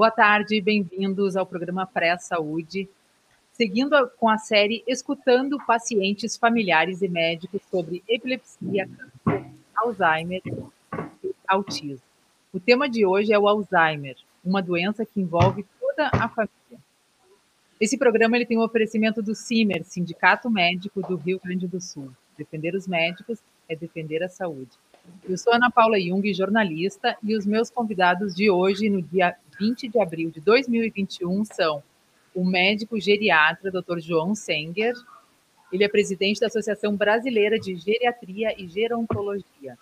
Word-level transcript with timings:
Boa 0.00 0.10
tarde 0.10 0.54
e 0.54 0.62
bem-vindos 0.62 1.36
ao 1.36 1.44
programa 1.44 1.84
Pré-Saúde, 1.84 2.88
seguindo 3.52 3.94
com 4.18 4.30
a 4.30 4.38
série 4.38 4.82
Escutando 4.86 5.62
Pacientes 5.66 6.38
Familiares 6.38 7.02
e 7.02 7.08
Médicos 7.08 7.60
sobre 7.70 8.02
Epilepsia, 8.08 8.88
Câncer, 9.22 9.50
Alzheimer 9.76 10.40
e 11.22 11.34
Autismo. 11.46 12.00
O 12.50 12.58
tema 12.58 12.88
de 12.88 13.04
hoje 13.04 13.34
é 13.34 13.38
o 13.38 13.46
Alzheimer, 13.46 14.16
uma 14.42 14.62
doença 14.62 15.04
que 15.04 15.20
envolve 15.20 15.66
toda 15.78 16.08
a 16.14 16.30
família. 16.30 16.82
Esse 17.78 17.98
programa 17.98 18.36
ele 18.38 18.46
tem 18.46 18.56
o 18.56 18.62
um 18.62 18.64
oferecimento 18.64 19.22
do 19.22 19.34
CIMER, 19.34 19.84
Sindicato 19.84 20.48
Médico 20.48 21.02
do 21.02 21.16
Rio 21.16 21.38
Grande 21.44 21.68
do 21.68 21.78
Sul. 21.78 22.10
Defender 22.38 22.74
os 22.74 22.88
médicos 22.88 23.38
é 23.68 23.76
defender 23.76 24.22
a 24.22 24.30
saúde. 24.30 24.78
Eu 25.28 25.38
sou 25.38 25.52
Ana 25.52 25.70
Paula 25.70 26.00
Jung, 26.00 26.32
jornalista, 26.34 27.16
e 27.22 27.36
os 27.36 27.46
meus 27.46 27.70
convidados 27.70 28.34
de 28.34 28.50
hoje, 28.50 28.88
no 28.88 29.00
dia 29.00 29.36
20 29.58 29.88
de 29.88 30.00
abril 30.00 30.30
de 30.30 30.40
2021, 30.40 31.44
são 31.44 31.82
o 32.34 32.44
médico 32.44 32.98
geriatra, 32.98 33.70
Dr. 33.70 34.00
João 34.00 34.34
Senger. 34.34 34.94
Ele 35.72 35.84
é 35.84 35.88
presidente 35.88 36.40
da 36.40 36.48
Associação 36.48 36.96
Brasileira 36.96 37.58
de 37.58 37.76
Geriatria 37.76 38.54
e 38.60 38.66
Gerontologia. 38.66 39.78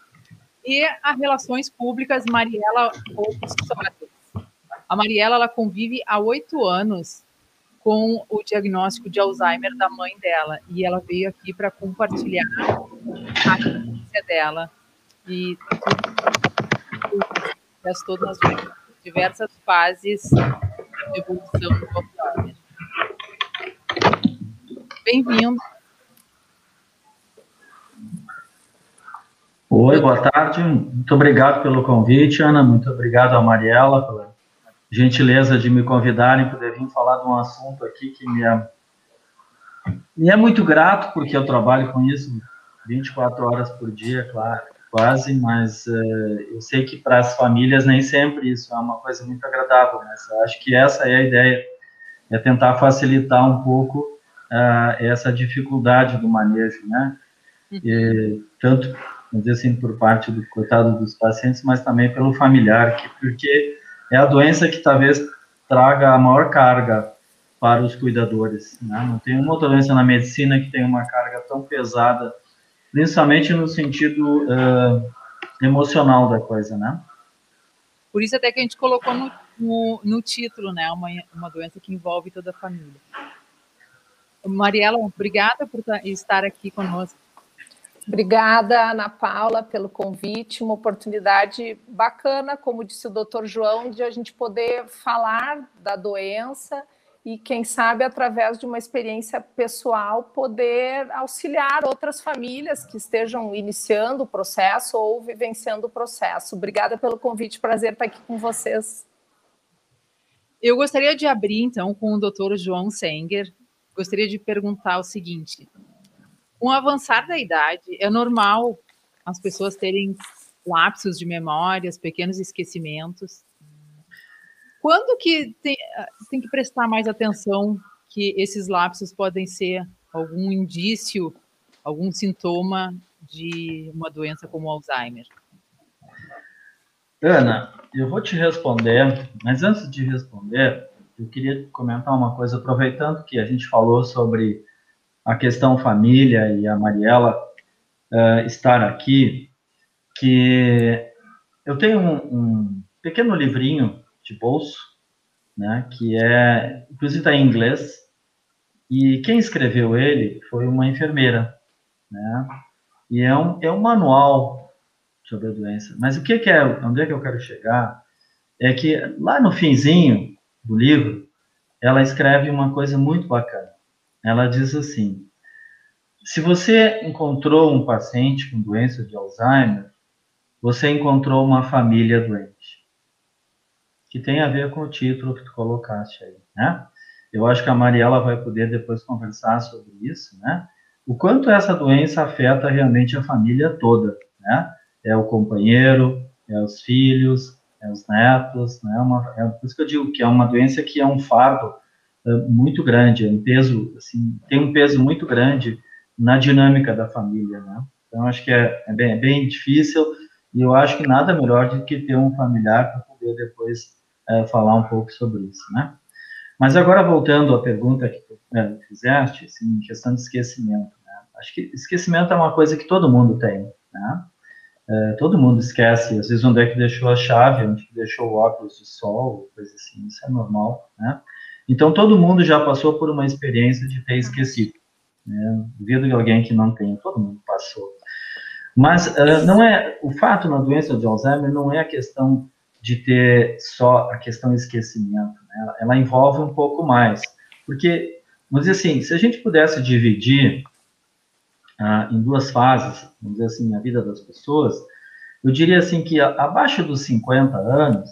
E 0.65 0.85
a 1.03 1.15
Relações 1.15 1.71
Públicas, 1.71 2.25
Mariela 2.31 2.93
Soares. 3.67 4.49
A 4.89 4.97
Mariela 4.97 5.37
ela 5.37 5.49
convive 5.49 6.03
há 6.07 6.19
oito 6.19 6.65
anos 6.65 7.23
com 7.81 8.25
o 8.29 8.43
diagnóstico 8.43 9.09
de 9.09 9.21
Alzheimer 9.21 9.75
da 9.77 9.89
mãe 9.89 10.19
dela. 10.19 10.59
E 10.69 10.85
ela 10.85 11.01
veio 11.01 11.29
aqui 11.29 11.55
para 11.55 11.71
compartilhar 11.71 12.45
a 13.47 13.59
experiência 13.59 14.23
dela 14.27 14.71
e 15.29 15.59
todas 18.07 18.39
nas 18.43 18.69
diversas 19.05 19.51
fases 19.65 20.23
de 21.13 21.21
evolução 21.21 21.51
do 21.61 21.89
Alzheimer. 22.19 22.57
Bem-vindo. 25.05 25.57
Oi, 29.71 30.01
boa 30.01 30.23
tarde. 30.31 30.63
Muito 30.63 31.15
obrigado 31.15 31.63
pelo 31.63 31.83
convite, 31.85 32.43
Ana. 32.43 32.63
Muito 32.63 32.91
obrigado 32.91 33.35
a 33.35 33.43
Mariela 33.43 34.07
pela 34.07 34.35
gentileza 34.91 35.59
de 35.59 35.69
me 35.69 35.83
convidarem 35.83 36.49
para 36.49 36.71
vir 36.71 36.89
falar 36.89 37.19
de 37.19 37.27
um 37.27 37.37
assunto 37.37 37.85
aqui 37.85 38.11
que 38.11 38.27
me 38.27 38.43
é, 38.43 38.71
me 40.17 40.31
é 40.31 40.37
muito 40.37 40.65
grato, 40.65 41.13
porque 41.13 41.37
eu 41.37 41.45
trabalho 41.45 41.93
com 41.93 42.03
isso 42.05 42.31
24 42.87 43.45
horas 43.45 43.71
por 43.71 43.91
dia, 43.91 44.27
claro 44.33 44.78
quase, 44.91 45.35
mas 45.35 45.87
uh, 45.87 46.41
eu 46.53 46.61
sei 46.61 46.85
que 46.85 46.97
para 46.97 47.19
as 47.19 47.37
famílias 47.37 47.87
nem 47.87 48.01
sempre 48.01 48.51
isso 48.51 48.73
é 48.75 48.79
uma 48.79 48.97
coisa 48.97 49.25
muito 49.25 49.45
agradável, 49.45 50.01
mas 50.05 50.31
acho 50.45 50.63
que 50.63 50.75
essa 50.75 51.09
é 51.09 51.17
a 51.17 51.23
ideia, 51.23 51.65
é 52.31 52.39
tentar 52.39 52.77
facilitar 52.77 53.49
um 53.49 53.63
pouco 53.63 53.99
uh, 54.51 54.97
essa 54.99 55.33
dificuldade 55.33 56.19
do 56.19 56.29
manejo, 56.29 56.87
né? 56.87 57.17
Uhum. 57.71 57.81
E, 57.85 58.43
tanto, 58.61 58.89
vamos 59.31 59.47
dizer 59.47 59.53
assim, 59.53 59.77
por 59.77 59.99
parte 59.99 60.31
do 60.31 60.47
coitado 60.49 60.99
dos 60.99 61.15
pacientes, 61.15 61.63
mas 61.63 61.83
também 61.83 62.13
pelo 62.13 62.33
familiar, 62.35 62.97
que, 62.97 63.09
porque 63.21 63.79
é 64.11 64.17
a 64.17 64.27
doença 64.27 64.69
que 64.69 64.79
talvez 64.79 65.21
traga 65.69 66.15
a 66.15 66.19
maior 66.19 66.51
carga 66.51 67.13
para 67.61 67.83
os 67.83 67.95
cuidadores, 67.95 68.79
né? 68.81 69.05
Não 69.07 69.19
tem 69.19 69.39
uma 69.39 69.53
outra 69.53 69.69
doença 69.69 69.95
na 69.95 70.05
medicina 70.05 70.59
que 70.59 70.71
tem 70.71 70.85
uma 70.85 71.05
carga 71.07 71.41
tão 71.49 71.63
pesada 71.63 72.33
principalmente 72.93 73.53
no 73.53 73.69
sentido 73.69 74.45
uh, 74.45 75.11
emocional 75.63 76.29
da 76.29 76.41
coisa, 76.41 76.77
né? 76.77 77.01
Por 78.13 78.23
isso 78.23 78.37
até 78.37 78.51
que 78.51 78.59
a 78.59 78.63
gente 78.63 78.77
colocou 78.77 79.15
no, 79.15 79.31
no, 79.59 80.01
no 80.03 80.23
título, 80.23 80.73
né? 80.73 80.91
Uma, 80.91 81.09
uma 81.35 81.51
doença 81.51 81.79
que 81.81 81.93
envolve 81.93 82.31
toda 82.31 82.51
a 82.51 82.55
família. 82.55 83.01
Mariela, 84.45 84.97
obrigada 84.99 85.67
por 85.67 85.83
estar 86.05 86.45
aqui 86.45 86.71
conosco. 86.71 87.19
Obrigada, 88.07 88.91
Ana 88.91 89.11
Paula, 89.11 89.63
pelo 89.63 89.89
convite. 89.89 90.65
Uma 90.65 90.73
oportunidade 90.73 91.79
bacana, 91.87 92.57
como 92.57 92.83
disse 92.83 93.07
o 93.07 93.11
doutor 93.11 93.47
João, 93.47 93.91
de 93.91 94.03
a 94.03 94.11
gente 94.11 94.33
poder 94.33 94.87
falar 94.89 95.69
da 95.79 95.95
doença 95.95 96.83
e, 97.25 97.37
quem 97.37 97.65
sabe, 97.65 98.05
através 98.05 98.59
de 98.59 98.65
uma 98.65 98.79
experiência 98.79 99.41
pessoal, 99.41 100.23
poder 100.23 101.11
auxiliar 101.13 101.85
outras 101.85 102.21
famílias 102.21 102.87
que 102.87 102.97
estejam 102.97 103.55
iniciando 103.55 104.23
o 104.23 104.27
processo 104.27 104.97
ou 104.97 105.21
vivenciando 105.21 105.87
o 105.87 105.91
processo. 105.91 106.57
Obrigada 106.57 106.97
pelo 106.97 107.19
convite, 107.19 107.61
prazer 107.61 107.93
estar 107.93 108.07
aqui 108.07 108.21
com 108.23 108.39
vocês. 108.39 109.07
Eu 110.61 110.77
gostaria 110.77 111.15
de 111.15 111.27
abrir, 111.27 111.63
então, 111.63 111.95
com 111.95 112.15
o 112.15 112.19
doutor 112.19 112.57
João 112.57 112.91
Senger. 112.91 113.53
Gostaria 113.95 114.27
de 114.29 114.39
perguntar 114.39 114.99
o 114.99 115.05
seguinte: 115.05 115.69
com 116.59 116.69
o 116.69 116.73
avançar 116.73 117.27
da 117.27 117.39
idade, 117.39 117.97
é 118.01 118.09
normal 118.09 118.79
as 119.25 119.41
pessoas 119.41 119.77
terem 119.77 120.17
lapsos 120.67 121.19
de 121.19 121.27
memórias, 121.27 121.99
pequenos 121.99 122.41
esquecimentos. 122.41 123.45
Quando 124.81 125.17
que 125.19 125.55
tem, 125.63 125.77
tem 126.31 126.41
que 126.41 126.49
prestar 126.49 126.87
mais 126.87 127.09
atenção 127.09 127.79
que 128.09 128.35
esses 128.39 128.69
lapsos 128.69 129.13
podem 129.13 129.47
ser 129.47 129.87
algum 130.13 130.51
indício, 130.51 131.35
algum 131.85 132.11
sintoma 132.11 132.95
de 133.23 133.91
uma 133.95 134.11
doença 134.11 134.47
como 134.47 134.71
Alzheimer? 134.71 135.27
Ana, 137.23 137.75
eu 137.93 138.09
vou 138.09 138.21
te 138.23 138.37
responder, 138.37 139.29
mas 139.43 139.63
antes 139.63 139.91
de 139.91 140.05
responder, 140.05 140.89
eu 141.19 141.27
queria 141.29 141.67
comentar 141.73 142.15
uma 142.15 142.37
coisa, 142.37 142.59
aproveitando 142.59 143.25
que 143.25 143.41
a 143.41 143.45
gente 143.45 143.67
falou 143.67 144.05
sobre 144.05 144.65
a 145.25 145.35
questão 145.35 145.77
família 145.77 146.55
e 146.57 146.67
a 146.67 146.77
Mariela 146.77 147.37
uh, 148.13 148.47
estar 148.47 148.83
aqui, 148.83 149.51
que 150.17 151.05
eu 151.67 151.77
tenho 151.77 151.99
um, 151.99 152.17
um 152.17 152.83
pequeno 153.03 153.35
livrinho 153.35 154.03
de 154.29 154.39
bolso, 154.39 154.79
né, 155.57 155.89
que 155.91 156.17
é, 156.23 156.87
inclusive 156.91 157.21
está 157.21 157.33
em 157.33 157.47
inglês, 157.47 157.97
e 158.91 159.21
quem 159.23 159.39
escreveu 159.39 159.97
ele 159.97 160.41
foi 160.51 160.67
uma 160.67 160.87
enfermeira, 160.87 161.55
né, 162.11 162.49
e 163.11 163.23
é 163.23 163.37
um, 163.37 163.59
é 163.63 163.73
um 163.73 163.81
manual 163.81 164.71
sobre 165.25 165.49
a 165.49 165.53
doença. 165.53 165.97
Mas 165.99 166.17
o 166.17 166.23
que, 166.23 166.39
que 166.39 166.51
é, 166.51 166.63
onde 166.65 167.01
é 167.01 167.07
que 167.07 167.13
eu 167.13 167.23
quero 167.23 167.41
chegar, 167.41 168.03
é 168.61 168.73
que 168.73 168.97
lá 169.19 169.41
no 169.41 169.51
finzinho 169.51 170.37
do 170.63 170.77
livro, 170.77 171.27
ela 171.81 172.03
escreve 172.03 172.51
uma 172.51 172.75
coisa 172.75 172.99
muito 172.99 173.29
bacana. 173.29 173.71
Ela 174.25 174.49
diz 174.49 174.75
assim: 174.75 175.27
se 176.25 176.41
você 176.41 177.01
encontrou 177.05 177.73
um 177.73 177.87
paciente 177.87 178.51
com 178.51 178.61
doença 178.61 179.05
de 179.05 179.17
Alzheimer, 179.17 179.91
você 180.61 180.91
encontrou 180.91 181.47
uma 181.47 181.63
família 181.63 182.27
doente 182.27 182.78
que 184.09 184.19
tem 184.19 184.41
a 184.41 184.49
ver 184.49 184.71
com 184.71 184.81
o 184.81 184.91
título 184.91 185.35
que 185.35 185.45
tu 185.45 185.53
colocaste 185.55 186.25
aí, 186.25 186.37
né? 186.57 186.87
Eu 187.33 187.47
acho 187.47 187.63
que 187.63 187.69
a 187.69 187.75
Mariela 187.75 188.21
vai 188.21 188.43
poder 188.43 188.71
depois 188.71 189.03
conversar 189.03 189.61
sobre 189.61 189.93
isso, 190.01 190.39
né? 190.41 190.67
O 191.07 191.15
quanto 191.15 191.51
essa 191.51 191.75
doença 191.75 192.23
afeta 192.23 192.69
realmente 192.69 193.17
a 193.17 193.23
família 193.23 193.71
toda, 193.71 194.17
né? 194.41 194.71
É 195.05 195.17
o 195.17 195.25
companheiro, 195.25 196.23
é 196.49 196.59
os 196.61 196.81
filhos, 196.81 197.59
é 197.83 197.91
os 197.91 198.07
netos, 198.09 198.83
né? 198.83 198.99
Uma, 198.99 199.35
é 199.37 199.45
por 199.49 199.67
isso 199.67 199.77
que 199.77 199.83
eu 199.83 199.87
digo 199.87 200.13
que 200.13 200.23
é 200.23 200.27
uma 200.27 200.47
doença 200.47 200.83
que 200.83 201.01
é 201.01 201.07
um 201.07 201.19
fardo 201.19 201.75
é, 202.27 202.31
muito 202.49 202.83
grande, 202.83 203.27
é 203.27 203.31
um 203.31 203.43
peso, 203.43 203.95
assim, 203.97 204.39
tem 204.49 204.59
um 204.59 204.73
peso 204.73 205.03
muito 205.03 205.27
grande 205.27 205.79
na 206.19 206.39
dinâmica 206.39 206.95
da 206.95 207.09
família, 207.09 207.61
né? 207.61 207.83
Então, 208.09 208.27
acho 208.27 208.43
que 208.43 208.51
é, 208.51 208.85
é, 208.87 208.93
bem, 208.93 209.13
é 209.13 209.17
bem 209.17 209.47
difícil 209.47 210.05
e 210.55 210.63
eu 210.63 210.75
acho 210.75 210.97
que 210.97 211.07
nada 211.07 211.35
melhor 211.35 211.69
do 211.69 211.85
que 211.85 212.01
ter 212.01 212.17
um 212.17 212.35
familiar 212.35 212.91
para 212.91 213.01
poder 213.03 213.35
depois 213.37 213.98
é, 214.29 214.47
falar 214.47 214.75
um 214.75 214.85
pouco 214.85 215.11
sobre 215.13 215.43
isso, 215.45 215.73
né? 215.73 215.95
Mas 216.59 216.77
agora 216.77 217.03
voltando 217.03 217.55
à 217.55 217.63
pergunta 217.63 218.09
que 218.09 218.21
tu 218.21 218.39
é, 218.57 218.79
fizeste, 218.89 219.45
assim, 219.45 219.81
questão 219.81 220.15
de 220.15 220.21
esquecimento, 220.21 220.91
né? 221.05 221.13
Acho 221.39 221.55
que 221.55 221.71
esquecimento 221.73 222.33
é 222.33 222.37
uma 222.37 222.53
coisa 222.53 222.77
que 222.77 222.87
todo 222.87 223.11
mundo 223.11 223.39
tem, 223.39 223.71
né? 223.93 224.25
É, 224.91 225.13
todo 225.19 225.39
mundo 225.39 225.61
esquece, 225.61 226.19
às 226.19 226.29
vezes 226.29 226.43
onde 226.45 226.63
é 226.63 226.67
que 226.67 226.79
deixou 226.79 227.11
a 227.11 227.17
chave, 227.17 227.67
onde 227.67 227.87
que 227.87 227.95
deixou 227.95 228.31
o 228.31 228.37
óculos 228.37 228.79
de 228.79 228.87
sol, 228.87 229.51
coisa 229.55 229.73
assim, 229.75 230.07
isso 230.07 230.25
é 230.25 230.31
normal, 230.31 230.91
né? 230.99 231.21
Então 231.69 231.93
todo 231.93 232.19
mundo 232.19 232.43
já 232.43 232.65
passou 232.65 232.99
por 232.99 233.11
uma 233.11 233.27
experiência 233.27 233.87
de 233.87 234.03
ter 234.05 234.17
esquecido, 234.17 234.73
né? 235.27 235.65
Duvido 235.79 236.07
que 236.07 236.13
alguém 236.13 236.43
que 236.43 236.55
não 236.55 236.75
tenha, 236.75 236.97
todo 236.97 237.21
mundo 237.21 237.41
passou. 237.47 237.87
Mas 238.75 239.09
uh, 239.09 239.45
não 239.45 239.63
é 239.63 239.99
o 240.03 240.11
fato 240.11 240.49
na 240.49 240.59
doença 240.59 240.97
de 240.97 241.05
Alzheimer 241.05 241.53
não 241.53 241.73
é 241.73 241.81
a 241.81 241.85
questão 241.85 242.49
de 242.81 242.97
ter 242.97 243.57
só 243.59 244.11
a 244.11 244.19
questão 244.19 244.55
esquecimento, 244.55 245.35
né? 245.49 245.75
ela 245.81 245.97
envolve 245.97 246.41
um 246.41 246.55
pouco 246.55 246.83
mais, 246.85 247.23
porque, 247.67 248.21
vamos 248.51 248.67
dizer 248.67 248.79
assim, 248.79 249.03
se 249.03 249.13
a 249.13 249.19
gente 249.19 249.39
pudesse 249.39 249.83
dividir 249.83 250.65
ah, 251.81 252.09
em 252.11 252.23
duas 252.23 252.51
fases, 252.51 253.09
vamos 253.21 253.39
dizer 253.39 253.47
assim, 253.47 253.75
a 253.75 253.81
vida 253.81 254.03
das 254.03 254.21
pessoas, 254.21 254.75
eu 255.45 255.53
diria 255.53 255.79
assim 255.79 256.03
que 256.03 256.21
abaixo 256.21 256.83
dos 256.83 257.03
50 257.03 257.57
anos, 257.57 258.09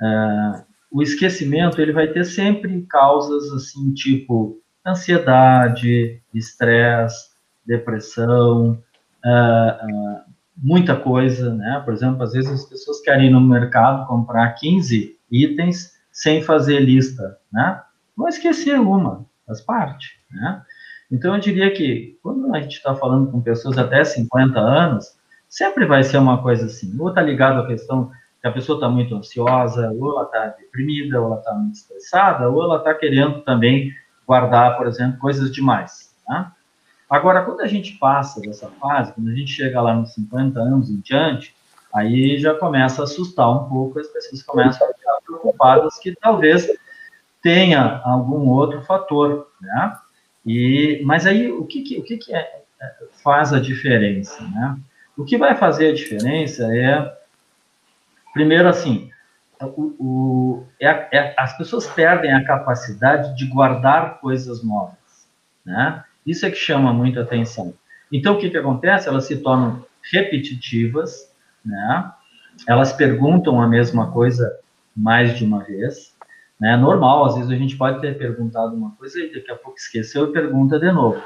ah, 0.00 0.64
o 0.90 1.02
esquecimento 1.02 1.80
ele 1.80 1.92
vai 1.92 2.08
ter 2.08 2.24
sempre 2.24 2.82
causas 2.82 3.52
assim, 3.52 3.92
tipo 3.92 4.60
ansiedade, 4.86 6.22
estresse, 6.32 7.30
depressão, 7.66 8.82
uh, 9.24 10.25
muita 10.56 10.96
coisa, 10.96 11.54
né? 11.54 11.82
Por 11.84 11.92
exemplo, 11.92 12.22
às 12.22 12.32
vezes 12.32 12.50
as 12.50 12.64
pessoas 12.64 13.00
querem 13.00 13.26
ir 13.26 13.30
no 13.30 13.40
mercado 13.40 14.06
comprar 14.06 14.52
15 14.54 15.16
itens 15.30 15.92
sem 16.10 16.42
fazer 16.42 16.80
lista, 16.80 17.38
né? 17.52 17.82
Vão 18.16 18.28
esquecer 18.28 18.78
uma, 18.80 19.26
faz 19.46 19.60
parte, 19.60 20.18
né? 20.30 20.62
Então, 21.10 21.34
eu 21.34 21.40
diria 21.40 21.72
que 21.72 22.18
quando 22.22 22.52
a 22.54 22.60
gente 22.60 22.76
está 22.76 22.94
falando 22.94 23.30
com 23.30 23.40
pessoas 23.40 23.78
até 23.78 24.02
50 24.02 24.58
anos, 24.58 25.16
sempre 25.48 25.86
vai 25.86 26.02
ser 26.02 26.18
uma 26.18 26.42
coisa 26.42 26.66
assim, 26.66 26.96
ou 26.98 27.10
está 27.10 27.22
ligado 27.22 27.60
à 27.60 27.66
questão 27.66 28.10
que 28.40 28.48
a 28.48 28.52
pessoa 28.52 28.76
está 28.76 28.88
muito 28.88 29.14
ansiosa, 29.14 29.90
ou 29.92 30.12
ela 30.12 30.22
está 30.24 30.46
deprimida, 30.58 31.20
ou 31.20 31.26
ela 31.26 31.38
está 31.38 31.52
muito 31.54 31.74
estressada, 31.74 32.48
ou 32.48 32.62
ela 32.62 32.78
está 32.78 32.94
querendo 32.94 33.40
também 33.42 33.92
guardar, 34.26 34.76
por 34.76 34.86
exemplo, 34.86 35.18
coisas 35.18 35.52
demais. 35.52 36.12
Né? 36.28 36.50
Agora, 37.08 37.44
quando 37.44 37.60
a 37.60 37.66
gente 37.66 37.92
passa 37.98 38.40
dessa 38.40 38.68
fase, 38.68 39.12
quando 39.12 39.30
a 39.30 39.34
gente 39.34 39.50
chega 39.50 39.80
lá 39.80 39.94
nos 39.94 40.12
50 40.14 40.58
anos 40.58 40.90
em 40.90 41.00
diante, 41.00 41.54
aí 41.94 42.38
já 42.38 42.54
começa 42.54 43.02
a 43.02 43.04
assustar 43.04 43.50
um 43.50 43.68
pouco, 43.68 43.98
as 44.00 44.08
pessoas 44.08 44.42
começam 44.42 44.88
a 44.88 44.92
ficar 44.92 45.18
preocupadas 45.24 45.98
que 45.98 46.14
talvez 46.16 46.68
tenha 47.42 48.00
algum 48.04 48.48
outro 48.48 48.82
fator, 48.82 49.48
né? 49.60 49.96
E, 50.44 51.00
mas 51.04 51.26
aí, 51.26 51.50
o 51.50 51.64
que, 51.64 51.82
que 51.82 51.98
o 51.98 52.02
que, 52.02 52.16
que 52.16 52.34
é, 52.34 52.62
é, 52.80 52.94
faz 53.22 53.52
a 53.52 53.60
diferença, 53.60 54.42
né? 54.42 54.76
O 55.16 55.24
que 55.24 55.38
vai 55.38 55.56
fazer 55.56 55.90
a 55.90 55.94
diferença 55.94 56.64
é, 56.76 57.16
primeiro 58.32 58.68
assim, 58.68 59.10
o, 59.60 59.94
o 59.98 60.66
é, 60.80 61.08
é, 61.16 61.34
as 61.38 61.56
pessoas 61.56 61.86
perdem 61.86 62.32
a 62.32 62.44
capacidade 62.44 63.36
de 63.36 63.46
guardar 63.46 64.20
coisas 64.20 64.62
novas, 64.62 65.28
né? 65.64 66.04
Isso 66.26 66.44
é 66.44 66.50
que 66.50 66.56
chama 66.56 66.92
muito 66.92 67.20
atenção. 67.20 67.74
Então, 68.12 68.34
o 68.34 68.38
que, 68.38 68.50
que 68.50 68.56
acontece? 68.56 69.08
Elas 69.08 69.24
se 69.24 69.36
tornam 69.36 69.84
repetitivas, 70.12 71.32
né? 71.64 72.10
Elas 72.66 72.92
perguntam 72.92 73.60
a 73.60 73.68
mesma 73.68 74.10
coisa 74.10 74.58
mais 74.96 75.36
de 75.36 75.44
uma 75.44 75.62
vez, 75.62 76.14
né? 76.60 76.76
Normal, 76.76 77.26
às 77.26 77.34
vezes 77.34 77.50
a 77.50 77.56
gente 77.56 77.76
pode 77.76 78.00
ter 78.00 78.16
perguntado 78.16 78.74
uma 78.74 78.92
coisa 78.92 79.20
e 79.20 79.32
daqui 79.32 79.50
a 79.50 79.56
pouco 79.56 79.78
esqueceu 79.78 80.28
e 80.28 80.32
pergunta 80.32 80.78
de 80.78 80.90
novo. 80.90 81.22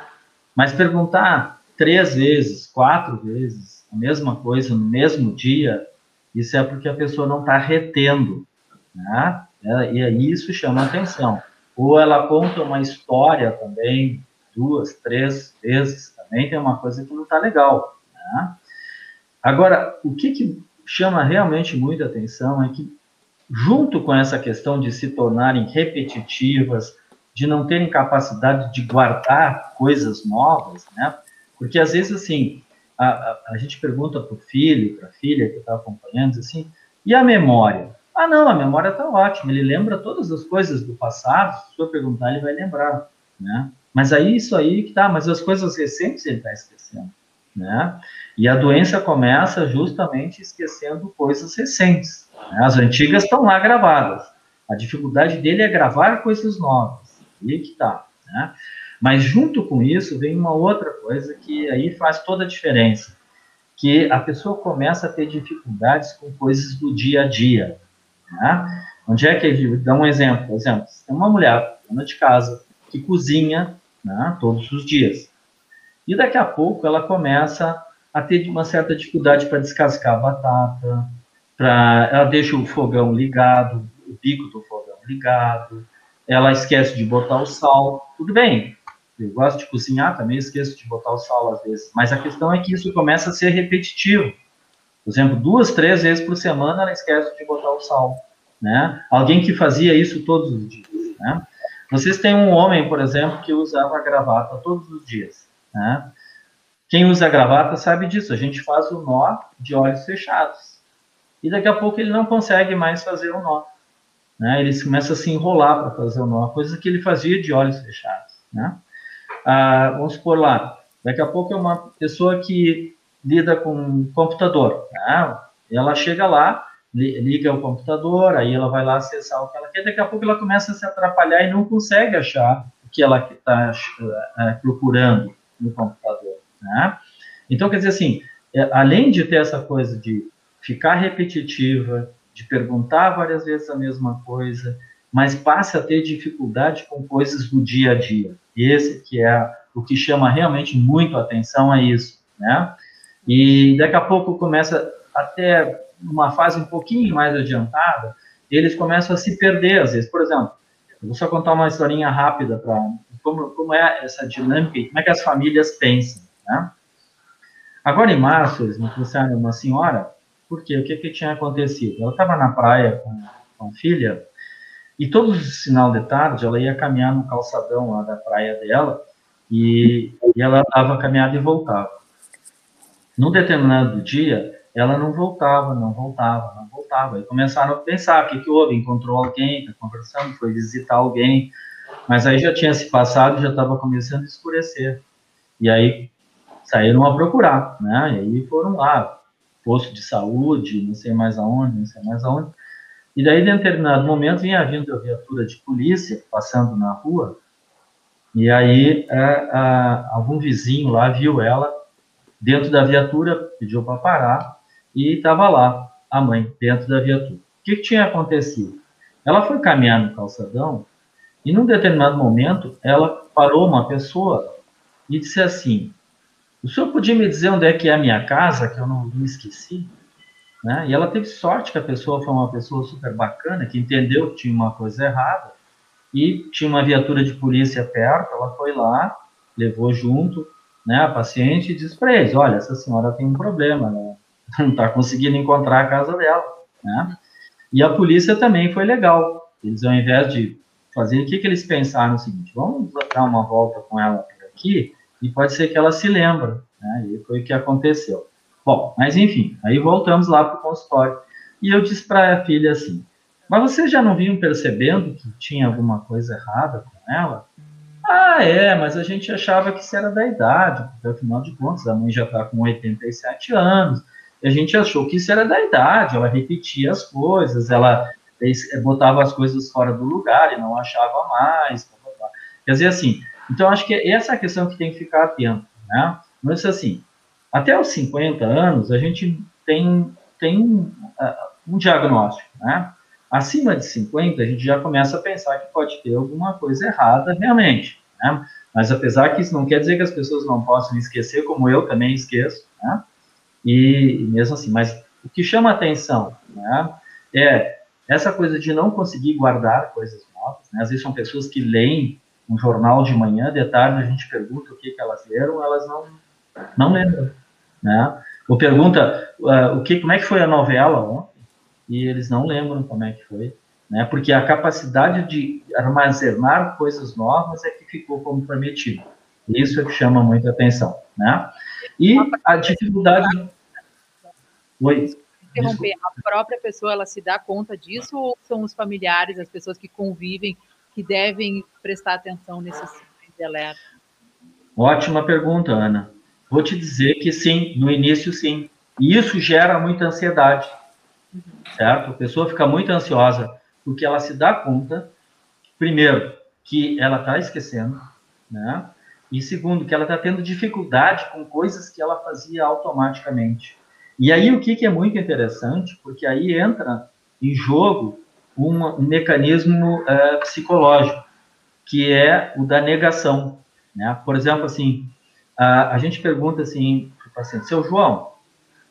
Mas 0.55 0.73
perguntar 0.73 1.62
três 1.76 2.14
vezes, 2.14 2.67
quatro 2.67 3.17
vezes 3.19 3.87
a 3.93 3.97
mesma 3.97 4.37
coisa 4.37 4.75
no 4.75 4.85
mesmo 4.85 5.35
dia, 5.35 5.87
isso 6.35 6.56
é 6.56 6.62
porque 6.62 6.88
a 6.88 6.94
pessoa 6.94 7.26
não 7.26 7.41
está 7.41 7.58
retendo, 7.58 8.47
né? 8.94 9.44
É, 9.62 9.93
e 9.93 10.02
aí 10.02 10.31
isso 10.31 10.52
chama 10.52 10.85
atenção. 10.85 11.43
Ou 11.76 11.99
ela 11.99 12.26
conta 12.26 12.62
uma 12.62 12.81
história 12.81 13.52
também, 13.52 14.25
duas, 14.61 14.93
três 14.93 15.55
vezes, 15.62 16.15
também 16.15 16.51
tem 16.51 16.59
uma 16.59 16.77
coisa 16.77 17.03
que 17.03 17.15
não 17.15 17.23
está 17.23 17.39
legal. 17.39 17.99
Né? 18.15 18.55
Agora, 19.43 19.99
o 20.05 20.15
que, 20.15 20.33
que 20.33 20.62
chama 20.85 21.25
realmente 21.25 21.79
muita 21.79 22.05
atenção 22.05 22.62
é 22.62 22.69
que, 22.69 22.95
junto 23.51 24.03
com 24.03 24.15
essa 24.15 24.39
questão 24.39 24.79
de 24.79 24.93
se 24.93 25.09
tornarem 25.11 25.67
repetitivas, 25.67 26.95
de 27.35 27.47
não 27.47 27.67
terem 27.67 27.89
capacidade 27.89 28.71
de 28.75 28.83
guardar 28.83 29.75
coisas 29.77 30.27
novas, 30.27 30.85
né? 30.95 31.17
Porque 31.59 31.79
às 31.79 31.93
vezes, 31.93 32.12
assim, 32.12 32.62
a, 32.99 33.07
a, 33.07 33.41
a 33.49 33.57
gente 33.57 33.81
pergunta 33.81 34.21
para 34.21 34.35
o 34.35 34.39
filho, 34.39 34.99
para 34.99 35.09
a 35.09 35.12
filha 35.12 35.49
que 35.49 35.57
está 35.57 35.75
acompanhando, 35.75 36.39
assim, 36.39 36.71
e 37.07 37.15
a 37.15 37.25
memória? 37.25 37.97
Ah, 38.15 38.29
não, 38.29 38.47
a 38.47 38.55
memória 38.55 38.91
está 38.91 39.09
ótima, 39.09 39.53
ele 39.53 39.62
lembra 39.62 39.97
todas 39.97 40.31
as 40.31 40.45
coisas 40.45 40.85
do 40.85 40.95
passado, 40.95 41.57
se 41.75 41.81
eu 41.81 41.89
perguntar, 41.89 42.33
ele 42.33 42.41
vai 42.41 42.53
lembrar, 42.53 43.09
né? 43.39 43.71
Mas 43.93 44.13
aí, 44.13 44.37
isso 44.37 44.57
aí 44.57 44.85
que 44.85 44.93
tá, 44.93 45.09
mas 45.09 45.29
as 45.29 45.41
coisas 45.41 45.77
recentes 45.77 46.25
ele 46.27 46.39
está 46.39 46.53
esquecendo, 46.53 47.11
né? 47.55 47.99
E 48.39 48.49
a 48.49 48.55
doença 48.55 49.01
começa 49.01 49.67
justamente 49.67 50.41
esquecendo 50.41 51.13
coisas 51.17 51.57
recentes. 51.57 52.31
Né? 52.53 52.65
As 52.65 52.77
antigas 52.77 53.25
estão 53.25 53.43
lá 53.43 53.59
gravadas. 53.59 54.23
A 54.69 54.77
dificuldade 54.77 55.39
dele 55.39 55.63
é 55.63 55.69
gravar 55.69 56.19
coisas 56.19 56.59
novas. 56.59 57.21
Aí 57.43 57.59
que 57.59 57.73
tá, 57.73 58.07
né? 58.27 58.55
Mas 59.01 59.23
junto 59.23 59.65
com 59.65 59.83
isso 59.83 60.19
vem 60.19 60.37
uma 60.37 60.53
outra 60.53 60.91
coisa 60.91 61.35
que 61.35 61.69
aí 61.71 61.91
faz 61.91 62.23
toda 62.23 62.45
a 62.45 62.47
diferença, 62.47 63.17
que 63.75 64.11
a 64.13 64.21
pessoa 64.21 64.59
começa 64.59 65.07
a 65.07 65.13
ter 65.13 65.27
dificuldades 65.27 66.13
com 66.13 66.31
coisas 66.33 66.75
do 66.75 66.95
dia 66.95 67.23
a 67.23 67.29
dia. 67.29 67.79
Né? 68.31 68.85
Onde 69.09 69.27
é 69.27 69.35
que 69.41 69.77
dá 69.79 69.95
um 69.95 70.07
exemplo? 70.07 70.49
Por 70.49 70.57
exemplo, 70.57 70.85
tem 71.07 71.17
uma 71.17 71.31
mulher, 71.31 71.81
dona 71.89 72.05
de 72.05 72.15
casa, 72.17 72.63
que 72.91 73.01
cozinha 73.01 73.77
né, 74.05 74.37
todos 74.41 74.71
os 74.73 74.85
dias. 74.85 75.31
E 76.07 76.17
daqui 76.17 76.37
a 76.37 76.45
pouco 76.45 76.87
ela 76.87 77.03
começa 77.03 77.81
a 78.13 78.21
ter 78.21 78.49
uma 78.49 78.65
certa 78.65 78.95
dificuldade 78.95 79.47
para 79.47 79.61
descascar 79.61 80.15
a 80.15 80.19
batata, 80.19 81.09
pra, 81.57 82.09
ela 82.13 82.25
deixa 82.25 82.57
o 82.57 82.67
fogão 82.67 83.13
ligado, 83.13 83.89
o 84.07 84.19
bico 84.21 84.49
do 84.49 84.63
fogão 84.63 84.97
ligado, 85.07 85.87
ela 86.27 86.51
esquece 86.51 86.97
de 86.97 87.05
botar 87.05 87.41
o 87.41 87.47
sal. 87.47 88.13
Tudo 88.17 88.33
bem, 88.33 88.77
eu 89.19 89.31
gosto 89.31 89.59
de 89.59 89.67
cozinhar, 89.67 90.17
também 90.17 90.39
esqueço 90.39 90.77
de 90.77 90.89
botar 90.89 91.13
o 91.13 91.19
sal 91.19 91.53
às 91.53 91.63
vezes, 91.63 91.91
mas 91.95 92.13
a 92.13 92.19
questão 92.19 92.53
é 92.53 92.61
que 92.61 92.75
isso 92.75 92.93
começa 92.93 93.31
a 93.31 93.33
ser 93.33 93.51
repetitivo. 93.51 94.33
Por 95.05 95.11
exemplo, 95.11 95.37
duas, 95.37 95.73
três 95.73 96.03
vezes 96.03 96.25
por 96.25 96.37
semana 96.37 96.83
ela 96.83 96.93
esquece 96.93 97.37
de 97.37 97.45
botar 97.45 97.71
o 97.71 97.81
sal. 97.81 98.17
Né? 98.61 99.03
Alguém 99.11 99.43
que 99.43 99.55
fazia 99.55 99.95
isso 99.95 100.25
todos 100.25 100.53
os 100.53 100.69
dias. 100.69 100.87
Né? 101.19 101.47
Vocês 101.91 102.19
têm 102.19 102.35
um 102.35 102.51
homem, 102.51 102.89
por 102.89 103.01
exemplo, 103.01 103.43
que 103.43 103.53
usava 103.53 104.01
gravata 104.03 104.57
todos 104.59 104.89
os 104.91 105.05
dias. 105.05 105.49
Né? 105.75 106.13
Quem 106.89 107.05
usa 107.05 107.29
gravata 107.29 107.77
sabe 107.77 108.07
disso. 108.07 108.33
A 108.33 108.37
gente 108.37 108.63
faz 108.63 108.91
o 108.91 109.03
nó 109.03 109.39
de 109.59 109.75
olhos 109.75 110.05
fechados. 110.05 110.81
E 111.43 111.51
daqui 111.51 111.69
a 111.69 111.75
pouco 111.75 112.01
ele 112.01 112.11
não 112.11 112.27
consegue 112.27 112.75
mais 112.75 113.03
fazer 113.03 113.31
o 113.31 113.41
nó. 113.41 113.65
Né? 114.39 114.61
Ele 114.61 114.83
começa 114.83 115.13
a 115.13 115.17
se 115.17 115.31
enrolar 115.31 115.81
para 115.81 115.91
fazer 115.91 116.21
o 116.21 116.27
nó, 116.27 116.49
coisa 116.49 116.79
que 116.79 116.89
ele 116.89 117.03
fazia 117.03 117.43
de 117.43 117.53
olhos 117.53 117.79
fechados. 117.81 118.35
Né? 118.53 118.75
Ah, 119.45 119.91
vamos 119.91 120.15
supor 120.15 120.39
lá, 120.39 120.79
daqui 121.05 121.21
a 121.21 121.27
pouco 121.27 121.53
é 121.53 121.57
uma 121.57 121.91
pessoa 121.99 122.41
que 122.41 122.97
lida 123.25 123.55
com 123.55 124.11
computador. 124.15 124.89
Né? 124.93 125.39
Ela 125.71 125.95
chega 125.95 126.27
lá, 126.27 126.67
liga 126.93 127.53
o 127.53 127.61
computador, 127.61 128.37
aí 128.37 128.53
ela 128.53 128.69
vai 128.69 128.85
lá 128.85 128.97
acessar 128.97 129.43
o 129.43 129.49
que 129.49 129.57
ela 129.57 129.69
quer, 129.69 129.85
daqui 129.85 130.01
a 130.01 130.05
pouco 130.05 130.25
ela 130.25 130.39
começa 130.39 130.73
a 130.73 130.75
se 130.75 130.85
atrapalhar 130.85 131.43
e 131.43 131.50
não 131.50 131.64
consegue 131.64 132.17
achar 132.17 132.67
o 132.85 132.88
que 132.91 133.03
ela 133.03 133.31
está 133.31 133.73
é, 134.38 134.53
procurando 134.55 135.35
no 135.61 135.71
computador, 135.73 136.38
né? 136.61 136.99
Então, 137.49 137.69
quer 137.69 137.76
dizer 137.76 137.91
assim, 137.91 138.23
é, 138.55 138.69
além 138.73 139.11
de 139.11 139.25
ter 139.25 139.37
essa 139.37 139.61
coisa 139.61 139.99
de 139.99 140.29
ficar 140.61 140.95
repetitiva, 140.95 142.11
de 142.35 142.45
perguntar 142.45 143.11
várias 143.11 143.45
vezes 143.45 143.69
a 143.71 143.76
mesma 143.76 144.23
coisa, 144.25 144.79
mas 145.12 145.35
passa 145.35 145.79
a 145.79 145.83
ter 145.83 146.03
dificuldade 146.03 146.87
com 146.88 147.07
coisas 147.07 147.50
do 147.50 147.61
dia 147.62 147.93
a 147.93 147.95
dia. 147.95 148.35
Esse 148.57 149.03
que 149.03 149.21
é 149.21 149.50
o 149.75 149.83
que 149.83 149.97
chama 149.97 150.31
realmente 150.31 150.76
muito 150.76 151.17
atenção 151.17 151.73
é 151.75 151.83
isso, 151.83 152.21
né? 152.38 152.75
E 153.26 153.76
daqui 153.79 153.97
a 153.97 154.00
pouco 154.00 154.38
começa 154.38 154.93
até 155.14 155.81
numa 156.00 156.30
fase 156.33 156.61
um 156.61 156.64
pouquinho 156.64 157.14
mais 157.14 157.35
adiantada, 157.35 158.14
eles 158.50 158.75
começam 158.75 159.14
a 159.14 159.19
se 159.19 159.38
perder 159.38 159.83
às 159.83 159.92
vezes. 159.92 160.11
Por 160.11 160.23
exemplo, 160.23 160.52
vou 161.02 161.14
só 161.14 161.28
contar 161.28 161.52
uma 161.52 161.69
historinha 161.69 162.11
rápida 162.11 162.59
para 162.59 162.76
como, 163.23 163.50
como 163.50 163.75
é 163.75 164.04
essa 164.04 164.26
dinâmica 164.26 164.78
e 164.78 164.87
como 164.87 164.99
é 164.99 165.02
que 165.02 165.11
as 165.11 165.23
famílias 165.23 165.73
pensam, 165.73 166.23
né? 166.47 166.71
Agora 167.85 168.12
em 168.12 168.19
março, 168.19 168.64
eles 168.64 168.78
me 168.78 168.90
trouxeram 168.90 169.37
uma 169.37 169.52
senhora, 169.52 170.11
porque 170.49 170.76
o 170.76 170.85
que, 170.85 170.97
que 170.97 171.11
tinha 171.11 171.33
acontecido? 171.33 172.02
Ela 172.02 172.11
estava 172.11 172.37
na 172.37 172.50
praia 172.50 173.00
com, 173.02 173.23
com 173.57 173.69
a 173.69 173.73
filha, 173.73 174.23
e 174.99 175.09
todo 175.09 175.35
sinal 175.35 175.90
de 175.92 176.00
tarde 176.07 176.45
ela 176.45 176.61
ia 176.61 176.75
caminhar 176.75 177.14
no 177.14 177.26
calçadão 177.26 177.90
lá 177.92 178.02
da 178.02 178.16
praia 178.16 178.61
dela, 178.61 179.02
e, 179.50 180.12
e 180.37 180.42
ela 180.42 180.62
dava 180.75 180.99
caminhada 180.99 181.35
e 181.35 181.40
voltava. 181.40 181.90
Num 183.16 183.30
determinado 183.30 184.02
dia, 184.02 184.60
ela 184.75 184.97
não 184.97 185.12
voltava, 185.12 185.75
não 185.75 185.93
voltava, 185.93 186.55
não 186.55 186.69
voltava. 186.69 187.19
E 187.19 187.25
começaram 187.25 187.75
a 187.75 187.79
pensar, 187.79 188.25
o 188.25 188.29
que, 188.29 188.41
que 188.41 188.50
houve? 188.50 188.75
Encontrou 188.75 189.25
alguém, 189.25 189.61
está 189.61 189.73
conversando, 189.79 190.35
foi 190.35 190.53
visitar 190.53 190.97
alguém, 190.97 191.50
mas 192.09 192.27
aí 192.27 192.39
já 192.39 192.55
tinha 192.55 192.73
se 192.73 192.89
passado, 192.89 193.43
já 193.43 193.50
estava 193.50 193.77
começando 193.79 194.23
a 194.23 194.27
escurecer. 194.27 195.03
E 195.61 195.69
aí 195.69 196.11
saíram 196.65 197.05
a 197.05 197.15
procurar, 197.15 197.77
né? 197.81 198.15
E 198.15 198.19
aí 198.21 198.47
foram 198.47 198.77
lá, 198.77 199.21
posto 199.65 199.93
de 199.93 200.03
saúde, 200.03 200.83
não 200.83 200.95
sei 200.95 201.12
mais 201.12 201.39
aonde, 201.39 201.79
não 201.79 201.87
sei 201.87 202.03
mais 202.05 202.25
aonde. 202.25 202.50
E 203.17 203.25
daí, 203.25 203.41
em 203.41 203.45
determinado 203.45 204.07
momento, 204.07 204.41
vinha 204.41 204.65
vindo 204.65 204.95
a 204.95 204.99
viatura 204.99 205.45
de 205.45 205.57
polícia 205.57 206.23
passando 206.31 206.77
na 206.77 206.93
rua, 206.93 207.39
e 208.35 208.49
aí 208.49 209.07
é, 209.11 209.49
algum 210.12 210.39
vizinho 210.39 210.91
lá 210.91 211.09
viu 211.09 211.41
ela 211.41 211.69
dentro 212.41 212.71
da 212.71 212.85
viatura, 212.85 213.37
pediu 213.59 213.83
para 213.83 213.99
parar, 213.99 214.60
e 214.94 215.16
estava 215.16 215.49
lá 215.49 215.90
a 216.11 216.20
mãe 216.20 216.52
dentro 216.61 216.88
da 216.88 217.00
viatura. 217.00 217.35
O 217.35 217.62
que, 217.64 217.76
que 217.76 217.82
tinha 217.82 218.04
acontecido? 218.04 218.80
Ela 219.25 219.42
foi 219.42 219.59
caminhar 219.61 220.00
no 220.00 220.14
calçadão 220.14 220.87
e, 221.44 221.52
num 221.52 221.66
determinado 221.66 222.16
momento, 222.16 222.76
ela 222.82 223.23
parou 223.35 223.66
uma 223.66 223.87
pessoa 223.88 224.56
e 225.09 225.18
disse 225.18 225.40
assim: 225.40 225.92
O 226.62 226.68
senhor 226.68 226.88
podia 226.88 227.14
me 227.14 227.28
dizer 227.28 227.50
onde 227.50 227.66
é 227.66 227.73
que 227.73 227.88
é 227.88 227.94
a 227.94 227.99
minha 227.99 228.25
casa, 228.25 228.68
que 228.68 228.78
eu 228.78 228.87
não 228.87 229.06
me 229.06 229.25
esqueci? 229.25 229.87
Né? 230.64 230.87
E 230.88 230.94
ela 230.94 231.09
teve 231.09 231.26
sorte 231.26 231.73
que 231.73 231.78
a 231.78 231.82
pessoa 231.82 232.23
foi 232.23 232.32
uma 232.32 232.50
pessoa 232.50 232.85
super 232.85 233.14
bacana, 233.14 233.66
que 233.66 233.78
entendeu 233.78 234.30
que 234.30 234.37
tinha 234.37 234.54
uma 234.54 234.73
coisa 234.73 235.06
errada 235.06 235.52
e 236.12 236.50
tinha 236.52 236.68
uma 236.68 236.85
viatura 236.85 237.25
de 237.25 237.35
polícia 237.35 237.85
perto. 237.85 238.35
Ela 238.35 238.50
foi 238.56 238.75
lá, 238.75 239.16
levou 239.56 239.92
junto 239.92 240.47
né, 240.87 240.97
a 240.97 241.09
paciente 241.09 241.73
e 241.73 241.76
disse 241.76 241.97
para 241.97 242.14
eles: 242.14 242.35
Olha, 242.35 242.56
essa 242.56 242.75
senhora 242.75 243.12
tem 243.12 243.26
um 243.26 243.32
problema, 243.32 243.90
né? 243.90 244.10
não 244.59 244.71
está 244.71 244.88
conseguindo 244.88 245.37
encontrar 245.37 245.80
a 245.80 245.88
casa 245.88 246.16
dela. 246.16 246.45
Né? 246.83 247.16
E 247.73 247.83
a 247.83 247.90
polícia 247.90 248.37
também 248.37 248.73
foi 248.73 248.85
legal. 248.85 249.52
Eles, 249.62 249.85
ao 249.85 249.92
invés 249.92 250.33
de 250.33 250.59
fazer, 250.95 251.21
o 251.21 251.26
que, 251.26 251.38
que 251.38 251.47
eles 251.47 251.64
pensaram? 251.66 252.14
O 252.14 252.19
seguinte: 252.19 252.52
vamos 252.54 252.92
dar 253.14 253.25
uma 253.25 253.47
volta 253.47 253.80
com 253.80 254.00
ela 254.00 254.25
aqui 254.52 254.92
e 255.23 255.28
pode 255.28 255.52
ser 255.52 255.69
que 255.69 255.78
ela 255.78 255.92
se 255.92 256.09
lembre. 256.09 256.54
Né? 256.80 257.07
E 257.09 257.19
foi 257.25 257.40
o 257.40 257.45
que 257.45 257.52
aconteceu. 257.52 258.26
Bom, 258.64 258.95
mas 258.97 259.16
enfim, 259.16 259.59
aí 259.64 259.78
voltamos 259.78 260.28
lá 260.28 260.45
para 260.45 260.59
o 260.59 260.62
consultório. 260.62 261.19
E 261.62 261.75
eu 261.75 261.83
disse 261.83 262.07
para 262.07 262.35
a 262.35 262.45
filha 262.45 262.73
assim: 262.73 263.04
Mas 263.49 263.62
vocês 263.62 263.90
já 263.90 264.02
não 264.02 264.16
vinham 264.16 264.38
percebendo 264.38 265.14
que 265.14 265.30
tinha 265.38 265.66
alguma 265.66 266.00
coisa 266.00 266.35
errada 266.35 266.85
com 266.85 267.12
ela? 267.12 267.47
Ah, 268.07 268.42
é, 268.42 268.75
mas 268.75 268.97
a 268.97 269.02
gente 269.02 269.30
achava 269.30 269.71
que 269.73 269.80
isso 269.80 269.95
era 269.95 270.11
da 270.11 270.26
idade, 270.26 270.88
porque 270.95 271.09
afinal 271.09 271.42
de 271.42 271.52
contas 271.57 271.87
a 271.87 271.95
mãe 271.95 272.11
já 272.11 272.25
está 272.25 272.45
com 272.45 272.61
87 272.62 273.54
anos, 273.54 274.02
e 274.42 274.49
a 274.49 274.50
gente 274.50 274.76
achou 274.76 275.06
que 275.06 275.16
isso 275.16 275.30
era 275.30 275.44
da 275.44 275.61
idade, 275.61 276.16
ela 276.16 276.28
repetia 276.28 276.90
as 276.90 277.04
coisas, 277.04 277.70
ela 277.70 278.09
botava 278.82 279.23
as 279.23 279.32
coisas 279.32 279.70
fora 279.70 279.92
do 279.92 280.04
lugar 280.04 280.52
e 280.52 280.61
não 280.61 280.76
achava 280.78 281.28
mais. 281.28 281.85
Blá, 282.02 282.12
blá. 282.18 282.28
Quer 282.64 282.73
dizer, 282.73 282.87
assim, 282.87 283.20
então 283.50 283.68
acho 283.68 283.87
que 283.87 283.94
essa 284.11 284.32
é 284.32 284.35
a 284.37 284.38
questão 284.38 284.68
que 284.68 284.78
tem 284.78 284.92
que 284.92 284.99
ficar 284.99 285.25
atento, 285.25 285.66
né? 285.88 286.18
Mas 286.42 286.64
assim, 286.64 287.04
até 287.52 287.78
os 287.78 287.88
50 287.88 288.44
anos, 288.44 288.90
a 288.90 288.99
gente 288.99 289.38
tem, 289.66 290.11
tem 290.38 290.59
um 291.68 291.78
diagnóstico, 291.78 292.49
né? 292.61 292.92
Acima 293.30 293.76
de 293.76 293.85
50, 293.85 294.42
a 294.42 294.47
gente 294.47 294.64
já 294.64 294.80
começa 294.80 295.16
a 295.16 295.23
pensar 295.23 295.59
que 295.59 295.73
pode 295.73 296.02
ter 296.02 296.14
alguma 296.14 296.54
coisa 296.54 296.87
errada 296.87 297.37
realmente, 297.38 298.00
né? 298.23 298.47
Mas 298.75 298.90
apesar 298.90 299.30
que 299.30 299.42
isso 299.42 299.52
não 299.52 299.66
quer 299.66 299.80
dizer 299.80 299.97
que 299.97 300.02
as 300.02 300.11
pessoas 300.11 300.47
não 300.47 300.62
possam 300.62 300.97
esquecer, 300.97 301.42
como 301.42 301.68
eu 301.68 301.87
também 301.87 302.14
esqueço, 302.14 302.66
né? 302.82 303.02
E 303.64 304.26
mesmo 304.29 304.55
assim, 304.55 304.71
mas 304.71 304.93
o 305.25 305.29
que 305.29 305.43
chama 305.43 305.71
atenção, 305.71 306.37
né? 306.49 306.95
É 307.35 307.81
essa 308.09 308.33
coisa 308.33 308.59
de 308.59 308.73
não 308.73 308.90
conseguir 308.90 309.35
guardar 309.35 309.93
coisas 309.93 310.21
novas, 310.35 310.69
né? 310.73 310.83
Às 310.83 310.88
vezes 310.88 311.02
são 311.02 311.12
pessoas 311.12 311.47
que 311.47 311.61
leem 311.61 312.21
um 312.49 312.59
jornal 312.59 313.05
de 313.05 313.14
manhã, 313.14 313.52
de 313.52 313.64
tarde 313.67 314.02
a 314.02 314.07
gente 314.07 314.29
pergunta 314.29 314.73
o 314.73 314.76
que, 314.76 314.90
que 314.90 315.00
elas 315.00 315.25
leram, 315.29 315.62
elas 315.62 315.87
não, 315.87 316.05
não 316.76 316.93
lembram 316.93 317.31
né? 317.83 318.23
Ou 318.49 318.59
pergunta 318.59 319.31
uh, 319.40 319.79
o 319.79 319.83
que, 319.83 320.00
como 320.00 320.12
é 320.12 320.19
que 320.19 320.25
foi 320.25 320.40
a 320.43 320.47
novela 320.47 321.00
ontem 321.00 321.40
e 321.88 322.07
eles 322.07 322.29
não 322.29 322.47
lembram 322.47 322.83
como 322.83 323.05
é 323.05 323.12
que 323.12 323.25
foi, 323.25 323.57
né? 323.90 324.05
Porque 324.05 324.33
a 324.33 324.45
capacidade 324.45 325.29
de 325.29 325.62
armazenar 325.76 326.76
coisas 326.76 327.17
novas 327.17 327.64
é 327.64 327.71
que 327.71 327.85
ficou 327.85 328.21
comprometido. 328.21 329.02
Isso 329.49 329.81
é 329.81 329.85
que 329.85 329.90
chama 329.90 330.23
muita 330.23 330.50
atenção, 330.50 330.97
né? 331.17 331.49
E 332.00 332.16
a 332.47 332.57
dificuldade. 332.57 333.50
Oi. 334.80 335.14
Interromper, 335.50 335.92
a 336.02 336.23
própria 336.23 336.59
pessoa 336.59 336.95
ela 336.95 337.04
se 337.04 337.21
dá 337.21 337.38
conta 337.38 337.76
disso 337.76 338.16
ou 338.16 338.38
são 338.42 338.62
os 338.62 338.73
familiares, 338.73 339.38
as 339.38 339.50
pessoas 339.50 339.76
que 339.76 339.87
convivem, 339.87 340.57
que 340.95 341.02
devem 341.02 341.62
prestar 341.83 342.14
atenção 342.14 342.62
nesses 342.62 342.88
sinais 342.88 343.37
de 343.37 343.45
alerta? 343.45 343.80
Ótima 344.75 345.26
pergunta, 345.26 345.73
Ana. 345.73 346.11
Vou 346.50 346.62
te 346.62 346.78
dizer 346.78 347.16
que 347.16 347.30
sim, 347.33 347.78
no 347.78 347.90
início 347.90 348.33
sim. 348.33 348.71
E 348.99 349.16
isso 349.16 349.38
gera 349.38 349.78
muita 349.78 350.07
ansiedade, 350.07 350.69
certo? 351.76 352.11
A 352.12 352.14
pessoa 352.14 352.49
fica 352.49 352.66
muito 352.66 352.90
ansiosa 352.90 353.61
porque 353.85 354.07
ela 354.07 354.21
se 354.21 354.35
dá 354.35 354.54
conta, 354.54 355.11
primeiro, 355.78 356.33
que 356.64 356.99
ela 357.00 357.21
está 357.21 357.38
esquecendo, 357.38 358.00
né? 358.50 358.88
E 359.31 359.41
segundo, 359.41 359.85
que 359.85 359.95
ela 359.95 360.05
está 360.05 360.19
tendo 360.19 360.43
dificuldade 360.43 361.31
com 361.33 361.45
coisas 361.45 361.89
que 361.89 362.03
ela 362.03 362.17
fazia 362.17 362.65
automaticamente. 362.65 363.77
E 364.19 364.33
aí 364.33 364.53
o 364.53 364.61
que, 364.61 364.77
que 364.77 364.85
é 364.85 364.91
muito 364.91 365.17
interessante, 365.17 365.99
porque 366.03 366.27
aí 366.27 366.59
entra 366.59 367.09
em 367.41 367.55
jogo 367.55 368.21
um, 368.57 369.01
mecanismo 369.01 370.01
uh, 370.03 370.41
psicológico, 370.41 371.25
que 371.87 372.13
é 372.13 372.53
o 372.57 372.67
da 372.67 372.81
negação. 372.81 373.59
Né? 373.95 374.21
Por 374.25 374.37
exemplo, 374.37 374.65
assim, 374.65 375.09
a, 375.57 375.95
a 375.95 375.99
gente 375.99 376.21
pergunta 376.21 376.63
assim 376.63 377.13
para 377.19 377.29
o 377.29 377.35
paciente, 377.35 377.67
seu 377.67 377.83
João, 377.83 378.33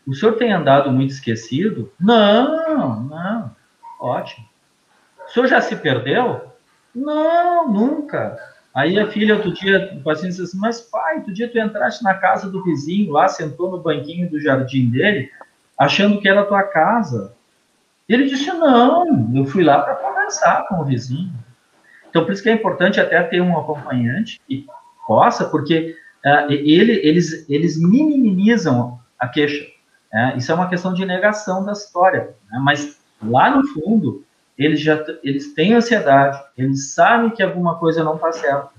o 0.08 0.16
senhor 0.16 0.34
tem 0.38 0.52
andado 0.52 0.92
muito 0.92 1.12
esquecido? 1.12 1.92
Não, 2.00 3.04
não, 3.04 3.56
ótimo. 4.00 4.48
O 5.28 5.32
senhor 5.32 5.48
já 5.48 5.62
se 5.62 5.76
perdeu? 5.76 6.52
Não, 6.96 7.72
nunca. 7.72 8.40
Aí 8.74 9.00
a 9.00 9.08
filha, 9.08 9.36
outro 9.36 9.54
dia, 9.54 9.94
o 10.00 10.04
paciente 10.04 10.32
disse 10.32 10.44
assim, 10.44 10.60
mas 10.60 10.80
pai, 10.82 11.18
outro 11.18 11.34
dia 11.34 11.52
tu 11.52 11.58
entraste 11.58 12.04
na 12.04 12.14
casa 12.14 12.50
do 12.50 12.64
vizinho, 12.64 13.12
lá 13.12 13.28
sentou 13.28 13.72
no 13.72 13.82
banquinho 13.82 14.30
do 14.30 14.40
jardim 14.40 14.90
dele, 14.90 15.32
achando 15.78 16.20
que 16.22 16.30
era 16.30 16.46
tua 16.46 16.64
casa. 16.64 17.34
Ele 18.08 18.26
disse, 18.26 18.52
não, 18.52 19.32
eu 19.36 19.46
fui 19.46 19.64
lá 19.64 19.82
para 19.82 19.96
conversar 19.96 20.68
com 20.68 20.82
o 20.82 20.86
vizinho. 20.86 21.34
Então, 22.10 22.26
por 22.26 22.34
isso 22.34 22.42
que 22.42 22.50
é 22.50 22.54
importante 22.54 23.00
até 23.00 23.22
ter 23.24 23.42
um 23.42 23.58
acompanhante 23.58 24.40
que 24.48 24.66
possa, 25.06 25.46
porque 25.46 25.96
uh, 26.26 26.52
ele, 26.52 26.94
eles, 27.04 27.48
eles 27.50 27.80
minimizam 27.82 29.00
a 29.18 29.28
queixa. 29.28 29.66
Né? 30.12 30.36
Isso 30.38 30.52
é 30.52 30.56
uma 30.56 30.70
questão 30.70 30.94
de 30.94 31.06
negação 31.06 31.64
da 31.66 31.72
história. 31.72 32.36
Né? 32.52 32.60
Mas 32.64 33.00
lá 33.22 33.56
no 33.56 33.68
fundo, 33.68 34.24
eles 34.60 34.82
já 34.82 35.02
eles 35.24 35.54
têm 35.54 35.74
ansiedade, 35.74 36.38
eles 36.58 36.94
sabem 36.94 37.30
que 37.30 37.42
alguma 37.42 37.80
coisa 37.80 38.04
não 38.04 38.16
está 38.16 38.32
certa. 38.34 38.70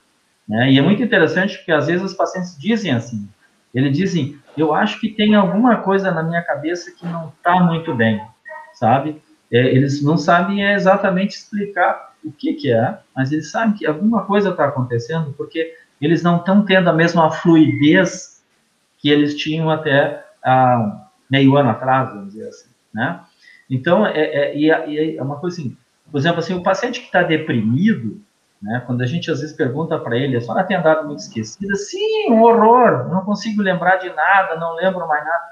Né? 0.47 0.73
E 0.73 0.79
é 0.79 0.83
muito 0.83 1.03
interessante 1.03 1.57
porque 1.57 1.73
às 1.73 1.87
vezes 1.87 2.05
os 2.05 2.15
pacientes 2.15 2.57
dizem 2.59 2.93
assim, 2.93 3.27
eles 3.75 3.97
dizem, 3.97 4.39
eu 4.57 4.75
acho 4.75 5.01
que 5.01 5.09
tem 5.09 5.35
alguma 5.35 5.79
coisa 5.79 6.11
na 6.11 6.23
minha 6.23 6.43
cabeça 6.43 6.91
que 6.91 7.07
não 7.07 7.29
está 7.29 7.61
muito 7.61 7.95
bem, 7.95 8.21
sabe? 8.75 9.23
É, 9.51 9.59
eles 9.75 10.03
não 10.03 10.19
sabem 10.19 10.63
exatamente 10.71 11.37
explicar 11.37 12.13
o 12.23 12.31
que, 12.31 12.53
que 12.55 12.71
é, 12.71 12.99
mas 13.17 13.33
eles 13.33 13.51
sabem 13.51 13.75
que 13.75 13.87
alguma 13.87 14.27
coisa 14.27 14.51
está 14.51 14.67
acontecendo 14.67 15.33
porque 15.37 15.75
eles 16.01 16.23
não 16.23 16.37
estão 16.37 16.65
tendo 16.65 16.91
a 16.91 16.93
mesma 16.93 17.31
fluidez 17.31 18.43
que 18.99 19.09
eles 19.09 19.35
tinham 19.37 19.71
até 19.71 20.25
há 20.45 21.09
meio 21.31 21.57
ano 21.57 21.71
atrás, 21.71 22.11
vamos 22.11 22.35
dizer 22.35 22.49
assim, 22.49 22.69
né? 22.93 23.21
Então, 23.71 24.05
é, 24.05 24.21
é, 24.21 24.69
é, 24.69 25.17
é 25.17 25.23
uma 25.23 25.39
coisa 25.39 25.61
assim, 25.61 25.77
por 26.11 26.19
exemplo, 26.19 26.41
assim, 26.41 26.55
o 26.55 26.63
paciente 26.63 27.01
que 27.01 27.07
está 27.07 27.23
deprimido, 27.23 28.21
né, 28.61 28.83
quando 28.85 29.01
a 29.01 29.07
gente 29.07 29.31
às 29.31 29.41
vezes 29.41 29.57
pergunta 29.57 29.99
para 29.99 30.19
ele, 30.19 30.37
a 30.37 30.41
senhora 30.41 30.65
tem 30.65 30.77
andado 30.77 31.07
muito 31.07 31.21
esquecida? 31.21 31.75
Sim, 31.77 32.31
um 32.31 32.43
horror, 32.43 33.09
não 33.09 33.25
consigo 33.25 33.63
lembrar 33.63 33.97
de 33.97 34.09
nada, 34.11 34.57
não 34.57 34.75
lembro 34.75 35.07
mais 35.07 35.25
nada. 35.25 35.51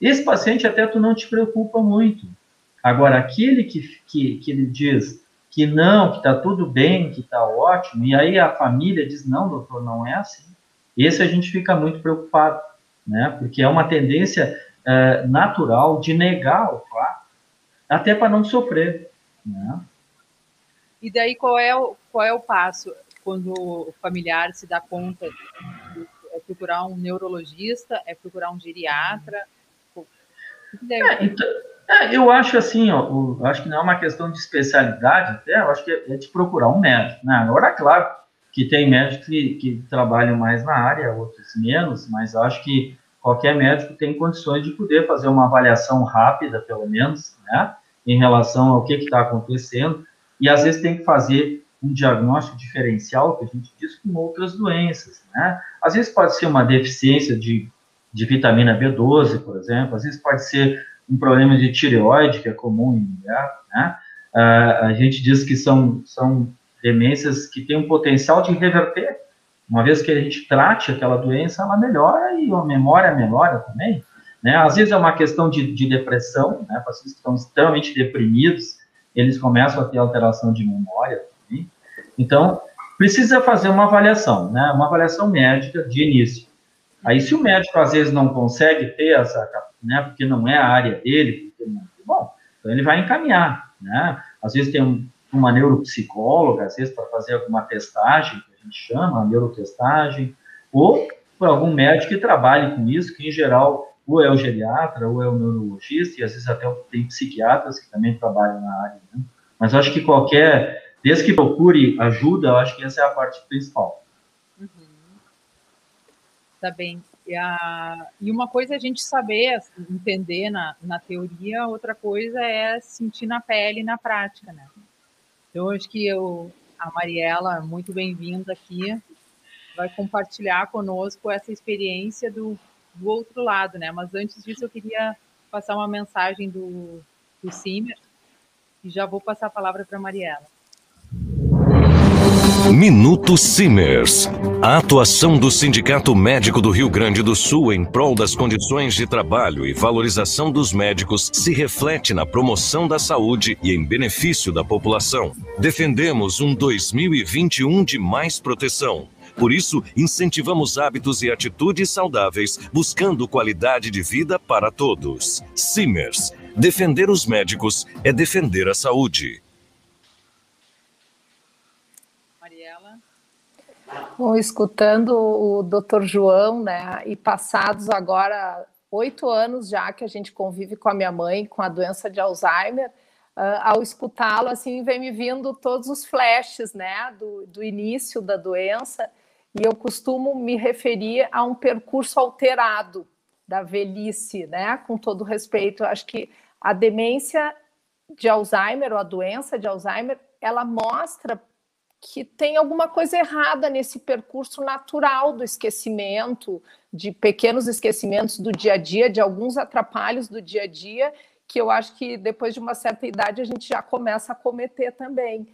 Esse 0.00 0.24
paciente 0.24 0.66
até 0.66 0.86
tu 0.86 0.98
não 0.98 1.14
te 1.14 1.28
preocupa 1.28 1.80
muito. 1.80 2.26
Agora, 2.82 3.18
aquele 3.18 3.64
que, 3.64 3.80
que, 4.06 4.38
que 4.38 4.50
ele 4.50 4.66
diz, 4.66 5.24
que 5.50 5.66
não, 5.66 6.10
que 6.10 6.16
está 6.18 6.34
tudo 6.34 6.66
bem, 6.66 7.10
que 7.10 7.20
está 7.20 7.44
ótimo, 7.44 8.04
e 8.04 8.14
aí 8.14 8.38
a 8.38 8.50
família 8.50 9.06
diz, 9.06 9.28
não, 9.28 9.48
doutor, 9.48 9.82
não 9.82 10.06
é 10.06 10.14
assim. 10.14 10.44
Esse 10.96 11.22
a 11.22 11.26
gente 11.26 11.50
fica 11.50 11.76
muito 11.76 12.00
preocupado, 12.00 12.60
né? 13.06 13.36
Porque 13.38 13.62
é 13.62 13.68
uma 13.68 13.84
tendência 13.84 14.58
é, 14.84 15.26
natural 15.26 16.00
de 16.00 16.14
negar 16.14 16.74
o 16.74 16.80
fato, 16.90 17.21
até 17.92 18.14
para 18.14 18.28
não 18.28 18.44
sofrer, 18.44 19.10
né? 19.44 19.80
E 21.00 21.10
daí 21.10 21.34
qual 21.34 21.58
é 21.58 21.74
o, 21.74 21.96
qual 22.12 22.24
é 22.24 22.32
o 22.32 22.40
passo 22.40 22.94
quando 23.24 23.52
o 23.52 23.94
familiar 24.00 24.54
se 24.54 24.66
dá 24.66 24.80
conta? 24.80 25.26
É 26.32 26.40
procurar 26.40 26.86
um 26.86 26.96
neurologista? 26.96 28.00
É 28.06 28.14
procurar 28.14 28.52
um 28.52 28.60
geriatra? 28.60 29.44
É, 30.90 31.24
então, 31.24 31.46
é, 31.88 32.16
eu 32.16 32.30
acho 32.30 32.56
assim, 32.56 32.90
ó, 32.90 33.08
eu 33.08 33.46
acho 33.46 33.62
que 33.62 33.68
não 33.68 33.78
é 33.78 33.80
uma 33.82 33.98
questão 33.98 34.30
de 34.30 34.38
especialidade 34.38 35.32
até, 35.32 35.60
eu 35.60 35.70
acho 35.70 35.84
que 35.84 35.90
é, 35.90 36.14
é 36.14 36.16
de 36.16 36.28
procurar 36.28 36.68
um 36.68 36.78
médico, 36.78 37.26
né? 37.26 37.34
Agora, 37.34 37.72
claro 37.72 38.06
que 38.52 38.66
tem 38.66 38.88
médicos 38.88 39.26
que, 39.26 39.54
que 39.56 39.84
trabalham 39.90 40.36
mais 40.36 40.64
na 40.64 40.74
área, 40.74 41.12
outros 41.12 41.48
menos, 41.56 42.08
mas 42.08 42.34
acho 42.34 42.62
que 42.62 42.96
qualquer 43.20 43.54
médico 43.54 43.94
tem 43.94 44.16
condições 44.16 44.62
de 44.62 44.70
poder 44.72 45.06
fazer 45.06 45.28
uma 45.28 45.46
avaliação 45.46 46.02
rápida, 46.04 46.60
pelo 46.60 46.86
menos, 46.88 47.36
né? 47.44 47.76
Em 48.06 48.18
relação 48.18 48.68
ao 48.68 48.84
que 48.84 48.94
está 48.94 49.20
acontecendo, 49.20 50.04
e 50.40 50.48
às 50.48 50.64
vezes 50.64 50.82
tem 50.82 50.96
que 50.98 51.04
fazer 51.04 51.64
um 51.82 51.92
diagnóstico 51.92 52.56
diferencial, 52.56 53.38
que 53.38 53.44
a 53.44 53.48
gente 53.48 53.72
diz, 53.78 53.98
com 53.98 54.14
outras 54.14 54.56
doenças, 54.56 55.22
né? 55.34 55.60
Às 55.82 55.94
vezes 55.94 56.12
pode 56.12 56.36
ser 56.36 56.46
uma 56.46 56.64
deficiência 56.64 57.36
de, 57.36 57.68
de 58.12 58.24
vitamina 58.24 58.78
B12, 58.78 59.42
por 59.42 59.56
exemplo, 59.56 59.96
às 59.96 60.04
vezes 60.04 60.20
pode 60.20 60.44
ser 60.48 60.84
um 61.08 61.18
problema 61.18 61.56
de 61.56 61.72
tireoide, 61.72 62.40
que 62.40 62.48
é 62.48 62.52
comum 62.52 62.94
em 62.94 63.00
mulher, 63.00 63.50
né? 63.74 63.96
uh, 64.34 64.86
a 64.86 64.92
gente 64.94 65.22
diz 65.22 65.44
que 65.44 65.56
são, 65.56 66.02
são 66.04 66.48
demências 66.82 67.46
que 67.46 67.62
têm 67.62 67.76
um 67.76 67.88
potencial 67.88 68.42
de 68.42 68.52
reverter. 68.52 69.20
Uma 69.68 69.82
vez 69.82 70.02
que 70.02 70.10
a 70.10 70.20
gente 70.20 70.46
trate 70.48 70.90
aquela 70.90 71.16
doença, 71.16 71.62
ela 71.62 71.76
melhora 71.76 72.34
e 72.40 72.52
a 72.52 72.64
memória 72.64 73.14
melhora 73.14 73.60
também. 73.60 74.04
Né? 74.42 74.56
Às 74.56 74.76
vezes 74.76 74.92
é 74.92 74.96
uma 74.96 75.12
questão 75.12 75.48
de, 75.48 75.72
de 75.72 75.88
depressão, 75.88 76.66
né? 76.68 76.82
pacientes 76.84 77.12
que 77.12 77.18
estão 77.18 77.34
extremamente 77.34 77.94
deprimidos, 77.94 78.78
eles 79.14 79.38
começam 79.38 79.82
a 79.82 79.84
ter 79.84 79.98
alteração 79.98 80.52
de 80.52 80.64
memória 80.64 81.22
também. 81.48 81.70
Então, 82.18 82.60
precisa 82.98 83.40
fazer 83.40 83.68
uma 83.68 83.84
avaliação, 83.84 84.50
né? 84.50 84.72
uma 84.74 84.86
avaliação 84.86 85.30
médica 85.30 85.82
de 85.84 86.02
início. 86.02 86.52
Aí, 87.04 87.20
se 87.20 87.34
o 87.34 87.42
médico 87.42 87.78
às 87.78 87.92
vezes 87.92 88.12
não 88.12 88.28
consegue 88.28 88.86
ter 88.96 89.18
essa, 89.18 89.48
né, 89.82 90.02
porque 90.02 90.24
não 90.24 90.46
é 90.46 90.56
a 90.56 90.68
área 90.68 91.00
dele, 91.00 91.52
não, 91.66 91.82
bom, 92.06 92.32
então 92.60 92.70
ele 92.70 92.82
vai 92.82 93.00
encaminhar, 93.00 93.72
né? 93.80 94.22
Às 94.40 94.52
vezes 94.52 94.70
tem 94.70 94.80
um, 94.80 95.04
uma 95.32 95.50
neuropsicóloga, 95.50 96.64
às 96.64 96.76
vezes 96.76 96.94
para 96.94 97.04
fazer 97.06 97.34
alguma 97.34 97.62
testagem, 97.62 98.40
que 98.40 98.54
a 98.54 98.64
gente 98.64 98.76
chama, 98.76 99.24
neurotestagem, 99.24 100.36
ou 100.72 101.08
algum 101.40 101.74
médico 101.74 102.14
que 102.14 102.20
trabalhe 102.20 102.76
com 102.76 102.88
isso, 102.88 103.16
que 103.16 103.28
em 103.28 103.32
geral 103.32 103.91
ou 104.06 104.22
é 104.22 104.30
o 104.30 104.36
geriatra, 104.36 105.08
ou 105.08 105.22
é 105.22 105.28
o 105.28 105.38
neurologista, 105.38 106.20
e 106.20 106.24
às 106.24 106.32
vezes 106.32 106.48
até 106.48 106.68
tem 106.90 107.06
psiquiatras 107.06 107.78
que 107.78 107.90
também 107.90 108.18
trabalham 108.18 108.60
na 108.60 108.82
área. 108.82 109.00
Né? 109.12 109.22
Mas 109.58 109.74
acho 109.74 109.92
que 109.92 110.00
qualquer, 110.00 110.96
desde 111.02 111.24
que 111.24 111.32
procure 111.32 111.96
ajuda, 112.00 112.56
acho 112.56 112.76
que 112.76 112.84
essa 112.84 113.00
é 113.00 113.04
a 113.04 113.10
parte 113.10 113.40
principal. 113.48 114.04
Uhum. 114.60 114.68
Tá 116.60 116.70
bem. 116.70 117.02
E, 117.26 117.36
a, 117.36 118.06
e 118.20 118.30
uma 118.30 118.48
coisa 118.48 118.74
é 118.74 118.76
a 118.76 118.80
gente 118.80 119.02
saber, 119.02 119.60
entender 119.88 120.50
na, 120.50 120.74
na 120.82 120.98
teoria, 120.98 121.66
outra 121.66 121.94
coisa 121.94 122.40
é 122.40 122.80
sentir 122.80 123.26
na 123.26 123.40
pele, 123.40 123.82
na 123.82 123.96
prática, 123.96 124.52
né? 124.52 124.66
Então, 125.50 125.70
acho 125.70 125.88
que 125.88 126.06
eu, 126.06 126.50
a 126.78 126.90
Mariela, 126.90 127.60
muito 127.60 127.92
bem-vinda 127.92 128.52
aqui, 128.52 129.00
vai 129.76 129.88
compartilhar 129.88 130.66
conosco 130.68 131.30
essa 131.30 131.52
experiência 131.52 132.30
do 132.30 132.58
do 132.94 133.08
outro 133.08 133.42
lado, 133.42 133.78
né? 133.78 133.90
Mas 133.92 134.14
antes 134.14 134.42
disso, 134.42 134.64
eu 134.64 134.68
queria 134.68 135.16
passar 135.50 135.74
uma 135.74 135.88
mensagem 135.88 136.48
do, 136.48 137.00
do 137.42 137.52
Simer 137.52 137.98
e 138.82 138.90
já 138.90 139.06
vou 139.06 139.20
passar 139.20 139.46
a 139.46 139.50
palavra 139.50 139.84
para 139.84 139.98
Mariela. 139.98 140.46
Minuto 142.70 143.36
Simers. 143.36 144.30
A 144.62 144.78
atuação 144.78 145.36
do 145.36 145.50
Sindicato 145.50 146.14
Médico 146.14 146.60
do 146.60 146.70
Rio 146.70 146.88
Grande 146.88 147.22
do 147.22 147.34
Sul 147.34 147.72
em 147.72 147.84
prol 147.84 148.14
das 148.14 148.34
condições 148.34 148.94
de 148.94 149.06
trabalho 149.06 149.66
e 149.66 149.72
valorização 149.72 150.50
dos 150.50 150.72
médicos 150.72 151.28
se 151.32 151.52
reflete 151.52 152.14
na 152.14 152.24
promoção 152.24 152.86
da 152.86 152.98
saúde 152.98 153.58
e 153.62 153.72
em 153.72 153.84
benefício 153.84 154.52
da 154.52 154.64
população. 154.64 155.32
Defendemos 155.58 156.40
um 156.40 156.54
2021 156.54 157.84
de 157.84 157.98
mais 157.98 158.38
proteção 158.38 159.08
por 159.36 159.52
isso, 159.52 159.82
incentivamos 159.96 160.78
hábitos 160.78 161.22
e 161.22 161.30
atitudes 161.30 161.90
saudáveis, 161.90 162.58
buscando 162.72 163.26
qualidade 163.26 163.90
de 163.90 164.02
vida 164.02 164.38
para 164.38 164.70
todos. 164.70 165.42
Simers. 165.54 166.32
Defender 166.56 167.08
os 167.08 167.26
médicos 167.26 167.86
é 168.04 168.12
defender 168.12 168.68
a 168.68 168.74
saúde. 168.74 169.42
Mariela. 172.40 172.98
Bom, 174.18 174.36
escutando 174.36 175.16
o 175.16 175.62
Dr. 175.62 176.02
João, 176.02 176.62
né, 176.62 177.02
e 177.06 177.16
passados 177.16 177.88
agora 177.88 178.66
oito 178.90 179.28
anos 179.30 179.70
já 179.70 179.90
que 179.92 180.04
a 180.04 180.06
gente 180.08 180.30
convive 180.30 180.76
com 180.76 180.90
a 180.90 180.94
minha 180.94 181.10
mãe 181.10 181.46
com 181.46 181.62
a 181.62 181.68
doença 181.68 182.10
de 182.10 182.20
Alzheimer, 182.20 182.90
Uh, 183.34 183.56
ao 183.62 183.82
escutá-lo, 183.82 184.48
assim, 184.48 184.84
vem 184.84 185.00
me 185.00 185.10
vindo 185.10 185.54
todos 185.54 185.88
os 185.88 186.04
flashes, 186.04 186.74
né, 186.74 187.16
do, 187.18 187.46
do 187.46 187.64
início 187.64 188.20
da 188.20 188.36
doença 188.36 189.10
e 189.54 189.64
eu 189.64 189.74
costumo 189.74 190.34
me 190.34 190.56
referir 190.56 191.28
a 191.30 191.44
um 191.44 191.54
percurso 191.54 192.18
alterado 192.18 193.06
da 193.46 193.62
velhice, 193.62 194.46
né? 194.46 194.78
Com 194.78 194.96
todo 194.96 195.24
respeito, 195.24 195.84
acho 195.84 196.06
que 196.06 196.30
a 196.60 196.72
demência 196.72 197.54
de 198.16 198.28
Alzheimer 198.28 198.92
ou 198.92 198.98
a 198.98 199.02
doença 199.02 199.58
de 199.58 199.66
Alzheimer, 199.66 200.18
ela 200.40 200.64
mostra 200.64 201.42
que 202.00 202.24
tem 202.24 202.56
alguma 202.56 202.88
coisa 202.88 203.16
errada 203.16 203.70
nesse 203.70 204.00
percurso 204.00 204.60
natural 204.60 205.34
do 205.34 205.44
esquecimento, 205.44 206.60
de 206.92 207.12
pequenos 207.12 207.68
esquecimentos 207.68 208.40
do 208.40 208.50
dia 208.50 208.74
a 208.74 208.76
dia, 208.76 209.08
de 209.08 209.20
alguns 209.20 209.56
atrapalhos 209.56 210.28
do 210.28 210.42
dia 210.42 210.62
a 210.62 210.66
dia, 210.66 211.12
que 211.46 211.60
eu 211.60 211.70
acho 211.70 211.94
que 211.96 212.16
depois 212.16 212.54
de 212.54 212.60
uma 212.60 212.74
certa 212.74 213.06
idade 213.06 213.40
a 213.40 213.44
gente 213.44 213.68
já 213.68 213.80
começa 213.82 214.32
a 214.32 214.36
cometer 214.36 214.92
também. 214.92 215.46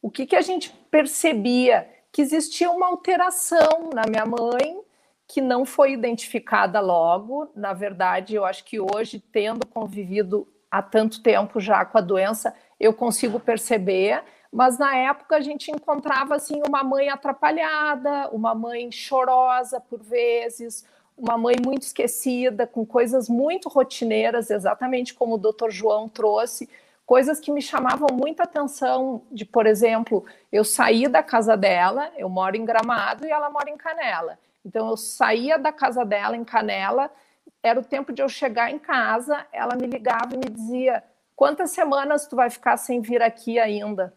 O 0.00 0.10
que, 0.10 0.26
que 0.26 0.34
a 0.34 0.40
gente 0.40 0.70
percebia 0.90 1.88
que 2.12 2.20
existia 2.20 2.70
uma 2.70 2.86
alteração 2.86 3.90
na 3.92 4.02
minha 4.06 4.26
mãe 4.26 4.80
que 5.26 5.40
não 5.40 5.64
foi 5.64 5.92
identificada 5.92 6.78
logo. 6.78 7.50
Na 7.56 7.72
verdade, 7.72 8.34
eu 8.34 8.44
acho 8.44 8.64
que 8.64 8.78
hoje, 8.78 9.18
tendo 9.18 9.66
convivido 9.66 10.46
há 10.70 10.82
tanto 10.82 11.22
tempo 11.22 11.58
já 11.58 11.84
com 11.86 11.96
a 11.96 12.02
doença, 12.02 12.54
eu 12.78 12.92
consigo 12.92 13.40
perceber. 13.40 14.22
Mas 14.52 14.78
na 14.78 14.94
época 14.94 15.36
a 15.36 15.40
gente 15.40 15.70
encontrava 15.70 16.34
assim 16.34 16.60
uma 16.68 16.84
mãe 16.84 17.08
atrapalhada, 17.08 18.28
uma 18.30 18.54
mãe 18.54 18.92
chorosa 18.92 19.80
por 19.80 20.02
vezes, 20.02 20.86
uma 21.16 21.38
mãe 21.38 21.56
muito 21.64 21.82
esquecida, 21.82 22.66
com 22.66 22.84
coisas 22.84 23.30
muito 23.30 23.70
rotineiras, 23.70 24.50
exatamente 24.50 25.14
como 25.14 25.36
o 25.36 25.38
Dr. 25.38 25.70
João 25.70 26.06
trouxe, 26.06 26.68
coisas 27.12 27.38
que 27.38 27.52
me 27.52 27.60
chamavam 27.60 28.08
muita 28.10 28.44
atenção, 28.44 29.26
de, 29.30 29.44
por 29.44 29.66
exemplo, 29.66 30.24
eu 30.50 30.64
saí 30.64 31.06
da 31.06 31.22
casa 31.22 31.54
dela, 31.58 32.10
eu 32.16 32.26
moro 32.26 32.56
em 32.56 32.64
Gramado 32.64 33.26
e 33.26 33.30
ela 33.30 33.50
mora 33.50 33.68
em 33.68 33.76
Canela. 33.76 34.38
Então 34.64 34.88
eu 34.88 34.96
saía 34.96 35.58
da 35.58 35.70
casa 35.70 36.06
dela 36.06 36.34
em 36.34 36.42
Canela, 36.42 37.10
era 37.62 37.78
o 37.78 37.84
tempo 37.84 38.14
de 38.14 38.22
eu 38.22 38.30
chegar 38.30 38.70
em 38.70 38.78
casa, 38.78 39.46
ela 39.52 39.76
me 39.76 39.86
ligava 39.86 40.32
e 40.32 40.38
me 40.38 40.48
dizia: 40.48 41.04
"Quantas 41.36 41.72
semanas 41.72 42.26
tu 42.26 42.34
vai 42.34 42.48
ficar 42.48 42.78
sem 42.78 43.02
vir 43.02 43.20
aqui 43.20 43.58
ainda?" 43.58 44.16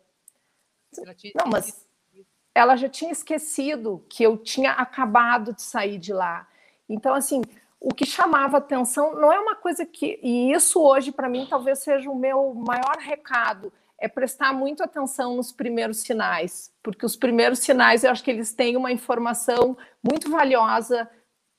Não, 1.36 1.52
mas 1.52 1.86
ela 2.54 2.78
já 2.78 2.88
tinha 2.88 3.12
esquecido 3.12 4.06
que 4.10 4.24
eu 4.24 4.38
tinha 4.38 4.72
acabado 4.72 5.54
de 5.54 5.64
sair 5.64 5.98
de 5.98 6.14
lá. 6.14 6.48
Então 6.88 7.14
assim, 7.14 7.42
o 7.80 7.94
que 7.94 8.06
chamava 8.06 8.58
atenção 8.58 9.16
não 9.16 9.32
é 9.32 9.40
uma 9.40 9.56
coisa 9.56 9.86
que. 9.86 10.20
E 10.24 10.52
isso 10.52 10.82
hoje, 10.82 11.12
para 11.12 11.30
mim, 11.30 11.48
talvez 11.50 11.80
seja 11.80 12.10
o 12.10 12.18
meu 12.18 12.54
maior 12.54 12.98
recado. 13.00 13.72
É 13.98 14.08
prestar 14.08 14.54
muito 14.54 14.84
atenção 14.84 15.36
nos 15.38 15.52
primeiros 15.52 16.02
sinais, 16.02 16.74
porque 16.84 17.06
os 17.06 17.16
primeiros 17.16 17.60
sinais 17.60 18.04
eu 18.04 18.12
acho 18.12 18.24
que 18.24 18.32
eles 18.32 18.54
têm 18.54 18.76
uma 18.76 18.92
informação 18.92 19.78
muito 20.04 20.30
valiosa 20.30 21.10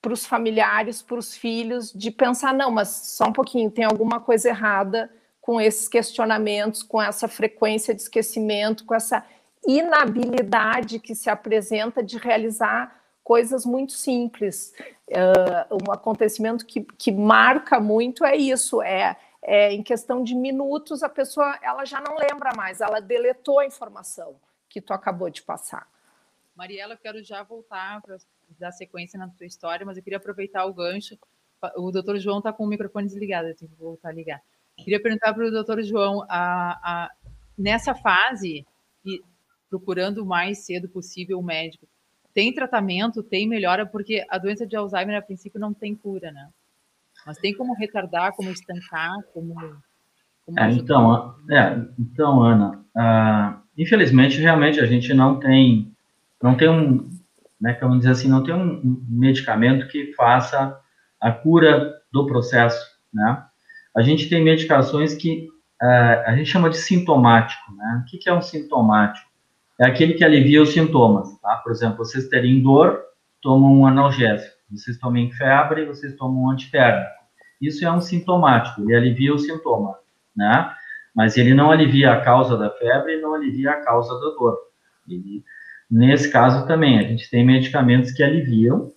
para 0.03 0.13
os 0.13 0.27
familiares, 0.27 1.01
para 1.01 1.19
os 1.19 1.35
filhos, 1.35 1.93
de 1.93 2.11
pensar, 2.11 2.53
não, 2.53 2.71
mas 2.71 2.89
só 2.89 3.25
um 3.25 3.33
pouquinho, 3.33 3.71
tem 3.71 3.85
alguma 3.85 4.21
coisa 4.21 4.51
errada 4.51 5.11
com 5.41 5.61
esses 5.61 5.89
questionamentos, 5.89 6.83
com 6.83 7.01
essa 7.01 7.27
frequência 7.27 7.95
de 7.95 8.03
esquecimento, 8.03 8.85
com 8.85 8.95
essa 8.95 9.25
inabilidade 9.67 10.99
que 10.99 11.15
se 11.15 11.31
apresenta 11.31 12.03
de 12.03 12.19
realizar 12.19 12.95
coisas 13.27 13.67
muito 13.67 13.93
simples. 13.93 14.73
Uh, 15.09 15.85
um 15.85 15.93
acontecimento 15.93 16.65
que, 16.65 16.83
que 16.97 17.11
marca 17.11 17.81
muito 17.81 18.25
é 18.25 18.37
isso, 18.37 18.81
é, 18.81 19.17
é 19.43 19.73
em 19.73 19.83
questão 19.83 20.23
de 20.23 20.33
minutos 20.33 21.03
a 21.03 21.09
pessoa 21.09 21.59
ela 21.61 21.85
já 21.85 22.01
não 22.01 22.17
lembra 22.17 22.53
mais, 22.57 22.81
ela 22.81 23.01
deletou 23.01 23.59
a 23.59 23.67
informação 23.67 24.37
que 24.69 24.81
tu 24.81 24.93
acabou 24.93 25.29
de 25.29 25.43
passar. 25.43 25.89
Mariela, 26.55 26.95
eu 26.95 26.99
quero 26.99 27.21
já 27.25 27.43
voltar 27.43 28.01
para 28.01 28.17
dar 28.61 28.71
sequência 28.71 29.19
na 29.19 29.29
tua 29.29 29.47
história, 29.47 29.85
mas 29.85 29.97
eu 29.97 30.05
queria 30.05 30.19
aproveitar 30.19 30.65
o 30.65 30.73
gancho. 30.73 31.19
O 31.77 31.91
doutor 31.91 32.19
João 32.21 32.39
está 32.39 32.53
com 32.53 32.63
o 32.63 32.69
microfone 32.69 33.09
desligado, 33.09 33.49
eu 33.49 33.57
tenho 33.57 33.73
que 33.73 33.77
voltar 33.77 34.11
a 34.11 34.13
ligar. 34.13 34.41
Queria 34.77 35.03
perguntar 35.03 35.35
para 35.35 35.47
o 35.47 35.51
doutor 35.51 35.83
João, 35.83 36.23
a, 36.29 37.09
a, 37.09 37.11
nessa 37.59 37.93
fase, 37.93 38.65
e 39.05 39.21
procurando 39.69 40.23
o 40.23 40.27
mais 40.27 40.65
cedo 40.65 40.89
possível 40.89 41.41
o 41.41 41.43
médico, 41.43 41.89
tem 42.37 42.53
tratamento, 42.53 43.23
tem 43.23 43.49
melhora, 43.49 43.87
porque 43.87 44.23
a 44.29 44.37
doença 44.37 44.67
de 44.67 44.77
Alzheimer, 44.77 45.17
a 45.17 45.23
princípio, 45.23 45.59
não 45.59 45.73
tem 45.73 45.97
cura, 45.97 46.31
né? 46.31 46.51
Mas 47.27 47.39
tem 47.39 47.57
como 47.57 47.75
retardar, 47.75 48.35
como 48.37 48.51
estancar, 48.51 49.15
como. 49.33 49.55
como 50.45 50.61
é, 50.61 50.71
então, 50.71 51.35
é, 51.51 51.81
então, 51.99 52.43
Ana, 52.43 52.85
uh, 52.95 53.59
infelizmente, 53.75 54.39
realmente, 54.39 54.79
a 54.79 54.85
gente 54.85 55.15
não 55.15 55.41
tem, 55.41 55.91
não 56.43 56.55
tem 56.55 56.69
um, 56.69 57.09
né, 57.59 57.73
vamos 57.81 58.01
dizer 58.01 58.11
assim, 58.11 58.29
não 58.29 58.45
tem 58.45 58.55
um 58.55 59.03
medicamento 59.09 59.89
que 59.89 60.13
faça 60.13 60.79
a 61.19 61.33
cura 61.33 61.95
do 62.13 62.27
processo, 62.27 62.85
né? 63.15 63.45
A 63.97 64.03
gente 64.03 64.29
tem 64.29 64.45
medicações 64.45 65.15
que 65.15 65.49
uh, 65.83 66.23
a 66.27 66.37
gente 66.37 66.51
chama 66.51 66.69
de 66.69 66.77
sintomático, 66.77 67.73
né? 67.73 68.03
O 68.03 68.11
que, 68.11 68.19
que 68.19 68.29
é 68.29 68.35
um 68.35 68.43
sintomático? 68.43 69.27
É 69.79 69.87
aquele 69.87 70.15
que 70.15 70.25
alivia 70.25 70.63
os 70.63 70.73
sintomas, 70.73 71.39
tá? 71.41 71.57
Por 71.57 71.73
exemplo, 71.73 71.99
vocês 71.99 72.29
terem 72.29 72.63
dor, 72.63 73.03
tomam 73.43 73.73
um 73.73 73.87
analgésico. 73.87 74.57
Vocês 74.71 74.99
tomem 74.99 75.31
febre, 75.33 75.85
vocês 75.85 76.17
tomam 76.17 76.45
um 76.45 76.51
antitérmico. 76.51 77.11
Isso 77.61 77.85
é 77.85 77.91
um 77.91 78.01
sintomático, 78.01 78.83
ele 78.83 78.95
alivia 78.95 79.35
o 79.35 79.39
sintoma, 79.39 79.99
né? 80.37 80.75
mas 81.17 81.39
ele 81.39 81.55
não 81.55 81.71
alivia 81.71 82.13
a 82.13 82.21
causa 82.21 82.59
da 82.59 82.71
febre 82.71 83.17
e 83.17 83.21
não 83.23 83.33
alivia 83.33 83.71
a 83.71 83.81
causa 83.81 84.13
da 84.13 84.37
dor. 84.37 84.59
Nesse 85.91 86.31
caso 86.31 86.67
também, 86.67 86.99
a 86.99 87.03
gente 87.05 87.31
tem 87.31 87.43
medicamentos 87.43 88.13
que 88.13 88.23
aliviam, 88.23 88.93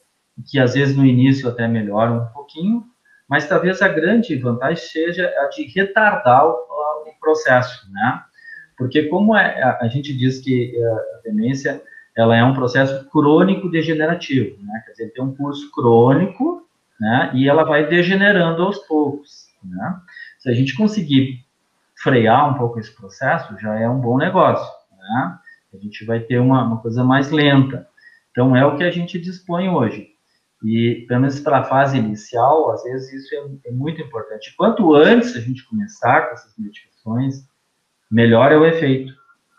que 0.46 0.60
às 0.60 0.74
vezes 0.74 0.98
no 0.98 1.06
início 1.06 1.48
até 1.48 1.66
melhoram 1.66 2.24
um 2.24 2.28
pouquinho, 2.34 2.84
mas 3.30 3.48
talvez 3.48 3.82
a 3.82 3.88
grande 3.88 4.36
vantagem 4.36 4.84
seja 4.84 5.34
a 5.38 5.48
de 5.48 5.64
retardar 5.74 6.46
o, 6.46 6.52
o 6.52 7.20
processo, 7.22 7.90
né? 7.90 8.22
Porque 8.80 9.04
como 9.04 9.36
é, 9.36 9.62
a, 9.62 9.80
a 9.82 9.88
gente 9.90 10.16
diz 10.18 10.40
que 10.40 10.74
a, 10.82 11.18
a 11.18 11.22
demência 11.26 11.84
ela 12.18 12.36
é 12.36 12.44
um 12.44 12.54
processo 12.54 13.08
crônico 13.10 13.70
degenerativo, 13.70 14.58
né? 14.64 14.82
Quer 14.86 14.92
dizer, 14.92 15.14
tem 15.14 15.24
um 15.24 15.36
curso 15.36 15.70
crônico, 15.72 16.68
né? 17.00 17.32
E 17.36 17.48
ela 17.48 17.64
vai 17.64 17.88
degenerando 17.88 18.64
aos 18.64 18.80
poucos, 18.80 19.48
né? 19.64 20.00
Se 20.40 20.50
a 20.50 20.54
gente 20.54 20.76
conseguir 20.76 21.46
frear 22.02 22.50
um 22.50 22.58
pouco 22.58 22.80
esse 22.80 22.96
processo, 22.96 23.60
já 23.60 23.78
é 23.78 23.88
um 23.88 24.00
bom 24.00 24.18
negócio, 24.18 24.68
né? 24.98 25.38
A 25.74 25.78
gente 25.78 26.06
vai 26.06 26.22
ter 26.22 26.40
uma, 26.40 26.64
uma 26.64 26.82
coisa 26.82 27.04
mais 27.04 27.30
lenta. 27.30 27.88
Então, 28.32 28.56
é 28.56 28.66
o 28.66 28.78
que 28.78 28.84
a 28.84 28.92
gente 28.92 29.20
dispõe 29.20 29.70
hoje. 29.70 30.08
E, 30.64 31.06
pelo 31.08 31.22
menos 31.22 31.40
para 31.40 31.60
a 31.60 31.64
fase 31.64 31.98
inicial, 31.98 32.72
às 32.72 32.84
vezes 32.84 33.14
isso 33.14 33.36
é, 33.36 33.70
é, 33.70 33.72
muito 33.72 34.02
importante. 34.02 34.54
Quanto 34.58 34.94
antes 34.94 35.36
a 35.36 35.40
gente 35.40 35.66
começar 35.68 36.28
com 36.28 36.34
essas 36.34 36.54
medicações, 36.58 37.49
melhor 38.10 38.52
é 38.52 38.58
o 38.58 38.66
efeito, 38.66 39.14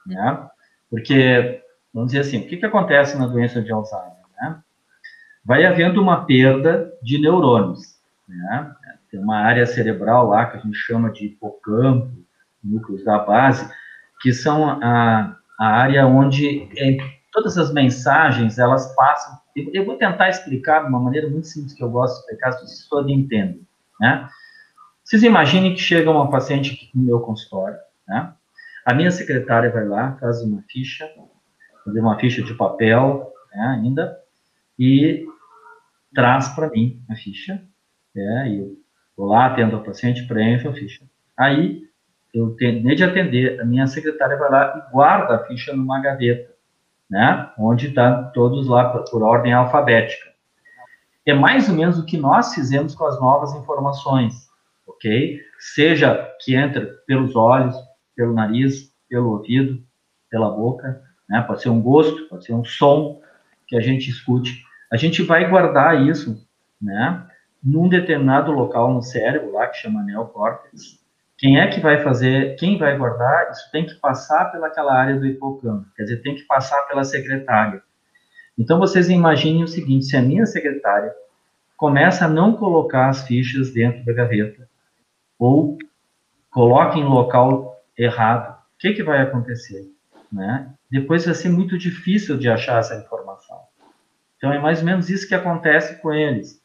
né? 0.07 0.49
Porque, 0.89 1.63
vamos 1.93 2.13
dizer 2.13 2.21
assim, 2.21 2.39
o 2.39 2.49
que, 2.49 2.57
que 2.57 2.67
acontece 2.67 3.17
na 3.19 3.27
doença 3.27 3.63
de 3.63 3.73
Alzheimer, 3.73 4.25
né? 4.41 4.61
Vai 5.45 5.65
havendo 5.65 6.01
uma 6.01 6.25
perda 6.25 6.93
de 7.03 7.19
neurônios, 7.19 7.99
né? 8.29 8.75
Tem 9.11 9.21
uma 9.21 9.39
área 9.39 9.67
cerebral 9.67 10.29
lá 10.29 10.47
que 10.47 10.57
a 10.57 10.61
gente 10.61 10.77
chama 10.77 11.11
de 11.11 11.27
hipocampo, 11.27 12.11
núcleos 12.63 13.05
da 13.05 13.19
base, 13.19 13.69
que 14.21 14.33
são 14.33 14.69
a, 14.83 15.37
a 15.59 15.67
área 15.67 16.07
onde 16.07 16.69
é, 16.77 16.97
todas 17.33 17.59
as 17.59 17.73
mensagens, 17.73 18.59
elas 18.59 18.95
passam 18.95 19.41
eu 19.73 19.85
vou 19.85 19.97
tentar 19.97 20.29
explicar 20.29 20.83
de 20.83 20.89
uma 20.89 21.01
maneira 21.01 21.29
muito 21.29 21.47
simples 21.47 21.73
que 21.73 21.83
eu 21.83 21.91
gosto 21.91 22.15
de 22.15 22.21
explicar, 22.21 22.53
se 22.53 22.61
vocês 22.61 22.89
todos 22.89 23.11
entendem, 23.11 23.67
né? 24.01 24.29
Vocês 25.03 25.23
imaginem 25.23 25.75
que 25.75 25.81
chega 25.81 26.11
uma 26.11 26.31
paciente 26.31 26.73
aqui 26.73 26.91
no 26.95 27.03
meu 27.03 27.21
consultório, 27.21 27.77
né? 28.07 28.33
A 28.85 28.95
minha 28.95 29.11
secretária 29.11 29.71
vai 29.71 29.87
lá, 29.87 30.16
faz 30.21 30.43
uma 30.43 30.62
ficha, 30.69 31.09
fazer 31.85 32.01
uma 32.01 32.19
ficha 32.19 32.43
de 32.43 32.55
papel, 32.55 33.33
né, 33.53 33.79
ainda, 33.81 34.19
e 34.79 35.27
traz 36.14 36.49
para 36.49 36.71
mim 36.71 37.03
a 37.09 37.14
ficha, 37.14 37.62
né, 38.14 38.57
eu 38.59 38.77
vou 39.16 39.27
lá, 39.27 39.47
atendo 39.47 39.77
a 39.77 39.81
paciente, 39.81 40.27
preencho 40.27 40.69
a 40.69 40.73
ficha. 40.73 41.05
Aí, 41.37 41.83
eu 42.33 42.55
terminei 42.57 42.95
de 42.95 43.05
atender, 43.05 43.61
a 43.61 43.64
minha 43.64 43.87
secretária 43.87 44.37
vai 44.37 44.51
lá 44.51 44.77
e 44.88 44.93
guarda 44.93 45.37
a 45.37 45.45
ficha 45.47 45.75
numa 45.75 46.01
gaveta 46.01 46.51
né? 47.11 47.51
Onde 47.59 47.88
está 47.88 48.23
todos 48.33 48.69
lá 48.69 48.90
por, 48.90 49.05
por 49.11 49.23
ordem 49.23 49.53
alfabética. 49.53 50.31
É 51.27 51.35
mais 51.35 51.69
ou 51.69 51.75
menos 51.75 51.99
o 51.99 52.07
que 52.07 52.16
nós 52.16 52.55
fizemos 52.55 52.95
com 52.95 53.05
as 53.05 53.21
novas 53.21 53.53
informações, 53.55 54.49
ok? 54.87 55.40
Seja 55.59 56.14
que 56.40 56.55
entra 56.55 56.87
pelos 57.07 57.35
olhos, 57.35 57.77
pelo 58.21 58.35
nariz, 58.35 58.93
pelo 59.09 59.31
ouvido, 59.31 59.83
pela 60.29 60.51
boca, 60.51 61.03
né? 61.27 61.41
Pode 61.41 61.63
ser 61.63 61.71
um 61.71 61.81
gosto, 61.81 62.29
pode 62.29 62.45
ser 62.45 62.53
um 62.53 62.63
som 62.63 63.19
que 63.67 63.75
a 63.75 63.81
gente 63.81 64.11
escute. 64.11 64.63
A 64.93 64.97
gente 64.99 65.23
vai 65.23 65.49
guardar 65.49 66.07
isso, 66.07 66.47
né? 66.79 67.27
Num 67.65 67.89
determinado 67.89 68.53
local 68.53 68.93
no 68.93 69.01
cérebro 69.01 69.53
lá 69.53 69.69
que 69.69 69.79
chama 69.79 70.03
neocórtex, 70.03 71.01
quem 71.39 71.59
é 71.59 71.69
que 71.69 71.81
vai 71.81 72.03
fazer, 72.03 72.57
quem 72.57 72.77
vai 72.77 72.95
guardar, 72.99 73.51
isso 73.51 73.71
tem 73.73 73.87
que 73.87 73.95
passar 73.95 74.53
pelaquela 74.53 74.93
área 74.93 75.19
do 75.19 75.25
hipocampo, 75.25 75.89
quer 75.97 76.03
dizer, 76.03 76.21
tem 76.21 76.35
que 76.35 76.43
passar 76.43 76.77
pela 76.89 77.05
secretária. 77.05 77.83
Então, 78.59 78.79
vocês 78.79 79.09
imaginem 79.09 79.63
o 79.63 79.69
seguinte, 79.69 80.05
se 80.05 80.17
a 80.19 80.21
minha 80.21 80.45
secretária 80.45 81.11
começa 81.75 82.27
a 82.27 82.29
não 82.29 82.53
colocar 82.53 83.09
as 83.09 83.27
fichas 83.27 83.73
dentro 83.73 84.05
da 84.05 84.13
gaveta, 84.13 84.69
ou 85.39 85.79
coloca 86.51 86.99
em 86.99 87.05
local 87.05 87.70
errado, 88.05 88.53
o 88.53 88.79
que, 88.79 88.93
que 88.93 89.03
vai 89.03 89.21
acontecer? 89.21 89.91
Né? 90.33 90.73
Depois 90.91 91.25
vai 91.25 91.35
ser 91.35 91.51
muito 91.51 91.77
difícil 91.77 92.39
de 92.39 92.49
achar 92.49 92.79
essa 92.79 92.97
informação. 92.97 93.59
Então, 94.37 94.53
é 94.53 94.59
mais 94.59 94.79
ou 94.79 94.87
menos 94.87 95.11
isso 95.11 95.29
que 95.29 95.35
acontece 95.35 96.01
com 96.01 96.13
eles. 96.13 96.63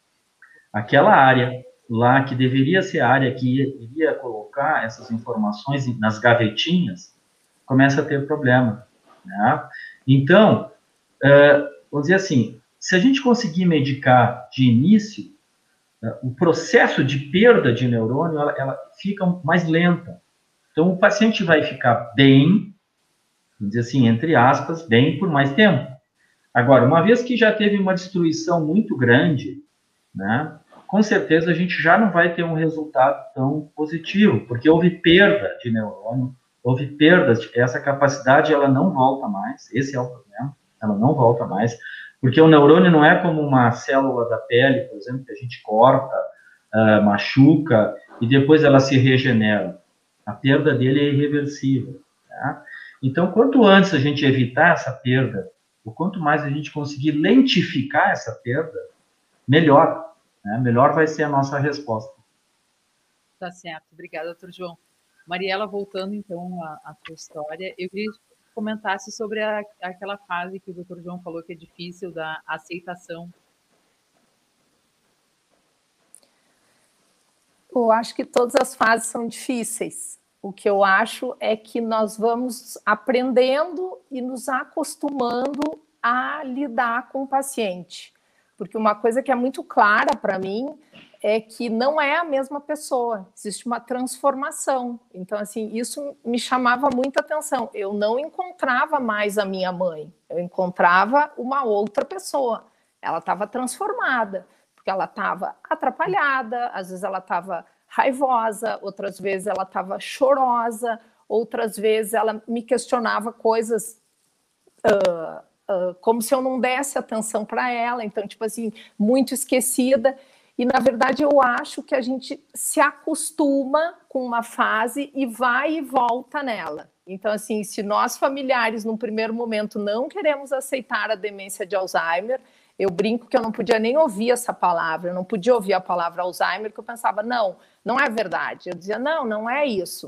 Aquela 0.72 1.14
área 1.14 1.64
lá 1.90 2.24
que 2.24 2.36
deveria 2.36 2.82
ser 2.82 3.02
a 3.02 3.10
área 3.10 3.34
que 3.34 3.62
iria 3.82 4.14
colocar 4.14 4.86
essas 4.86 5.12
informações 5.12 5.86
nas 6.00 6.18
gavetinhas, 6.20 7.14
começa 7.66 8.02
a 8.02 8.06
ter 8.06 8.26
problema. 8.26 8.88
Né? 9.26 9.70
Então, 10.08 10.72
uh, 11.24 11.68
vamos 11.92 12.08
dizer 12.08 12.16
assim, 12.16 12.60
se 12.80 12.96
a 12.96 13.00
gente 13.00 13.22
conseguir 13.22 13.66
medicar 13.66 14.48
de 14.52 14.70
início, 14.70 15.26
uh, 16.02 16.28
o 16.28 16.34
processo 16.34 17.04
de 17.04 17.20
perda 17.20 17.74
de 17.74 17.88
neurônio, 17.88 18.40
ela, 18.40 18.56
ela, 18.58 18.80
fica 19.00 19.26
mais 19.44 19.68
lenta. 19.68 20.22
Então, 20.76 20.92
o 20.92 20.98
paciente 20.98 21.42
vai 21.42 21.64
ficar 21.64 22.12
bem, 22.18 22.76
vamos 23.58 23.74
dizer 23.74 23.80
assim, 23.80 24.10
entre 24.10 24.36
aspas, 24.36 24.86
bem 24.86 25.18
por 25.18 25.30
mais 25.30 25.54
tempo. 25.54 25.90
Agora, 26.54 26.84
uma 26.84 27.02
vez 27.02 27.24
que 27.24 27.38
já 27.38 27.50
teve 27.50 27.78
uma 27.78 27.94
destruição 27.94 28.68
muito 28.68 28.98
grande, 28.98 29.64
né, 30.14 30.60
com 30.86 31.02
certeza 31.02 31.50
a 31.50 31.54
gente 31.54 31.82
já 31.82 31.98
não 31.98 32.12
vai 32.12 32.36
ter 32.36 32.44
um 32.44 32.56
resultado 32.56 33.24
tão 33.34 33.72
positivo, 33.74 34.42
porque 34.48 34.70
houve 34.70 34.90
perda 34.90 35.58
de 35.64 35.72
neurônio, 35.72 36.36
houve 36.62 36.88
perdas, 36.88 37.50
essa 37.56 37.80
capacidade 37.80 38.54
ela 38.54 38.68
não 38.68 38.92
volta 38.92 39.30
mais, 39.30 39.74
esse 39.74 39.96
é 39.96 40.00
o 40.02 40.10
problema, 40.10 40.58
ela 40.84 40.98
não 40.98 41.14
volta 41.14 41.46
mais, 41.46 41.74
porque 42.20 42.42
o 42.42 42.50
neurônio 42.50 42.92
não 42.92 43.06
é 43.06 43.16
como 43.22 43.40
uma 43.40 43.72
célula 43.72 44.28
da 44.28 44.40
pele, 44.40 44.82
por 44.90 44.98
exemplo, 44.98 45.24
que 45.24 45.32
a 45.32 45.36
gente 45.36 45.62
corta, 45.64 46.16
uh, 46.74 47.02
machuca 47.02 47.96
e 48.20 48.28
depois 48.28 48.62
ela 48.62 48.82
se 48.82 48.98
regenera. 48.98 49.85
A 50.26 50.34
perda 50.34 50.74
dele 50.74 51.00
é 51.00 51.14
irreversível. 51.14 52.02
Tá? 52.28 52.66
Então, 53.02 53.32
quanto 53.32 53.64
antes 53.64 53.94
a 53.94 54.00
gente 54.00 54.26
evitar 54.26 54.74
essa 54.74 54.92
perda, 54.92 55.52
o 55.84 55.92
quanto 55.92 56.20
mais 56.20 56.44
a 56.44 56.50
gente 56.50 56.72
conseguir 56.72 57.12
lentificar 57.12 58.10
essa 58.10 58.32
perda, 58.44 58.78
melhor 59.48 60.06
né, 60.46 60.60
melhor 60.60 60.94
vai 60.94 61.08
ser 61.08 61.24
a 61.24 61.30
nossa 61.30 61.58
resposta. 61.58 62.14
Tá 63.40 63.52
certo, 63.52 63.86
obrigada, 63.92 64.28
doutor 64.28 64.52
João. 64.52 64.78
Mariela, 65.28 65.66
voltando 65.66 66.14
então 66.14 66.64
à, 66.64 66.96
tua 67.04 67.16
história, 67.16 67.74
eu 67.80 67.90
queria 67.90 68.12
que 68.12 68.20
comentasse 68.54 69.12
sobre 69.12 69.42
a, 69.42 69.62
aquela 69.82 70.18
fase 70.20 70.60
que 70.60 70.70
o 70.70 70.74
doutor 70.74 71.02
João 71.02 71.20
falou 71.22 71.42
que 71.42 71.54
é 71.54 71.56
difícil 71.56 72.12
da 72.12 72.42
aceitação. 72.46 73.28
Eu 77.76 77.92
acho 77.92 78.16
que 78.16 78.24
todas 78.24 78.56
as 78.56 78.74
fases 78.74 79.08
são 79.08 79.28
difíceis. 79.28 80.18
O 80.42 80.54
que 80.54 80.70
eu 80.70 80.84
acho 80.84 81.36
é 81.40 81.58
que 81.58 81.82
nós 81.82 82.18
vamos 82.18 82.78
aprendendo 82.86 84.00
e 84.10 84.22
nos 84.22 84.48
acostumando 84.48 85.62
a 86.02 86.44
lidar 86.44 87.10
com 87.10 87.24
o 87.24 87.28
paciente. 87.28 88.14
Porque 88.58 88.78
uma 88.78 88.96
coisa 88.96 89.22
que 89.22 89.32
é 89.32 89.36
muito 89.36 89.64
clara 89.64 90.16
para 90.16 90.40
mim 90.40 90.78
é 91.22 91.42
que 91.42 91.68
não 91.68 92.00
é 92.00 92.18
a 92.18 92.24
mesma 92.24 92.62
pessoa, 92.62 93.28
existe 93.36 93.66
uma 93.66 93.80
transformação. 93.80 95.00
Então, 95.12 95.40
assim, 95.40 95.76
isso 95.76 96.16
me 96.24 96.38
chamava 96.38 96.90
muita 96.94 97.22
atenção. 97.22 97.70
Eu 97.74 97.92
não 97.92 98.20
encontrava 98.20 99.00
mais 99.00 99.40
a 99.40 99.46
minha 99.46 99.72
mãe, 99.72 100.14
eu 100.30 100.40
encontrava 100.40 101.32
uma 101.36 101.64
outra 101.64 102.06
pessoa. 102.06 102.68
Ela 103.02 103.18
estava 103.18 103.48
transformada, 103.48 104.48
porque 104.86 104.92
ela 104.92 105.06
estava 105.06 105.56
atrapalhada, 105.64 106.68
às 106.68 106.90
vezes 106.90 107.04
ela 107.04 107.18
estava 107.18 107.66
raivosa, 107.88 108.78
outras 108.84 109.20
vezes 109.20 109.48
ela 109.48 109.64
estava 109.64 110.00
chorosa, 110.00 111.00
outras 111.28 111.76
vezes 111.76 112.14
ela 112.14 112.44
me 112.48 112.62
questionava 112.62 113.34
coisas. 113.34 114.00
Uh, 114.86 115.40
uh, 115.74 115.96
como 115.96 116.22
se 116.22 116.36
eu 116.36 116.40
não 116.40 116.60
desse 116.60 117.00
atenção 117.00 117.44
para 117.44 117.72
ela, 117.72 118.06
então, 118.06 118.28
tipo 118.28 118.46
assim, 118.46 118.72
muito 118.98 119.34
esquecida. 119.34 120.16
E, 120.56 120.64
na 120.64 120.80
verdade, 120.80 121.24
eu 121.24 121.42
acho 121.42 121.82
que 121.82 121.96
a 121.96 122.02
gente 122.02 122.40
se 122.54 122.80
acostuma 122.80 123.96
com 124.08 124.24
uma 124.24 124.44
fase 124.44 125.12
e 125.16 125.26
vai 125.26 125.78
e 125.78 125.82
volta 125.82 126.44
nela. 126.44 126.92
Então, 127.08 127.32
assim, 127.32 127.64
se 127.64 127.82
nós 127.82 128.18
familiares, 128.18 128.86
num 128.86 128.98
primeiro 128.98 129.34
momento, 129.34 129.80
não 129.80 130.08
queremos 130.08 130.54
aceitar 130.54 131.10
a 131.10 131.16
demência 131.16 131.66
de 131.66 131.76
Alzheimer, 131.76 132.40
eu 132.78 132.90
brinco 132.90 133.28
que 133.28 133.38
eu 133.38 133.42
não 133.42 133.52
podia 133.52 133.80
nem 133.80 133.98
ouvir 133.98 134.32
essa 134.32 134.54
palavra, 134.54 135.10
eu 135.10 135.14
não 135.14 135.24
podia 135.24 135.56
ouvir 135.56 135.74
a 135.74 135.80
palavra 135.80 136.24
Alzheimer, 136.24 136.70
porque 136.70 136.80
eu 136.80 136.84
pensava, 136.84 137.24
não, 137.24 137.58
não 137.84 138.00
é 138.00 138.10
verdade. 138.10 138.70
Eu 138.70 138.76
dizia, 138.76 139.00
não, 139.00 139.26
não 139.26 139.50
é 139.50 139.66
isso. 139.66 140.08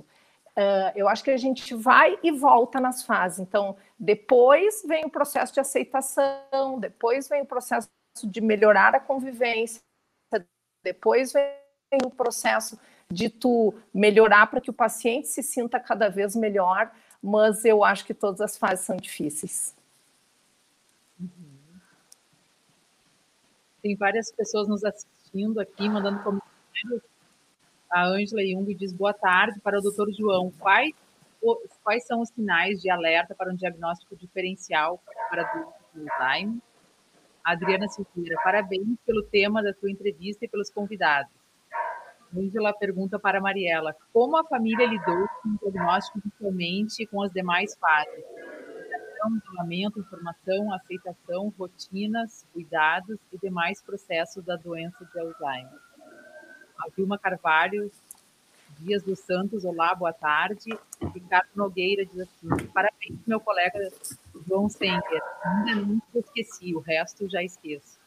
Uh, 0.57 0.91
eu 0.95 1.07
acho 1.07 1.23
que 1.23 1.31
a 1.31 1.37
gente 1.37 1.73
vai 1.75 2.17
e 2.21 2.31
volta 2.31 2.79
nas 2.79 3.03
fases. 3.03 3.39
Então, 3.39 3.77
depois 3.97 4.83
vem 4.85 5.05
o 5.05 5.09
processo 5.09 5.53
de 5.53 5.59
aceitação, 5.59 6.79
depois 6.79 7.29
vem 7.29 7.41
o 7.41 7.45
processo 7.45 7.89
de 8.23 8.41
melhorar 8.41 8.95
a 8.95 8.99
convivência, 8.99 9.81
depois 10.83 11.31
vem 11.31 11.45
o 12.03 12.09
processo 12.09 12.77
de 13.09 13.29
tu 13.29 13.73
melhorar 13.93 14.47
para 14.47 14.59
que 14.59 14.69
o 14.69 14.73
paciente 14.73 15.27
se 15.27 15.41
sinta 15.41 15.79
cada 15.79 16.09
vez 16.09 16.35
melhor, 16.35 16.91
mas 17.21 17.63
eu 17.63 17.83
acho 17.83 18.05
que 18.05 18.13
todas 18.13 18.41
as 18.41 18.57
fases 18.57 18.85
são 18.85 18.97
difíceis. 18.97 19.75
Uhum. 21.19 21.46
Tem 23.87 23.95
várias 23.95 24.29
pessoas 24.29 24.67
nos 24.67 24.83
assistindo 24.83 25.61
aqui, 25.61 25.87
mandando 25.87 26.21
comentários. 26.21 27.01
A 27.89 28.05
Ângela 28.05 28.41
Jung 28.45 28.75
diz 28.75 28.91
boa 28.91 29.13
tarde 29.13 29.61
para 29.61 29.79
o 29.79 29.81
doutor 29.81 30.11
João. 30.11 30.51
Quais, 30.59 30.93
quais 31.81 32.05
são 32.05 32.19
os 32.19 32.27
sinais 32.27 32.81
de 32.81 32.89
alerta 32.89 33.33
para 33.33 33.49
um 33.49 33.55
diagnóstico 33.55 34.13
diferencial 34.17 35.01
para 35.29 35.43
doença 35.53 35.71
de 35.95 36.11
Alzheimer? 36.11 36.57
Adriana 37.41 37.87
Silveira, 37.87 38.35
parabéns 38.43 38.99
pelo 39.05 39.23
tema 39.23 39.63
da 39.63 39.73
sua 39.73 39.89
entrevista 39.89 40.43
e 40.43 40.49
pelos 40.49 40.69
convidados. 40.69 41.31
Ângela 42.35 42.73
pergunta 42.73 43.17
para 43.17 43.39
Mariela, 43.39 43.95
como 44.11 44.35
a 44.35 44.43
família 44.43 44.85
lidou 44.85 45.29
com 45.41 45.47
o 45.51 45.71
diagnóstico 45.71 46.19
inicialmente 46.25 47.05
com 47.05 47.21
as 47.21 47.31
demais 47.31 47.73
fases? 47.77 48.25
Isolamento, 49.25 49.99
informação, 49.99 50.73
aceitação, 50.73 51.53
rotinas, 51.57 52.45
cuidados 52.53 53.17
e 53.31 53.37
demais 53.37 53.81
processos 53.81 54.43
da 54.43 54.55
doença 54.55 55.05
de 55.05 55.19
Alzheimer. 55.19 55.79
A 56.79 56.89
Vilma 56.95 57.17
Carvalho 57.17 57.91
Dias 58.79 59.01
dos 59.01 59.19
Santos, 59.19 59.65
olá, 59.65 59.95
boa 59.95 60.13
tarde. 60.13 60.69
Ricardo 61.13 61.49
Nogueira 61.55 62.05
diz 62.05 62.19
assim: 62.19 62.67
parabéns, 62.67 63.17
meu 63.25 63.39
colega 63.39 63.79
João 64.47 64.69
Senker. 64.69 65.21
Ainda 65.43 65.75
não 65.75 66.01
esqueci, 66.13 66.75
o 66.75 66.79
resto 66.79 67.27
já 67.27 67.41
esqueço. 67.41 67.97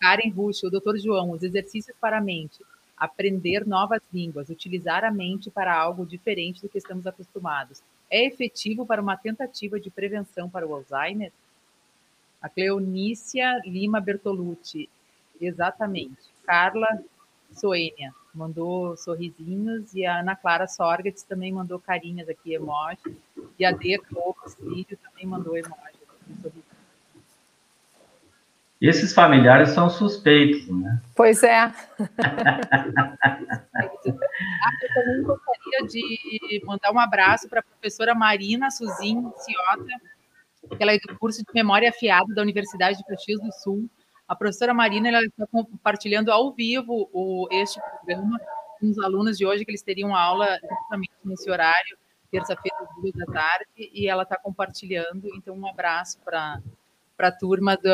Karen 0.00 0.30
Rusch, 0.30 0.62
o 0.64 0.70
doutor 0.70 0.96
João, 0.98 1.32
os 1.32 1.42
exercícios 1.42 1.96
para 2.00 2.18
a 2.18 2.20
mente. 2.20 2.64
Aprender 2.96 3.66
novas 3.66 4.00
línguas, 4.12 4.48
utilizar 4.48 5.04
a 5.04 5.10
mente 5.10 5.50
para 5.50 5.76
algo 5.76 6.06
diferente 6.06 6.62
do 6.62 6.68
que 6.68 6.78
estamos 6.78 7.06
acostumados. 7.06 7.82
É 8.10 8.24
efetivo 8.24 8.86
para 8.86 9.02
uma 9.02 9.16
tentativa 9.16 9.80
de 9.80 9.90
prevenção 9.90 10.48
para 10.48 10.66
o 10.66 10.74
Alzheimer? 10.74 11.32
A 12.40 12.48
Cleonícia 12.48 13.60
Lima 13.64 14.00
Bertolucci, 14.00 14.88
exatamente. 15.40 16.22
Carla 16.44 17.02
Soênia 17.52 18.12
mandou 18.34 18.96
sorrisinhos 18.96 19.94
e 19.94 20.04
a 20.04 20.20
Ana 20.20 20.36
Clara 20.36 20.66
Sorgatz 20.66 21.22
também 21.22 21.52
mandou 21.52 21.78
carinhas 21.78 22.28
aqui, 22.28 22.54
emoji. 22.54 23.16
E 23.58 23.64
a 23.64 23.70
Lopes 23.70 24.56
Lídio 24.60 24.98
também 24.98 25.26
mandou 25.26 25.56
emoji. 25.56 25.94
Esses 28.86 29.14
familiares 29.14 29.70
são 29.70 29.88
suspeitos, 29.88 30.68
né? 30.68 31.00
Pois 31.16 31.42
é. 31.42 31.72
eu 31.98 32.08
também 34.94 35.22
gostaria 35.22 35.86
de 35.88 36.62
mandar 36.64 36.92
um 36.92 36.98
abraço 36.98 37.48
para 37.48 37.60
a 37.60 37.62
professora 37.62 38.14
Marina 38.14 38.70
Suzin 38.70 39.30
Ciota, 39.36 40.76
que 40.76 40.82
ela 40.82 40.92
é 40.92 40.98
do 40.98 41.18
curso 41.18 41.38
de 41.38 41.46
Memória 41.54 41.88
Afiada 41.88 42.34
da 42.34 42.42
Universidade 42.42 42.98
de 42.98 43.04
Caxias 43.04 43.40
do 43.40 43.52
Sul, 43.52 43.88
a 44.26 44.34
professora 44.34 44.72
Marina 44.72 45.08
ela 45.08 45.22
está 45.22 45.46
compartilhando 45.46 46.32
ao 46.32 46.50
vivo 46.52 47.10
o, 47.12 47.46
este 47.50 47.78
programa 47.80 48.40
com 48.80 48.88
os 48.88 48.98
alunos 48.98 49.36
de 49.36 49.44
hoje, 49.44 49.64
que 49.64 49.70
eles 49.70 49.82
teriam 49.82 50.16
aula 50.16 50.58
justamente 50.62 51.12
nesse 51.24 51.50
horário, 51.50 51.96
terça-feira, 52.30 52.76
às 52.80 53.02
duas 53.02 53.12
da 53.14 53.26
tarde, 53.26 53.66
e 53.76 54.08
ela 54.08 54.22
está 54.22 54.36
compartilhando. 54.36 55.28
Então, 55.36 55.54
um 55.54 55.68
abraço 55.68 56.18
para 56.24 56.60
a 57.18 57.30
turma 57.30 57.76
do 57.76 57.90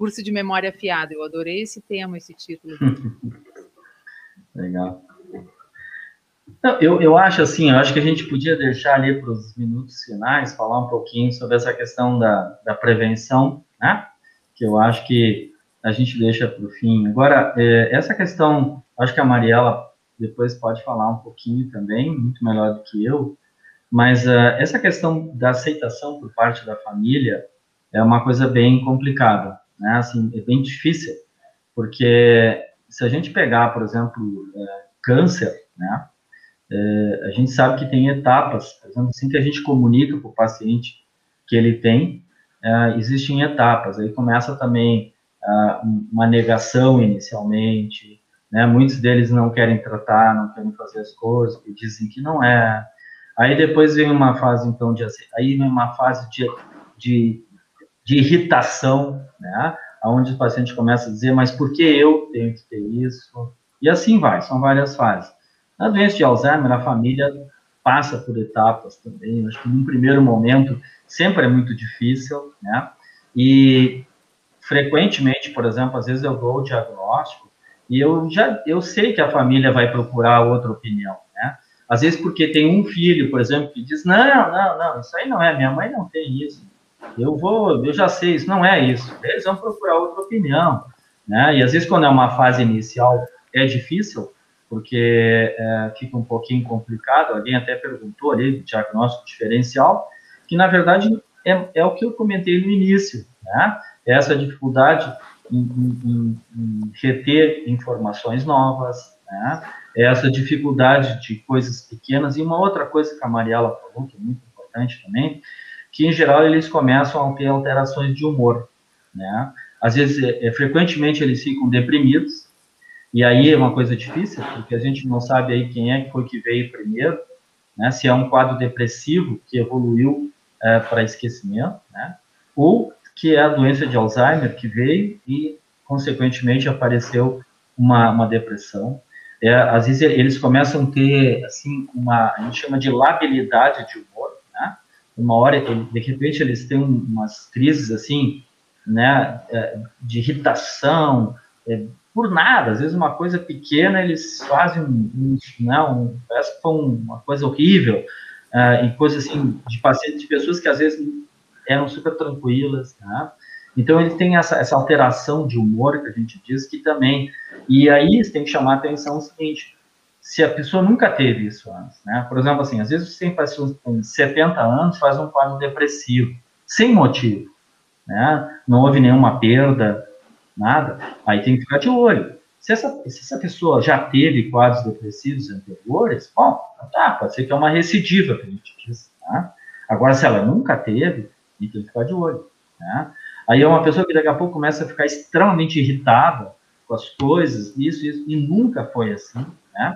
curso 0.00 0.24
de 0.24 0.32
Memória 0.32 0.70
Afiada. 0.70 1.12
Eu 1.12 1.22
adorei 1.22 1.60
esse 1.60 1.82
tema, 1.82 2.16
esse 2.16 2.32
título. 2.32 2.74
Legal. 4.56 5.04
Eu, 6.80 7.02
eu 7.02 7.18
acho 7.18 7.42
assim, 7.42 7.70
eu 7.70 7.76
acho 7.76 7.92
que 7.92 7.98
a 7.98 8.02
gente 8.02 8.24
podia 8.24 8.56
deixar 8.56 8.94
ali 8.94 9.20
para 9.20 9.30
os 9.30 9.54
minutos 9.54 10.02
finais, 10.04 10.56
falar 10.56 10.86
um 10.86 10.88
pouquinho 10.88 11.30
sobre 11.32 11.56
essa 11.56 11.74
questão 11.74 12.18
da, 12.18 12.58
da 12.64 12.74
prevenção, 12.74 13.62
né? 13.78 14.06
Que 14.54 14.64
eu 14.64 14.78
acho 14.78 15.06
que 15.06 15.52
a 15.82 15.92
gente 15.92 16.18
deixa 16.18 16.48
para 16.48 16.64
o 16.64 16.70
fim. 16.70 17.06
Agora, 17.06 17.52
é, 17.58 17.94
essa 17.94 18.14
questão, 18.14 18.82
acho 18.98 19.12
que 19.12 19.20
a 19.20 19.24
Mariela 19.24 19.86
depois 20.18 20.54
pode 20.54 20.82
falar 20.82 21.10
um 21.10 21.18
pouquinho 21.18 21.70
também, 21.70 22.10
muito 22.10 22.42
melhor 22.42 22.72
do 22.72 22.82
que 22.84 23.04
eu, 23.04 23.36
mas 23.90 24.26
uh, 24.26 24.56
essa 24.58 24.78
questão 24.78 25.36
da 25.36 25.50
aceitação 25.50 26.20
por 26.20 26.32
parte 26.32 26.64
da 26.64 26.76
família 26.76 27.44
é 27.92 28.02
uma 28.02 28.22
coisa 28.24 28.48
bem 28.48 28.82
complicada, 28.84 29.59
né? 29.80 29.92
Assim, 29.96 30.30
é 30.34 30.40
bem 30.40 30.62
difícil, 30.62 31.14
porque 31.74 32.62
se 32.88 33.04
a 33.04 33.08
gente 33.08 33.30
pegar, 33.30 33.70
por 33.70 33.82
exemplo, 33.82 34.52
é, 34.54 34.66
câncer, 35.02 35.54
né? 35.76 36.06
É, 36.72 37.22
a 37.26 37.30
gente 37.30 37.50
sabe 37.50 37.80
que 37.80 37.90
tem 37.90 38.08
etapas, 38.08 38.74
por 38.74 38.90
exemplo, 38.90 39.08
assim 39.08 39.28
que 39.28 39.36
a 39.36 39.40
gente 39.40 39.62
comunica 39.62 40.16
para 40.16 40.28
o 40.28 40.34
paciente 40.34 41.04
que 41.46 41.56
ele 41.56 41.78
tem, 41.78 42.24
é, 42.62 42.96
existem 42.96 43.42
etapas. 43.42 43.98
Aí 43.98 44.12
começa 44.12 44.54
também 44.56 45.12
uma 46.12 46.26
negação 46.26 47.02
inicialmente, 47.02 48.20
né? 48.50 48.66
Muitos 48.66 49.00
deles 49.00 49.30
não 49.30 49.50
querem 49.50 49.80
tratar, 49.80 50.34
não 50.34 50.52
querem 50.52 50.72
fazer 50.72 51.00
as 51.00 51.12
coisas, 51.14 51.56
porque 51.56 51.72
dizem 51.72 52.08
que 52.08 52.20
não 52.20 52.42
é. 52.42 52.84
Aí 53.38 53.56
depois 53.56 53.94
vem 53.94 54.10
uma 54.10 54.34
fase 54.34 54.68
então 54.68 54.92
de 54.92 55.04
aí 55.34 55.56
vem 55.56 55.66
uma 55.66 55.94
fase 55.94 56.28
de, 56.30 56.46
de, 56.98 57.44
de 58.10 58.18
irritação, 58.18 59.24
né? 59.38 59.76
Onde 60.04 60.32
o 60.32 60.36
paciente 60.36 60.74
começa 60.74 61.08
a 61.08 61.12
dizer, 61.12 61.32
mas 61.32 61.52
por 61.52 61.72
que 61.72 61.82
eu 61.84 62.28
tenho 62.32 62.52
que 62.52 62.62
ter 62.64 62.80
isso? 62.80 63.54
E 63.80 63.88
assim 63.88 64.18
vai, 64.18 64.42
são 64.42 64.60
várias 64.60 64.96
fases. 64.96 65.30
Na 65.78 65.88
doença 65.88 66.16
de 66.16 66.24
Alzheimer, 66.24 66.72
a 66.72 66.80
família 66.80 67.32
passa 67.84 68.18
por 68.18 68.36
etapas 68.36 68.96
também. 68.96 69.46
Acho 69.46 69.62
que 69.62 69.68
num 69.68 69.84
primeiro 69.84 70.20
momento 70.20 70.80
sempre 71.06 71.44
é 71.44 71.48
muito 71.48 71.72
difícil, 71.72 72.52
né? 72.60 72.90
E 73.36 74.04
frequentemente, 74.60 75.50
por 75.50 75.64
exemplo, 75.64 75.96
às 75.96 76.06
vezes 76.06 76.24
eu 76.24 76.36
dou 76.36 76.56
o 76.56 76.64
diagnóstico 76.64 77.48
e 77.88 78.00
eu 78.00 78.28
já 78.28 78.60
eu 78.66 78.82
sei 78.82 79.12
que 79.12 79.20
a 79.20 79.30
família 79.30 79.72
vai 79.72 79.88
procurar 79.88 80.40
outra 80.40 80.72
opinião, 80.72 81.16
né? 81.34 81.56
Às 81.88 82.00
vezes 82.00 82.20
porque 82.20 82.48
tem 82.48 82.68
um 82.68 82.84
filho, 82.84 83.30
por 83.30 83.40
exemplo, 83.40 83.72
que 83.72 83.84
diz: 83.84 84.04
"Não, 84.04 84.50
não, 84.50 84.78
não, 84.78 85.00
isso 85.00 85.16
aí 85.16 85.28
não 85.28 85.40
é, 85.40 85.56
minha 85.56 85.70
mãe 85.70 85.92
não 85.92 86.08
tem 86.08 86.42
isso. 86.42 86.69
Eu 87.18 87.36
vou, 87.36 87.84
eu 87.84 87.92
já 87.92 88.08
sei, 88.08 88.34
isso 88.34 88.48
não 88.48 88.64
é 88.64 88.80
isso". 88.80 89.14
Eles 89.22 89.44
vão 89.44 89.56
procurar 89.56 89.98
outra 89.98 90.22
opinião, 90.22 90.84
né? 91.26 91.56
E 91.56 91.62
às 91.62 91.72
vezes 91.72 91.88
quando 91.88 92.06
é 92.06 92.08
uma 92.08 92.36
fase 92.36 92.62
inicial 92.62 93.24
é 93.54 93.66
difícil, 93.66 94.32
porque 94.68 95.54
é, 95.58 95.92
fica 95.98 96.16
um 96.16 96.24
pouquinho 96.24 96.64
complicado. 96.64 97.34
Alguém 97.34 97.56
até 97.56 97.74
perguntou 97.74 98.32
ali, 98.32 98.60
diagnóstico 98.60 99.26
diferencial, 99.26 100.08
que 100.46 100.56
na 100.56 100.68
verdade 100.68 101.20
é, 101.44 101.68
é 101.74 101.84
o 101.84 101.94
que 101.94 102.04
eu 102.04 102.12
comentei 102.12 102.60
no 102.60 102.70
início, 102.70 103.26
né? 103.44 103.78
essa 104.06 104.36
dificuldade 104.36 105.12
em, 105.50 105.58
em, 105.58 106.40
em 106.56 106.92
reter 107.02 107.68
informações 107.68 108.44
novas, 108.44 109.18
né? 109.30 109.62
essa 109.96 110.30
dificuldade 110.30 111.20
de 111.26 111.36
coisas 111.36 111.82
pequenas, 111.82 112.36
e 112.36 112.42
uma 112.42 112.58
outra 112.58 112.86
coisa 112.86 113.16
que 113.18 113.24
a 113.24 113.28
Mariela 113.28 113.76
falou, 113.76 114.06
que 114.06 114.16
é 114.16 114.20
muito 114.20 114.40
importante 114.52 115.02
também, 115.04 115.42
que 115.92 116.06
em 116.06 116.12
geral 116.12 116.44
eles 116.46 116.68
começam 116.68 117.32
a 117.32 117.36
ter 117.36 117.46
alterações 117.46 118.14
de 118.14 118.24
humor, 118.24 118.68
né? 119.14 119.52
Às 119.80 119.94
vezes, 119.94 120.22
é, 120.22 120.46
é, 120.46 120.52
frequentemente 120.52 121.22
eles 121.22 121.42
ficam 121.42 121.68
deprimidos, 121.68 122.48
e 123.12 123.24
aí 123.24 123.50
é 123.50 123.56
uma 123.56 123.72
coisa 123.72 123.96
difícil, 123.96 124.44
porque 124.54 124.74
a 124.74 124.78
gente 124.78 125.08
não 125.08 125.20
sabe 125.20 125.52
aí 125.52 125.68
quem 125.68 125.92
é 125.92 126.02
que 126.02 126.10
foi 126.10 126.24
que 126.24 126.38
veio 126.38 126.70
primeiro, 126.70 127.18
né? 127.76 127.90
Se 127.90 128.06
é 128.06 128.14
um 128.14 128.28
quadro 128.28 128.58
depressivo 128.58 129.40
que 129.46 129.58
evoluiu 129.58 130.30
é, 130.62 130.78
para 130.78 131.02
esquecimento, 131.02 131.80
né? 131.92 132.16
Ou 132.54 132.92
que 133.16 133.34
é 133.34 133.42
a 133.42 133.48
doença 133.48 133.86
de 133.86 133.96
Alzheimer 133.96 134.54
que 134.56 134.68
veio 134.68 135.20
e, 135.26 135.58
consequentemente, 135.84 136.68
apareceu 136.68 137.40
uma, 137.76 138.10
uma 138.10 138.26
depressão. 138.26 139.00
É, 139.42 139.54
às 139.54 139.86
vezes 139.86 140.02
eles 140.02 140.38
começam 140.38 140.84
a 140.84 140.90
ter, 140.90 141.44
assim, 141.44 141.88
uma, 141.94 142.34
a 142.36 142.42
gente 142.42 142.60
chama 142.60 142.78
de 142.78 142.90
labilidade 142.90 143.86
de 143.90 143.98
humor? 143.98 144.09
Uma 145.20 145.34
hora, 145.34 145.60
de 145.60 146.00
repente, 146.00 146.42
eles 146.42 146.66
têm 146.66 146.82
umas 146.82 147.48
crises, 147.50 147.90
assim, 147.90 148.42
né, 148.86 149.40
é, 149.50 149.78
de 150.00 150.18
irritação, 150.18 151.34
é, 151.68 151.84
por 152.12 152.30
nada, 152.30 152.72
às 152.72 152.80
vezes 152.80 152.94
uma 152.94 153.14
coisa 153.14 153.38
pequena, 153.38 154.02
eles 154.02 154.40
fazem 154.48 154.82
um, 154.82 155.38
né, 155.60 155.80
um 155.82 156.18
parece 156.28 156.56
que 156.56 156.62
foi 156.62 156.74
uma 156.74 157.20
coisa 157.20 157.46
horrível, 157.46 158.04
uh, 158.54 158.84
e 158.84 158.96
coisas 158.96 159.26
assim, 159.26 159.60
de 159.68 159.78
pacientes, 159.78 160.22
de 160.22 160.26
pessoas 160.26 160.60
que 160.60 160.68
às 160.68 160.78
vezes 160.78 161.06
eram 161.68 161.88
super 161.88 162.16
tranquilas, 162.16 162.96
né? 163.00 163.30
Então 163.76 164.00
ele 164.00 164.10
tem 164.16 164.36
essa, 164.36 164.56
essa 164.56 164.74
alteração 164.74 165.46
de 165.46 165.56
humor 165.56 166.02
que 166.02 166.08
a 166.08 166.12
gente 166.12 166.42
diz 166.44 166.66
que 166.66 166.78
também, 166.78 167.30
e 167.68 167.88
aí 167.88 168.20
tem 168.32 168.42
que 168.42 168.50
chamar 168.50 168.74
a 168.74 168.76
atenção 168.76 169.18
o 169.18 169.20
seguinte, 169.20 169.76
se 170.30 170.44
a 170.44 170.48
pessoa 170.48 170.80
nunca 170.80 171.10
teve 171.10 171.44
isso 171.44 171.68
antes, 171.72 172.00
né? 172.06 172.24
Por 172.28 172.38
exemplo, 172.38 172.60
assim, 172.60 172.80
às 172.80 172.88
vezes 172.88 173.12
você 173.12 173.24
tem 173.24 173.34
pessoas 173.34 173.76
com 173.82 174.00
70 174.00 174.60
anos 174.60 174.96
faz 174.96 175.18
um 175.18 175.28
quadro 175.28 175.58
depressivo, 175.58 176.32
sem 176.64 176.94
motivo, 176.94 177.50
né? 178.06 178.60
Não 178.66 178.78
houve 178.82 179.00
nenhuma 179.00 179.40
perda, 179.40 180.08
nada, 180.56 181.00
aí 181.26 181.42
tem 181.42 181.56
que 181.56 181.62
ficar 181.62 181.78
de 181.78 181.88
olho, 181.88 182.38
Se 182.60 182.72
essa, 182.72 183.02
se 183.08 183.22
essa 183.22 183.38
pessoa 183.40 183.82
já 183.82 183.98
teve 184.04 184.48
quadros 184.50 184.84
depressivos 184.84 185.50
anteriores, 185.50 186.32
bom, 186.32 186.60
tá, 186.92 187.16
pode 187.18 187.34
ser 187.34 187.44
que 187.44 187.50
é 187.50 187.56
uma 187.56 187.70
recidiva, 187.70 188.36
que 188.36 188.46
a 188.46 188.50
gente 188.50 188.76
diz. 188.86 189.12
Tá? 189.20 189.52
Agora, 189.88 190.14
se 190.14 190.24
ela 190.24 190.46
nunca 190.46 190.76
teve, 190.76 191.28
tem 191.58 191.68
que 191.70 191.82
ficar 191.82 192.04
de 192.04 192.14
olho. 192.14 192.46
Né? 192.78 193.10
Aí 193.48 193.62
é 193.62 193.66
uma 193.66 193.82
pessoa 193.82 194.06
que 194.06 194.14
daqui 194.14 194.28
a 194.28 194.34
pouco 194.34 194.52
começa 194.52 194.84
a 194.84 194.86
ficar 194.86 195.06
extremamente 195.06 195.80
irritada 195.80 196.52
com 196.86 196.94
as 196.94 197.08
coisas, 197.08 197.76
isso, 197.76 198.06
isso, 198.06 198.24
e 198.28 198.36
nunca 198.36 198.84
foi 198.84 199.12
assim, 199.12 199.44
né? 199.74 199.92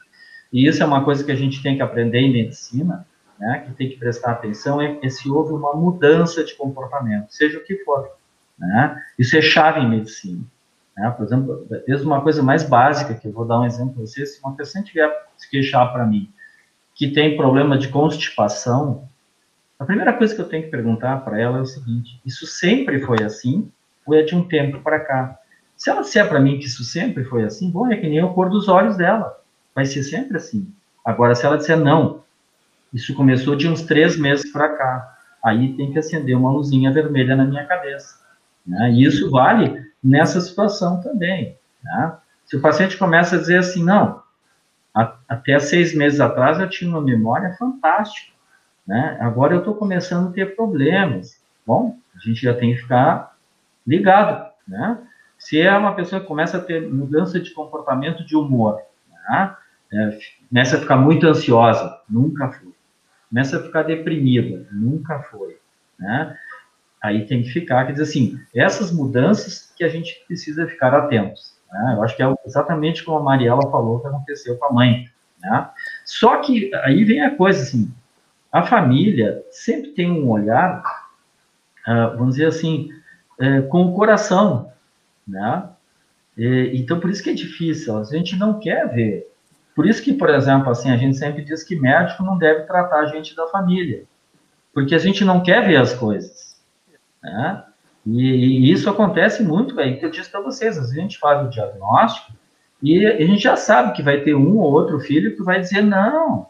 E 0.55 0.69
isso 0.69 0.81
é 0.81 0.87
uma 0.87 1.05
coisa 1.05 1.25
que 1.25 1.33
a 1.33 1.35
gente 1.35 1.61
tem 1.61 1.75
que 1.75 1.83
aprender 1.83 2.21
em 2.21 2.33
medicina, 2.33 3.05
né? 3.41 3.65
Que 3.67 3.75
tem 3.75 3.89
que 3.89 3.97
prestar 3.97 4.31
atenção 4.31 4.81
é, 4.81 5.01
é 5.03 5.09
se 5.09 5.29
houve 5.29 5.53
uma 5.53 5.75
mudança 5.75 6.45
de 6.45 6.55
comportamento, 6.55 7.27
seja 7.31 7.59
o 7.59 7.65
que 7.65 7.79
for, 7.79 8.09
né? 8.57 9.03
Isso 9.19 9.37
é 9.37 9.43
chave 9.43 9.81
em 9.81 9.91
medicina. 9.91 10.45
Né? 10.97 11.11
Por 11.11 11.27
exemplo, 11.27 11.67
desde 11.85 12.07
uma 12.07 12.21
coisa 12.21 12.41
mais 12.41 12.63
básica, 12.63 13.15
que 13.15 13.27
eu 13.27 13.33
vou 13.33 13.45
dar 13.45 13.59
um 13.59 13.67
exemplo 13.67 13.95
para 13.95 14.07
vocês, 14.07 14.37
se 14.37 14.41
uma 14.45 14.55
pessoa 14.55 14.85
tiver 14.85 15.13
se 15.37 15.51
queixar 15.51 15.93
para 15.93 16.07
mim, 16.07 16.31
que 16.95 17.11
tem 17.11 17.37
problema 17.37 17.77
de 17.77 17.89
constipação, 17.89 19.09
a 19.77 19.85
primeira 19.85 20.13
coisa 20.13 20.37
que 20.37 20.41
eu 20.41 20.49
tenho 20.49 20.63
que 20.63 20.71
perguntar 20.71 21.25
para 21.25 21.41
ela 21.41 21.59
é 21.59 21.63
o 21.63 21.67
seguinte: 21.67 22.21
isso 22.25 22.47
sempre 22.47 23.01
foi 23.01 23.25
assim 23.25 23.69
ou 24.07 24.15
é 24.15 24.23
de 24.23 24.37
um 24.37 24.47
tempo 24.47 24.79
para 24.83 25.01
cá? 25.01 25.37
Se 25.77 25.91
ela 25.91 26.03
disser 26.03 26.29
para 26.29 26.39
mim 26.39 26.61
que 26.61 26.67
isso 26.67 26.85
sempre 26.85 27.25
foi 27.25 27.43
assim, 27.43 27.73
bom, 27.73 27.91
é 27.91 27.97
que 27.97 28.09
nem 28.09 28.23
o 28.23 28.33
cor 28.33 28.49
dos 28.49 28.69
olhos 28.69 28.97
dela. 28.97 29.43
Vai 29.75 29.85
ser 29.85 30.03
sempre 30.03 30.37
assim. 30.37 30.73
Agora, 31.05 31.35
se 31.35 31.45
ela 31.45 31.57
disser 31.57 31.77
não, 31.77 32.23
isso 32.93 33.15
começou 33.15 33.57
de 33.57 33.69
uns 33.69 33.83
três 33.83 34.17
meses 34.17 34.51
para 34.53 34.69
cá, 34.77 35.19
aí 35.43 35.75
tem 35.77 35.93
que 35.93 35.99
acender 35.99 36.37
uma 36.37 36.53
luzinha 36.53 36.93
vermelha 36.93 37.37
na 37.37 37.45
minha 37.45 37.65
cabeça. 37.67 38.21
Né? 38.67 38.93
E 38.93 39.05
isso 39.05 39.31
vale 39.31 39.85
nessa 40.03 40.41
situação 40.41 41.01
também. 41.03 41.59
Né? 41.83 42.17
Se 42.47 42.57
o 42.57 42.61
paciente 42.61 42.97
começa 42.97 43.37
a 43.37 43.39
dizer 43.39 43.59
assim, 43.59 43.83
não, 43.83 44.23
a, 44.95 45.17
até 45.29 45.59
seis 45.59 45.95
meses 45.95 46.21
atrás 46.21 46.61
eu 46.61 46.69
tinha 46.69 46.91
uma 46.91 47.03
memória 47.03 47.55
fantástica 47.59 48.35
né? 48.87 49.17
Agora 49.21 49.55
eu 49.55 49.61
estou 49.61 49.75
começando 49.75 50.29
a 50.29 50.33
ter 50.33 50.55
problemas. 50.55 51.43
Bom, 51.67 51.97
a 52.15 52.19
gente 52.19 52.43
já 52.43 52.55
tem 52.55 52.75
que 52.75 52.83
ficar 52.83 53.37
ligado, 53.87 54.51
né? 54.69 54.99
Se 55.39 55.61
é 55.61 55.77
uma 55.77 55.95
pessoa 55.95 56.21
que 56.21 56.27
começa 56.27 56.59
a 56.59 56.61
ter 56.61 56.91
mudança 56.91 57.41
de 57.41 57.51
comportamento 57.51 58.25
de 58.25 58.37
humor, 58.37 58.81
né? 59.29 59.57
É, 59.93 60.19
começa 60.49 60.77
a 60.77 60.81
ficar 60.81 60.97
muito 60.97 61.27
ansiosa, 61.27 61.99
nunca 62.09 62.51
foi. 62.51 62.73
Começa 63.29 63.59
a 63.59 63.63
ficar 63.63 63.83
deprimida, 63.83 64.67
nunca 64.73 65.21
foi, 65.21 65.59
né? 65.99 66.37
Aí 67.03 67.27
tem 67.27 67.43
que 67.43 67.51
ficar, 67.51 67.85
quer 67.85 67.93
dizer 67.93 68.05
assim, 68.05 68.41
essas 68.55 68.91
mudanças 68.91 69.73
que 69.77 69.85
a 69.85 69.89
gente 69.89 70.25
precisa 70.27 70.67
ficar 70.67 70.95
atentos. 70.95 71.55
Né? 71.71 71.95
Eu 71.97 72.03
acho 72.03 72.17
que 72.17 72.23
é 72.23 72.35
exatamente 72.47 73.05
como 73.05 73.19
a 73.19 73.23
Mariela 73.23 73.71
falou 73.71 74.01
que 74.01 74.07
aconteceu 74.07 74.57
com 74.57 74.67
a 74.67 74.73
mãe. 74.73 75.11
Né? 75.39 75.69
Só 76.05 76.39
que 76.41 76.75
aí 76.77 77.05
vem 77.05 77.21
a 77.21 77.37
coisa 77.37 77.63
assim, 77.63 77.93
a 78.51 78.63
família 78.63 79.45
sempre 79.51 79.91
tem 79.91 80.11
um 80.11 80.31
olhar, 80.31 80.81
uh, 81.87 82.17
vamos 82.17 82.37
dizer 82.37 82.47
assim, 82.47 82.89
uh, 83.41 83.69
com 83.69 83.83
o 83.83 83.95
coração, 83.95 84.73
né? 85.27 85.69
Então, 86.37 86.99
por 86.99 87.11
isso 87.11 87.23
que 87.23 87.31
é 87.31 87.35
difícil, 87.35 87.97
a 87.97 88.03
gente 88.03 88.35
não 88.37 88.59
quer 88.59 88.93
ver. 88.93 89.33
Por 89.75 89.87
isso 89.87 90.03
que, 90.03 90.13
por 90.13 90.31
exemplo, 90.31 90.71
assim, 90.71 90.91
a 90.91 90.97
gente 90.97 91.17
sempre 91.17 91.45
diz 91.45 91.65
que 91.65 91.75
médico 91.75 92.23
não 92.23 92.39
deve 92.39 92.63
tratar 92.63 93.01
a 93.01 93.07
gente 93.07 93.35
da 93.35 93.47
família, 93.49 94.05
porque 94.73 94.95
a 94.95 94.99
gente 94.99 95.25
não 95.25 95.43
quer 95.43 95.67
ver 95.67 95.77
as 95.77 95.93
coisas, 95.95 96.61
né? 97.23 97.65
E, 98.07 98.21
e 98.23 98.71
isso 98.71 98.89
acontece 98.89 99.43
muito, 99.43 99.79
aí 99.81 99.97
que 99.97 100.05
eu 100.05 100.11
disse 100.11 100.31
para 100.31 100.41
vocês, 100.41 100.77
às 100.77 100.85
vezes 100.85 100.99
a 100.99 101.01
gente 101.01 101.19
faz 101.19 101.45
o 101.45 101.51
diagnóstico 101.51 102.33
e 102.83 103.07
a 103.07 103.27
gente 103.27 103.43
já 103.43 103.57
sabe 103.57 103.95
que 103.95 104.03
vai 104.03 104.21
ter 104.21 104.35
um 104.35 104.59
ou 104.59 104.71
outro 104.71 105.01
filho 105.01 105.35
que 105.35 105.43
vai 105.43 105.59
dizer, 105.59 105.83
não, 105.83 106.47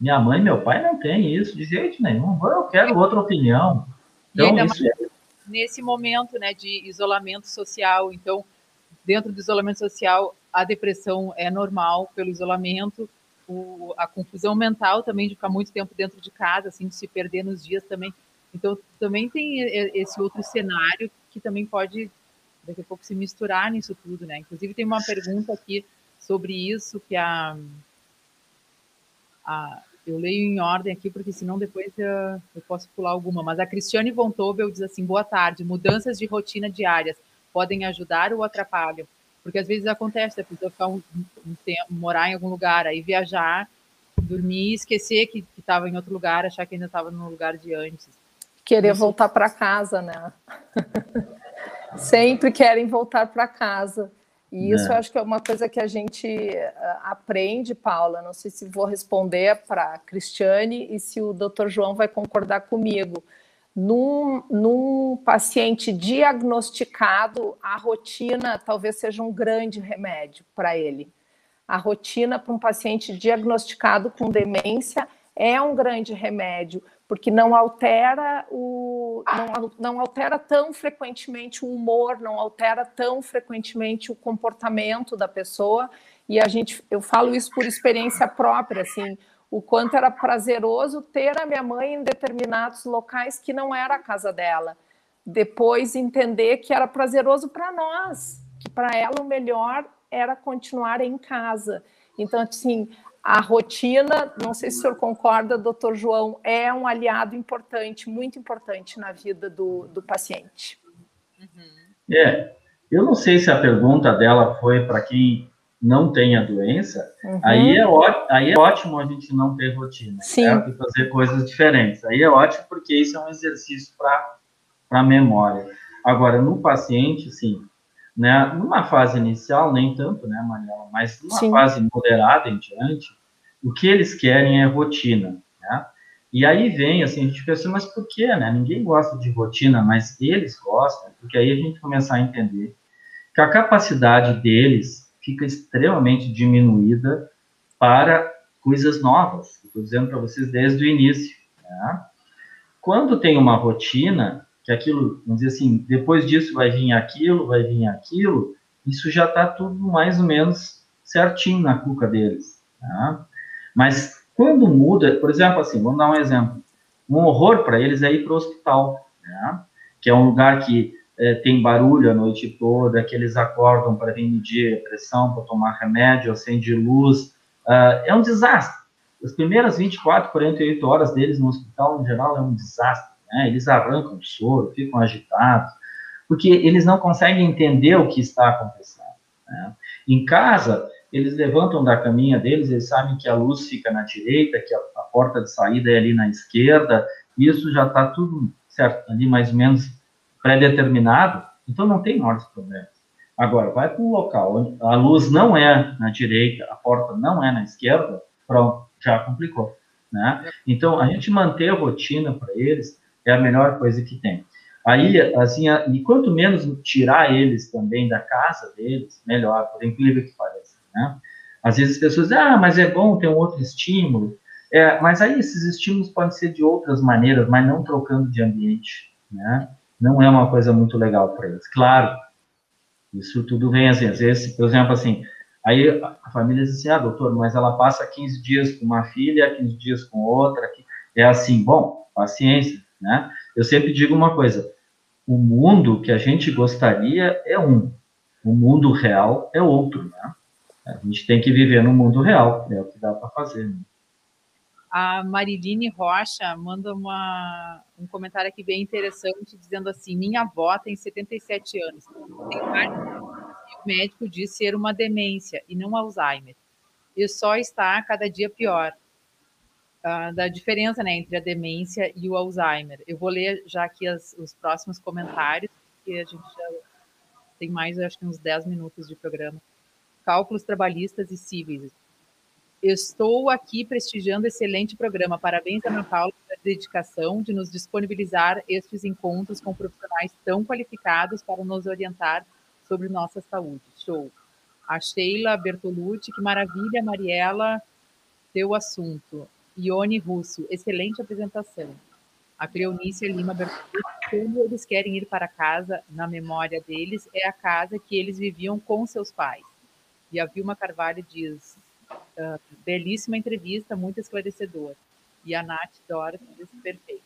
minha 0.00 0.18
mãe 0.18 0.40
e 0.40 0.42
meu 0.42 0.62
pai 0.62 0.82
não 0.82 0.98
têm 0.98 1.34
isso 1.34 1.56
de 1.56 1.64
jeito 1.64 2.02
nenhum. 2.02 2.38
Eu 2.46 2.64
quero 2.64 2.96
outra 2.98 3.20
opinião. 3.20 3.86
Então, 4.34 4.56
isso 4.64 4.86
é... 4.86 4.92
nesse 5.46 5.82
momento 5.82 6.38
né, 6.38 6.54
de 6.54 6.88
isolamento 6.88 7.46
social, 7.46 8.12
então, 8.12 8.44
dentro 9.04 9.32
do 9.32 9.40
isolamento 9.40 9.78
social, 9.78 10.34
a 10.52 10.64
depressão 10.64 11.32
é 11.36 11.50
normal 11.50 12.10
pelo 12.14 12.30
isolamento, 12.30 13.08
o, 13.48 13.94
a 13.96 14.06
confusão 14.06 14.54
mental 14.54 15.02
também 15.02 15.28
de 15.28 15.34
ficar 15.34 15.48
muito 15.48 15.70
tempo 15.70 15.94
dentro 15.94 16.20
de 16.20 16.30
casa, 16.30 16.68
assim, 16.68 16.88
de 16.88 16.94
se 16.94 17.06
perder 17.06 17.44
nos 17.44 17.64
dias 17.64 17.84
também. 17.84 18.12
Então, 18.54 18.76
também 18.98 19.28
tem 19.28 19.60
esse 19.94 20.20
outro 20.20 20.42
cenário 20.42 21.10
que 21.30 21.38
também 21.38 21.66
pode, 21.66 22.10
daqui 22.64 22.80
a 22.80 22.84
pouco, 22.84 23.04
se 23.04 23.14
misturar 23.14 23.70
nisso 23.70 23.96
tudo, 24.02 24.26
né? 24.26 24.38
Inclusive, 24.38 24.74
tem 24.74 24.84
uma 24.84 25.02
pergunta 25.02 25.52
aqui 25.52 25.84
sobre 26.18 26.52
isso 26.54 27.00
que 27.00 27.14
a 27.14 27.56
a, 29.46 29.82
eu 30.06 30.18
leio 30.18 30.44
em 30.44 30.60
ordem 30.60 30.92
aqui, 30.92 31.08
porque 31.08 31.32
senão 31.32 31.58
depois 31.58 31.92
eu, 31.96 32.08
eu 32.54 32.62
posso 32.66 32.88
pular 32.96 33.10
alguma. 33.10 33.42
Mas 33.42 33.60
a 33.60 33.66
Cristiane 33.66 34.10
Von 34.10 34.32
diz 34.70 34.82
assim: 34.82 35.04
boa 35.04 35.22
tarde, 35.22 35.64
mudanças 35.64 36.18
de 36.18 36.26
rotina 36.26 36.68
diárias 36.68 37.16
podem 37.56 37.86
ajudar 37.86 38.34
ou 38.34 38.44
atrapalham? 38.44 39.08
Porque 39.42 39.58
às 39.58 39.66
vezes 39.66 39.86
acontece 39.86 40.38
a 40.38 40.44
pessoa 40.44 40.70
ficar 40.70 40.88
um, 40.88 41.00
um 41.46 41.54
tempo, 41.64 41.86
morar 41.88 42.28
em 42.28 42.34
algum 42.34 42.50
lugar, 42.50 42.86
aí 42.86 43.00
viajar, 43.00 43.66
dormir, 44.20 44.74
esquecer 44.74 45.26
que 45.28 45.42
estava 45.56 45.88
em 45.88 45.96
outro 45.96 46.12
lugar, 46.12 46.44
achar 46.44 46.66
que 46.66 46.74
ainda 46.74 46.84
estava 46.84 47.10
no 47.10 47.30
lugar 47.30 47.56
de 47.56 47.72
antes. 47.72 48.10
Querer 48.62 48.92
Isso. 48.92 49.00
voltar 49.00 49.30
para 49.30 49.48
casa, 49.48 50.02
né? 50.02 50.30
Sempre 51.96 52.52
querem 52.52 52.86
voltar 52.88 53.28
para 53.28 53.48
casa. 53.48 54.12
E 54.52 54.70
isso 54.70 54.86
é. 54.86 54.94
eu 54.94 54.98
acho 54.98 55.10
que 55.10 55.16
é 55.16 55.22
uma 55.22 55.40
coisa 55.40 55.66
que 55.66 55.80
a 55.80 55.86
gente 55.86 56.28
uh, 56.28 56.98
aprende, 57.04 57.74
Paula. 57.74 58.20
Não 58.20 58.34
sei 58.34 58.50
se 58.50 58.68
vou 58.68 58.84
responder 58.84 59.56
para 59.66 59.94
a 59.94 59.98
Cristiane 59.98 60.94
e 60.94 61.00
se 61.00 61.22
o 61.22 61.32
doutor 61.32 61.70
João 61.70 61.94
vai 61.94 62.06
concordar 62.06 62.60
comigo. 62.62 63.24
Num, 63.76 64.42
num 64.50 65.20
paciente 65.22 65.92
diagnosticado, 65.92 67.58
a 67.62 67.76
rotina 67.76 68.58
talvez 68.58 68.98
seja 68.98 69.22
um 69.22 69.30
grande 69.30 69.80
remédio 69.80 70.46
para 70.54 70.78
ele. 70.78 71.12
A 71.68 71.76
rotina 71.76 72.38
para 72.38 72.54
um 72.54 72.58
paciente 72.58 73.14
diagnosticado 73.14 74.10
com 74.10 74.30
demência 74.30 75.06
é 75.36 75.60
um 75.60 75.74
grande 75.74 76.14
remédio, 76.14 76.82
porque 77.06 77.30
não 77.30 77.54
altera 77.54 78.46
o 78.50 79.22
não, 79.26 79.72
não, 79.78 80.00
altera 80.00 80.38
tão 80.38 80.72
frequentemente 80.72 81.62
o 81.62 81.68
humor, 81.68 82.18
não 82.18 82.40
altera 82.40 82.84
tão 82.84 83.20
frequentemente 83.20 84.10
o 84.10 84.14
comportamento 84.14 85.16
da 85.16 85.28
pessoa. 85.28 85.90
E 86.26 86.40
a 86.40 86.48
gente, 86.48 86.82
eu 86.90 87.02
falo 87.02 87.34
isso 87.34 87.50
por 87.50 87.66
experiência 87.66 88.26
própria, 88.26 88.82
assim, 88.82 89.18
o 89.56 89.62
quanto 89.62 89.96
era 89.96 90.10
prazeroso 90.10 91.00
ter 91.00 91.40
a 91.40 91.46
minha 91.46 91.62
mãe 91.62 91.94
em 91.94 92.02
determinados 92.02 92.84
locais 92.84 93.38
que 93.38 93.54
não 93.54 93.74
era 93.74 93.94
a 93.94 93.98
casa 93.98 94.30
dela. 94.30 94.76
Depois 95.24 95.96
entender 95.96 96.58
que 96.58 96.74
era 96.74 96.86
prazeroso 96.86 97.48
para 97.48 97.72
nós, 97.72 98.38
que 98.60 98.68
para 98.68 98.94
ela 98.94 99.14
o 99.18 99.24
melhor 99.24 99.86
era 100.10 100.36
continuar 100.36 101.00
em 101.00 101.16
casa. 101.16 101.82
Então, 102.18 102.38
assim, 102.40 102.90
a 103.22 103.40
rotina, 103.40 104.30
não 104.44 104.52
sei 104.52 104.70
se 104.70 104.76
o 104.76 104.80
senhor 104.82 104.96
concorda, 104.96 105.56
doutor 105.56 105.96
João, 105.96 106.38
é 106.44 106.70
um 106.70 106.86
aliado 106.86 107.34
importante, 107.34 108.10
muito 108.10 108.38
importante 108.38 109.00
na 109.00 109.10
vida 109.10 109.48
do, 109.48 109.86
do 109.86 110.02
paciente. 110.02 110.78
Uhum. 111.40 112.14
É, 112.14 112.54
eu 112.90 113.02
não 113.02 113.14
sei 113.14 113.38
se 113.38 113.50
a 113.50 113.58
pergunta 113.58 114.12
dela 114.12 114.54
foi 114.56 114.86
para 114.86 115.00
quem 115.00 115.50
não 115.86 116.12
tem 116.12 116.36
a 116.36 116.42
doença, 116.42 117.08
uhum. 117.22 117.40
aí, 117.44 117.76
é 117.76 117.84
aí 118.30 118.50
é 118.50 118.58
ótimo 118.58 118.98
a 118.98 119.06
gente 119.06 119.32
não 119.32 119.56
ter 119.56 119.72
rotina, 119.76 120.18
Sim. 120.20 120.42
Certo? 120.42 120.70
e 120.70 120.76
fazer 120.76 121.08
coisas 121.10 121.48
diferentes. 121.48 122.04
Aí 122.04 122.22
é 122.22 122.28
ótimo 122.28 122.64
porque 122.68 122.92
isso 122.92 123.16
é 123.16 123.24
um 123.24 123.28
exercício 123.28 123.94
para 123.96 124.36
a 124.90 125.02
memória. 125.04 125.64
Agora, 126.04 126.42
no 126.42 126.60
paciente, 126.60 127.30
sim, 127.30 127.62
né? 128.16 128.52
Numa 128.54 128.82
fase 128.84 129.16
inicial, 129.16 129.72
nem 129.72 129.94
tanto, 129.94 130.26
né, 130.26 130.44
Mariela? 130.48 130.88
Mas 130.92 131.22
numa 131.22 131.38
Sim. 131.38 131.50
fase 131.50 131.88
moderada 131.92 132.48
em 132.48 132.58
diante, 132.58 133.08
o 133.62 133.72
que 133.72 133.86
eles 133.86 134.14
querem 134.14 134.62
é 134.62 134.66
rotina, 134.66 135.40
né? 135.60 135.86
E 136.32 136.44
aí 136.44 136.68
vem, 136.70 137.04
assim, 137.04 137.24
a 137.24 137.28
gente 137.28 137.44
pensa, 137.44 137.68
mas 137.68 137.84
por 137.84 138.06
quê, 138.08 138.26
né? 138.26 138.50
Ninguém 138.52 138.82
gosta 138.82 139.16
de 139.18 139.30
rotina, 139.30 139.82
mas 139.82 140.20
eles 140.20 140.58
gostam, 140.58 141.12
porque 141.20 141.38
aí 141.38 141.52
a 141.52 141.56
gente 141.56 141.78
começa 141.80 142.14
a 142.14 142.20
entender 142.20 142.74
que 143.34 143.40
a 143.40 143.48
capacidade 143.48 144.40
deles 144.42 145.05
fica 145.26 145.44
extremamente 145.44 146.32
diminuída 146.32 147.28
para 147.80 148.32
coisas 148.60 149.02
novas. 149.02 149.60
Estou 149.64 149.82
dizendo 149.82 150.08
para 150.08 150.20
vocês 150.20 150.52
desde 150.52 150.84
o 150.84 150.88
início. 150.88 151.36
Né? 151.60 152.04
Quando 152.80 153.18
tem 153.18 153.36
uma 153.36 153.56
rotina, 153.56 154.46
que 154.62 154.70
aquilo, 154.70 155.20
vamos 155.26 155.42
dizer 155.42 155.56
assim, 155.56 155.84
depois 155.88 156.24
disso 156.26 156.54
vai 156.54 156.70
vir 156.70 156.92
aquilo, 156.92 157.48
vai 157.48 157.64
vir 157.64 157.88
aquilo, 157.88 158.54
isso 158.86 159.10
já 159.10 159.24
está 159.24 159.48
tudo 159.48 159.74
mais 159.74 160.20
ou 160.20 160.26
menos 160.26 160.86
certinho 161.02 161.60
na 161.60 161.76
cuca 161.76 162.06
deles. 162.06 162.62
Tá? 162.80 163.26
Mas 163.74 164.24
quando 164.32 164.68
muda, 164.68 165.16
por 165.16 165.28
exemplo, 165.28 165.58
assim, 165.58 165.82
vamos 165.82 165.98
dar 165.98 166.10
um 166.10 166.16
exemplo. 166.16 166.62
Um 167.10 167.16
horror 167.24 167.64
para 167.64 167.80
eles 167.80 168.02
é 168.02 168.12
ir 168.12 168.22
para 168.22 168.32
o 168.32 168.36
hospital, 168.36 169.08
né? 169.24 169.60
que 170.00 170.08
é 170.08 170.14
um 170.14 170.26
lugar 170.26 170.64
que 170.64 170.94
é, 171.18 171.34
tem 171.36 171.62
barulho 171.62 172.10
a 172.10 172.14
noite 172.14 172.48
toda, 172.58 173.02
que 173.02 173.14
eles 173.14 173.36
acordam 173.36 173.96
para 173.96 174.12
vir 174.12 174.30
medir 174.30 174.82
pressão, 174.84 175.32
para 175.32 175.44
tomar 175.44 175.78
remédio, 175.78 176.30
acende 176.30 176.74
luz. 176.74 177.34
Uh, 177.66 178.04
é 178.04 178.14
um 178.14 178.20
desastre. 178.20 178.84
As 179.24 179.32
primeiras 179.32 179.78
24, 179.78 180.30
48 180.30 180.86
horas 180.86 181.14
deles 181.14 181.40
no 181.40 181.48
hospital, 181.48 182.02
em 182.02 182.06
geral, 182.06 182.36
é 182.36 182.40
um 182.40 182.54
desastre. 182.54 183.16
Né? 183.32 183.48
Eles 183.48 183.66
arrancam 183.66 184.18
o 184.18 184.22
soro, 184.22 184.72
ficam 184.72 185.00
agitados, 185.00 185.72
porque 186.28 186.48
eles 186.48 186.84
não 186.84 186.98
conseguem 186.98 187.50
entender 187.50 187.96
o 187.96 188.08
que 188.08 188.20
está 188.20 188.50
acontecendo. 188.50 189.06
Né? 189.48 189.72
Em 190.06 190.24
casa, 190.24 190.86
eles 191.12 191.34
levantam 191.34 191.82
da 191.82 191.96
caminha 191.96 192.38
deles, 192.38 192.70
eles 192.70 192.88
sabem 192.88 193.16
que 193.16 193.28
a 193.28 193.34
luz 193.34 193.68
fica 193.68 193.90
na 193.90 194.02
direita, 194.02 194.60
que 194.60 194.74
a, 194.74 194.78
a 194.96 195.02
porta 195.12 195.40
de 195.40 195.50
saída 195.50 195.90
é 195.90 195.96
ali 195.96 196.12
na 196.12 196.28
esquerda, 196.28 197.06
isso 197.38 197.72
já 197.72 197.86
está 197.86 198.08
tudo 198.08 198.52
certo, 198.68 199.10
ali 199.10 199.26
mais 199.26 199.48
ou 199.50 199.56
menos 199.56 199.95
pré-determinado, 200.46 201.44
então 201.68 201.86
não 201.86 202.00
tem 202.00 202.18
maiores 202.18 202.44
problemas. 202.44 202.88
Agora, 203.36 203.70
vai 203.70 203.92
para 203.92 204.02
um 204.02 204.12
local 204.12 204.56
onde 204.56 204.76
a 204.80 204.94
luz 204.94 205.30
não 205.30 205.56
é 205.56 205.96
na 205.98 206.10
direita, 206.10 206.64
a 206.70 206.76
porta 206.76 207.16
não 207.16 207.44
é 207.44 207.50
na 207.50 207.64
esquerda, 207.64 208.22
pronto, 208.46 208.86
já 209.00 209.18
complicou. 209.18 209.76
Né? 210.10 210.48
Então, 210.66 211.00
a 211.00 211.06
gente 211.06 211.30
manter 211.30 211.68
a 211.68 211.74
rotina 211.74 212.32
para 212.32 212.48
eles 212.54 212.98
é 213.26 213.32
a 213.32 213.40
melhor 213.40 213.78
coisa 213.78 214.02
que 214.02 214.16
tem. 214.16 214.44
Aí, 214.86 215.34
assim, 215.34 215.66
e 215.92 216.00
quanto 216.02 216.30
menos 216.30 216.64
tirar 216.82 217.34
eles 217.34 217.72
também 217.72 218.08
da 218.08 218.20
casa 218.20 218.72
deles, 218.76 219.20
melhor, 219.26 219.66
por 219.72 219.84
incrível 219.84 220.24
que 220.24 220.32
pareça. 220.36 220.78
Né? 220.94 221.16
Às 221.60 221.76
vezes 221.76 221.96
as 221.96 222.00
pessoas 222.00 222.28
dizem, 222.28 222.40
ah, 222.40 222.56
mas 222.56 222.78
é 222.78 222.88
bom 222.88 223.18
ter 223.18 223.26
um 223.26 223.36
outro 223.36 223.60
estímulo. 223.60 224.38
É, 224.72 225.00
mas 225.00 225.20
aí 225.20 225.40
esses 225.40 225.64
estímulos 225.64 226.08
podem 226.10 226.30
ser 226.30 226.52
de 226.52 226.62
outras 226.62 227.02
maneiras, 227.02 227.48
mas 227.48 227.66
não 227.66 227.82
trocando 227.82 228.30
de 228.30 228.40
ambiente. 228.40 229.12
Né? 229.30 229.68
Não 230.00 230.20
é 230.20 230.28
uma 230.28 230.50
coisa 230.50 230.72
muito 230.72 230.98
legal 230.98 231.34
para 231.34 231.48
eles. 231.48 231.66
Claro, 231.68 232.16
isso 233.12 233.44
tudo 233.44 233.70
vem 233.70 233.88
assim, 233.88 234.06
às 234.06 234.18
vezes, 234.18 234.54
por 234.54 234.66
exemplo, 234.66 234.92
assim, 234.92 235.24
aí 235.64 235.88
a 236.02 236.30
família 236.30 236.64
diz 236.64 236.78
assim, 236.78 236.88
ah, 236.88 236.98
doutor, 236.98 237.34
mas 237.34 237.54
ela 237.54 237.76
passa 237.76 238.06
15 238.06 238.42
dias 238.42 238.74
com 238.74 238.84
uma 238.84 239.04
filha, 239.04 239.56
15 239.56 239.76
dias 239.76 240.04
com 240.04 240.18
outra, 240.20 240.68
é 241.14 241.24
assim, 241.24 241.64
bom, 241.64 242.06
paciência, 242.14 242.78
né? 243.00 243.30
Eu 243.56 243.64
sempre 243.64 243.92
digo 243.92 244.14
uma 244.14 244.34
coisa, 244.34 244.70
o 245.26 245.38
mundo 245.38 246.00
que 246.02 246.12
a 246.12 246.18
gente 246.18 246.50
gostaria 246.50 247.40
é 247.46 247.58
um, 247.58 247.92
o 248.44 248.54
mundo 248.54 248.92
real 248.92 249.50
é 249.54 249.60
outro, 249.60 250.04
né? 250.04 250.34
A 250.86 250.98
gente 251.04 251.26
tem 251.26 251.40
que 251.40 251.50
viver 251.50 251.82
no 251.82 251.92
mundo 251.92 252.22
real, 252.22 252.68
é 252.70 252.80
o 252.80 252.84
que 252.84 253.00
dá 253.00 253.12
para 253.12 253.28
fazer. 253.30 253.66
Né? 253.66 253.76
A 254.98 255.22
Mariline 255.22 255.90
Rocha 255.90 256.56
manda 256.56 256.94
uma, 256.94 257.84
um 257.98 258.06
comentário 258.06 258.48
aqui 258.48 258.64
bem 258.64 258.80
interessante, 258.80 259.54
dizendo 259.54 259.90
assim: 259.90 260.16
Minha 260.16 260.40
avó 260.40 260.78
tem 260.78 260.96
77 260.96 261.82
anos, 261.82 262.06
tem 262.06 262.62
o 262.62 263.86
médico 263.86 264.26
diz 264.26 264.56
ser 264.56 264.74
uma 264.74 264.94
demência 264.94 265.62
e 265.68 265.76
não 265.76 265.94
Alzheimer. 265.94 266.56
E 267.14 267.28
só 267.28 267.56
está 267.56 268.02
cada 268.04 268.26
dia 268.30 268.48
pior. 268.48 268.90
Uh, 270.02 270.34
da 270.34 270.48
diferença 270.48 271.02
né, 271.02 271.12
entre 271.12 271.36
a 271.36 271.40
demência 271.40 272.10
e 272.16 272.30
o 272.30 272.34
Alzheimer. 272.34 273.02
Eu 273.06 273.18
vou 273.18 273.28
ler 273.28 273.62
já 273.66 273.84
aqui 273.84 274.08
as, 274.08 274.34
os 274.38 274.54
próximos 274.54 274.98
comentários, 274.98 275.70
porque 275.96 276.18
a 276.20 276.24
gente 276.24 276.40
já 276.40 276.70
tem 277.58 277.68
mais, 277.68 277.98
acho 277.98 278.18
que 278.18 278.24
uns 278.24 278.38
10 278.38 278.64
minutos 278.64 279.06
de 279.06 279.14
programa. 279.14 279.60
Cálculos 280.24 280.62
trabalhistas 280.62 281.30
e 281.30 281.36
cíveis. 281.36 281.92
Estou 282.82 283.48
aqui 283.48 283.84
prestigiando 283.84 284.46
excelente 284.46 284.96
programa. 284.96 285.38
Parabéns, 285.38 285.84
Ana 285.84 286.04
Paula, 286.04 286.32
pela 286.46 286.60
dedicação 286.62 287.42
de 287.42 287.52
nos 287.52 287.70
disponibilizar 287.70 288.62
estes 288.68 289.02
encontros 289.02 289.60
com 289.60 289.74
profissionais 289.74 290.30
tão 290.44 290.62
qualificados 290.62 291.42
para 291.42 291.64
nos 291.64 291.86
orientar 291.86 292.46
sobre 292.86 293.08
nossa 293.08 293.40
saúde. 293.40 293.82
Show. 293.96 294.30
A 294.86 295.00
Sheila 295.00 295.56
Bertolucci, 295.56 296.30
que 296.30 296.40
maravilha, 296.40 297.02
Mariela, 297.02 297.80
teu 298.52 298.74
assunto. 298.74 299.48
Ione 299.76 300.18
Russo, 300.18 300.66
excelente 300.70 301.20
apresentação. 301.20 301.90
A 302.58 302.68
Cleonícia 302.68 303.26
Lima 303.26 303.52
Bertolucci, 303.52 304.30
quando 304.30 304.60
eles 304.60 304.84
querem 304.84 305.16
ir 305.16 305.26
para 305.26 305.48
casa, 305.48 306.02
na 306.10 306.28
memória 306.28 306.80
deles, 306.86 307.28
é 307.34 307.48
a 307.48 307.52
casa 307.52 307.98
que 307.98 308.16
eles 308.16 308.38
viviam 308.38 308.78
com 308.78 309.06
seus 309.06 309.32
pais. 309.32 309.64
E 310.30 310.38
a 310.38 310.46
Vilma 310.46 310.76
Carvalho 310.76 311.24
diz, 311.28 311.76
Uh, 312.38 312.60
belíssima 312.84 313.36
entrevista, 313.36 313.96
muito 313.96 314.20
esclarecedora. 314.20 314.96
E 315.44 315.54
a 315.54 315.62
Nath 315.62 315.94
Dora 316.08 316.38
fez 316.38 316.68
perfeito. 316.82 317.22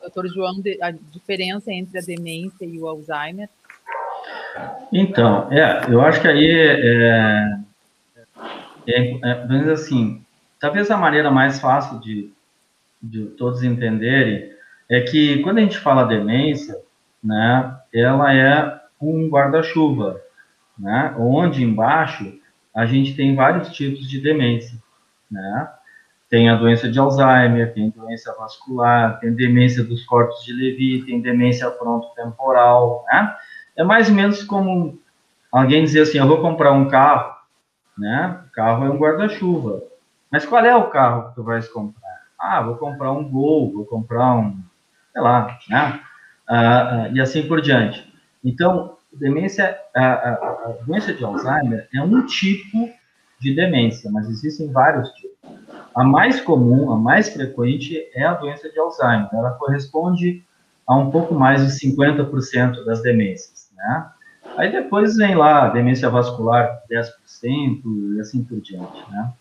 Doutor 0.00 0.26
João, 0.28 0.62
a 0.82 0.90
diferença 0.90 1.72
entre 1.72 1.98
a 1.98 2.02
demência 2.02 2.64
e 2.64 2.78
o 2.78 2.86
Alzheimer? 2.86 3.48
Então, 4.92 5.50
é, 5.52 5.86
eu 5.88 6.00
acho 6.00 6.20
que 6.20 6.28
aí 6.28 6.46
é, 6.46 7.58
é, 8.86 9.20
é 9.20 9.72
assim, 9.72 10.24
talvez 10.60 10.90
a 10.90 10.96
maneira 10.96 11.30
mais 11.30 11.58
fácil 11.60 11.98
de, 12.00 12.30
de 13.02 13.26
todos 13.36 13.62
entenderem 13.62 14.52
é 14.88 15.00
que 15.00 15.42
quando 15.42 15.58
a 15.58 15.62
gente 15.62 15.78
fala 15.78 16.04
demência, 16.04 16.78
né, 17.22 17.76
ela 17.92 18.34
é 18.34 18.80
um 19.00 19.28
guarda-chuva, 19.28 20.20
né? 20.78 21.14
onde 21.18 21.62
embaixo 21.62 22.38
a 22.74 22.86
gente 22.86 23.14
tem 23.14 23.34
vários 23.34 23.70
tipos 23.70 24.08
de 24.08 24.20
demência. 24.20 24.82
Né? 25.30 25.70
Tem 26.28 26.48
a 26.48 26.56
doença 26.56 26.90
de 26.90 26.98
Alzheimer, 26.98 27.72
tem 27.72 27.90
doença 27.90 28.34
vascular, 28.36 29.20
tem 29.20 29.32
demência 29.32 29.84
dos 29.84 30.04
corpos 30.04 30.44
de 30.44 30.52
Levy, 30.52 31.04
tem 31.04 31.20
demência 31.20 31.70
frontotemporal. 31.70 33.04
Né? 33.06 33.36
É 33.76 33.84
mais 33.84 34.08
ou 34.08 34.14
menos 34.14 34.42
como 34.42 34.98
alguém 35.52 35.84
dizer 35.84 36.02
assim: 36.02 36.18
eu 36.18 36.26
vou 36.26 36.40
comprar 36.40 36.72
um 36.72 36.88
carro, 36.88 37.36
né? 37.96 38.40
O 38.46 38.52
carro 38.52 38.84
é 38.84 38.90
um 38.90 38.98
guarda-chuva. 38.98 39.82
Mas 40.30 40.44
qual 40.44 40.64
é 40.64 40.74
o 40.74 40.90
carro 40.90 41.28
que 41.28 41.36
tu 41.36 41.44
vais 41.44 41.68
comprar? 41.68 42.24
Ah, 42.38 42.60
vou 42.60 42.76
comprar 42.76 43.12
um 43.12 43.28
Gol, 43.28 43.72
vou 43.72 43.84
comprar 43.84 44.34
um, 44.34 44.58
sei 45.12 45.22
lá, 45.22 45.58
né? 45.68 46.00
Ah, 46.48 47.04
ah, 47.04 47.08
e 47.12 47.20
assim 47.20 47.46
por 47.46 47.60
diante. 47.60 48.12
Então, 48.44 48.93
demência, 49.18 49.78
a, 49.94 50.04
a, 50.04 50.32
a, 50.32 50.76
doença 50.86 51.12
de 51.12 51.24
Alzheimer 51.24 51.88
é 51.94 52.02
um 52.02 52.26
tipo 52.26 52.88
de 53.40 53.54
demência, 53.54 54.10
mas 54.10 54.28
existem 54.28 54.70
vários 54.70 55.10
tipos. 55.10 55.36
A 55.94 56.02
mais 56.02 56.40
comum, 56.40 56.92
a 56.92 56.96
mais 56.96 57.28
frequente 57.28 58.08
é 58.14 58.24
a 58.24 58.34
doença 58.34 58.68
de 58.68 58.78
Alzheimer. 58.78 59.28
Ela 59.32 59.52
corresponde 59.52 60.44
a 60.86 60.96
um 60.96 61.10
pouco 61.10 61.34
mais 61.34 61.64
de 61.64 61.86
50% 61.86 62.84
das 62.84 63.02
demências, 63.02 63.70
né? 63.76 64.10
Aí 64.56 64.70
depois 64.70 65.16
vem 65.16 65.34
lá 65.34 65.68
demência 65.68 66.08
vascular, 66.08 66.82
10% 66.90 67.82
e 68.16 68.20
assim 68.20 68.44
por 68.44 68.60
diante, 68.60 69.10
né? 69.10 69.32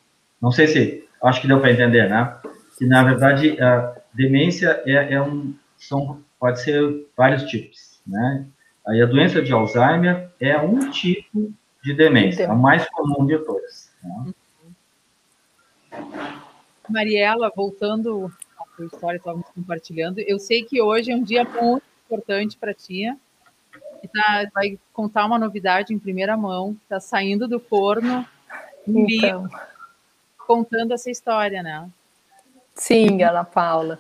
Não 0.42 0.52
sei 0.52 0.68
se, 0.68 1.08
acho 1.24 1.42
que 1.42 1.48
deu 1.48 1.60
para 1.60 1.72
entender, 1.72 2.10
né? 2.10 2.36
Que 2.78 2.86
na 2.86 3.04
verdade 3.04 3.62
a 3.62 3.96
demência 4.14 4.82
é, 4.86 5.14
é 5.14 5.22
um, 5.22 5.54
são, 5.78 6.22
pode 6.40 6.62
ser 6.62 7.08
vários 7.16 7.44
tipos, 7.44 8.02
né? 8.08 8.46
Aí 8.86 9.02
a 9.02 9.06
doença 9.06 9.42
de 9.42 9.54
Alzheimer 9.54 10.30
é 10.40 10.58
um 10.58 10.92
tipo 10.92 11.54
de 11.82 11.94
demência, 11.94 12.50
a 12.50 12.54
mais 12.54 12.88
comum 12.90 13.26
de 13.26 13.38
todas. 13.40 13.92
Né? 14.04 14.34
Mariela, 16.90 17.52
voltando 17.56 18.32
à 18.60 18.76
sua 18.76 18.86
história, 18.86 19.18
estávamos 19.18 19.48
compartilhando, 19.50 20.20
eu 20.20 20.38
sei 20.38 20.64
que 20.64 20.82
hoje 20.82 21.12
é 21.12 21.16
um 21.16 21.24
dia 21.24 21.46
muito 21.46 21.84
importante 22.06 22.58
para 22.58 22.74
ti, 22.74 23.06
e 24.04 24.08
tá, 24.08 24.50
vai 24.54 24.78
contar 24.92 25.26
uma 25.26 25.40
novidade 25.40 25.94
em 25.94 26.00
primeira 26.00 26.36
mão, 26.36 26.76
está 26.84 27.00
saindo 27.00 27.48
do 27.48 27.60
forno, 27.60 28.28
um 28.86 29.06
então. 29.10 29.44
livro, 29.44 29.50
contando 30.38 30.94
essa 30.94 31.10
história, 31.10 31.64
né? 31.64 31.90
Sim, 32.76 33.24
Ana 33.24 33.46
Paula 33.46 34.00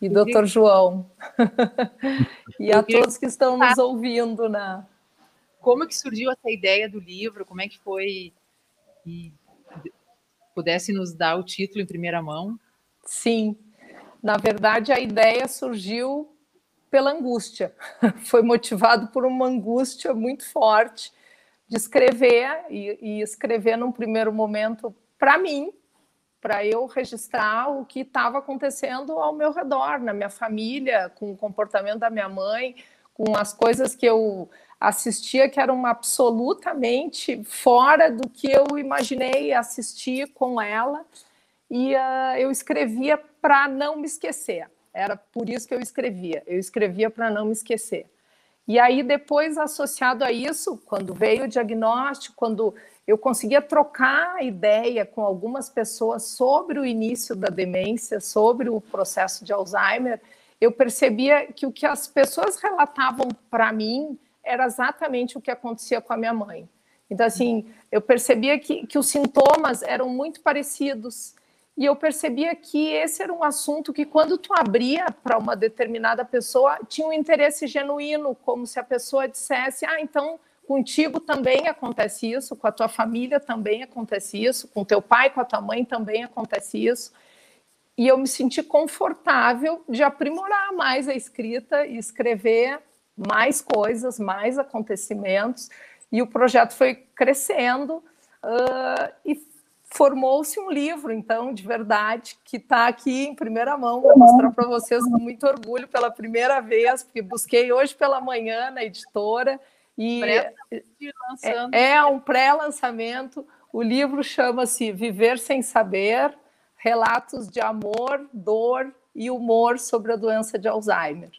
e 0.00 0.08
doutor 0.08 0.46
João. 0.46 1.10
e 2.58 2.72
a 2.72 2.82
todos 2.82 3.18
que 3.18 3.26
estão 3.26 3.56
nos 3.56 3.78
ouvindo, 3.78 4.48
né? 4.48 4.84
Como 5.60 5.86
que 5.86 5.96
surgiu 5.96 6.30
essa 6.30 6.50
ideia 6.50 6.88
do 6.88 7.00
livro? 7.00 7.44
Como 7.44 7.60
é 7.60 7.68
que 7.68 7.78
foi? 7.78 8.32
E 9.04 9.32
pudesse 10.54 10.92
nos 10.92 11.12
dar 11.12 11.36
o 11.36 11.44
título 11.44 11.80
em 11.80 11.86
primeira 11.86 12.22
mão? 12.22 12.58
Sim. 13.04 13.56
Na 14.22 14.36
verdade, 14.36 14.92
a 14.92 14.98
ideia 14.98 15.46
surgiu 15.46 16.34
pela 16.90 17.12
angústia. 17.12 17.74
Foi 18.24 18.42
motivado 18.42 19.08
por 19.08 19.24
uma 19.24 19.46
angústia 19.46 20.12
muito 20.14 20.48
forte 20.50 21.12
de 21.68 21.76
escrever 21.76 22.64
e, 22.70 22.98
e 23.00 23.20
escrever 23.20 23.76
num 23.76 23.92
primeiro 23.92 24.32
momento 24.32 24.94
para 25.18 25.38
mim, 25.38 25.72
para 26.40 26.64
eu 26.64 26.86
registrar 26.86 27.68
o 27.68 27.84
que 27.84 28.00
estava 28.00 28.38
acontecendo 28.38 29.12
ao 29.12 29.32
meu 29.32 29.52
redor, 29.52 29.98
na 29.98 30.12
minha 30.12 30.30
família, 30.30 31.10
com 31.14 31.32
o 31.32 31.36
comportamento 31.36 31.98
da 31.98 32.10
minha 32.10 32.28
mãe, 32.28 32.76
com 33.12 33.36
as 33.36 33.52
coisas 33.52 33.94
que 33.94 34.06
eu 34.06 34.48
assistia 34.80 35.48
que 35.48 35.58
eram 35.58 35.84
absolutamente 35.84 37.42
fora 37.42 38.10
do 38.10 38.28
que 38.28 38.48
eu 38.50 38.78
imaginei 38.78 39.52
assistir 39.52 40.28
com 40.28 40.60
ela. 40.60 41.04
E 41.70 41.94
uh, 41.94 42.36
eu 42.38 42.50
escrevia 42.50 43.18
para 43.18 43.68
não 43.68 43.96
me 43.96 44.06
esquecer. 44.06 44.70
Era 44.94 45.16
por 45.16 45.50
isso 45.50 45.66
que 45.66 45.74
eu 45.74 45.80
escrevia. 45.80 46.42
Eu 46.46 46.58
escrevia 46.58 47.10
para 47.10 47.30
não 47.30 47.46
me 47.46 47.52
esquecer. 47.52 48.06
E 48.68 48.78
aí, 48.78 49.02
depois, 49.02 49.56
associado 49.56 50.22
a 50.22 50.30
isso, 50.30 50.76
quando 50.84 51.14
veio 51.14 51.44
o 51.44 51.48
diagnóstico, 51.48 52.36
quando 52.36 52.74
eu 53.06 53.16
conseguia 53.16 53.62
trocar 53.62 54.44
ideia 54.44 55.06
com 55.06 55.22
algumas 55.22 55.70
pessoas 55.70 56.24
sobre 56.24 56.78
o 56.78 56.84
início 56.84 57.34
da 57.34 57.48
demência, 57.48 58.20
sobre 58.20 58.68
o 58.68 58.78
processo 58.78 59.42
de 59.42 59.54
Alzheimer, 59.54 60.20
eu 60.60 60.70
percebia 60.70 61.46
que 61.50 61.64
o 61.64 61.72
que 61.72 61.86
as 61.86 62.06
pessoas 62.06 62.60
relatavam 62.60 63.28
para 63.50 63.72
mim 63.72 64.18
era 64.44 64.66
exatamente 64.66 65.38
o 65.38 65.40
que 65.40 65.50
acontecia 65.50 66.02
com 66.02 66.12
a 66.12 66.16
minha 66.18 66.34
mãe. 66.34 66.68
Então, 67.10 67.24
assim, 67.24 67.64
eu 67.90 68.02
percebia 68.02 68.58
que, 68.58 68.86
que 68.86 68.98
os 68.98 69.08
sintomas 69.08 69.82
eram 69.82 70.10
muito 70.10 70.42
parecidos. 70.42 71.34
E 71.78 71.84
eu 71.84 71.94
percebia 71.94 72.56
que 72.56 72.88
esse 72.88 73.22
era 73.22 73.32
um 73.32 73.44
assunto 73.44 73.92
que, 73.92 74.04
quando 74.04 74.36
tu 74.36 74.52
abria 74.52 75.06
para 75.22 75.38
uma 75.38 75.54
determinada 75.54 76.24
pessoa, 76.24 76.76
tinha 76.88 77.06
um 77.06 77.12
interesse 77.12 77.68
genuíno, 77.68 78.34
como 78.34 78.66
se 78.66 78.80
a 78.80 78.82
pessoa 78.82 79.28
dissesse: 79.28 79.86
Ah, 79.86 80.00
então 80.00 80.40
contigo 80.66 81.20
também 81.20 81.68
acontece 81.68 82.30
isso, 82.30 82.56
com 82.56 82.66
a 82.66 82.72
tua 82.72 82.88
família 82.88 83.38
também 83.38 83.84
acontece 83.84 84.44
isso, 84.44 84.66
com 84.66 84.84
teu 84.84 85.00
pai, 85.00 85.30
com 85.30 85.40
a 85.40 85.44
tua 85.44 85.60
mãe 85.60 85.84
também 85.84 86.24
acontece 86.24 86.84
isso. 86.84 87.12
E 87.96 88.08
eu 88.08 88.18
me 88.18 88.26
senti 88.26 88.60
confortável 88.60 89.84
de 89.88 90.02
aprimorar 90.02 90.72
mais 90.72 91.08
a 91.08 91.14
escrita 91.14 91.86
e 91.86 91.96
escrever 91.96 92.80
mais 93.16 93.62
coisas, 93.62 94.18
mais 94.18 94.58
acontecimentos 94.58 95.70
e 96.10 96.22
o 96.22 96.26
projeto 96.26 96.72
foi 96.72 96.94
crescendo 96.94 97.96
uh, 98.42 99.12
e 99.24 99.34
formou-se 99.90 100.60
um 100.60 100.70
livro, 100.70 101.12
então, 101.12 101.52
de 101.52 101.66
verdade, 101.66 102.38
que 102.44 102.56
está 102.58 102.86
aqui 102.86 103.26
em 103.26 103.34
primeira 103.34 103.76
mão. 103.76 104.00
Vou 104.00 104.18
mostrar 104.18 104.50
para 104.52 104.68
vocês 104.68 105.02
com 105.04 105.18
muito 105.18 105.46
orgulho 105.46 105.88
pela 105.88 106.10
primeira 106.10 106.60
vez, 106.60 107.02
porque 107.02 107.22
busquei 107.22 107.72
hoje 107.72 107.94
pela 107.94 108.20
manhã 108.20 108.70
na 108.70 108.84
editora. 108.84 109.58
E 109.96 110.22
é, 110.22 110.54
é 111.72 112.04
um 112.04 112.20
pré-lançamento. 112.20 113.46
O 113.72 113.82
livro 113.82 114.22
chama-se 114.22 114.92
Viver 114.92 115.38
Sem 115.38 115.62
Saber: 115.62 116.36
Relatos 116.76 117.48
de 117.48 117.60
Amor, 117.60 118.28
Dor 118.32 118.94
e 119.14 119.30
Humor 119.30 119.78
sobre 119.78 120.12
a 120.12 120.16
Doença 120.16 120.58
de 120.58 120.68
Alzheimer. 120.68 121.30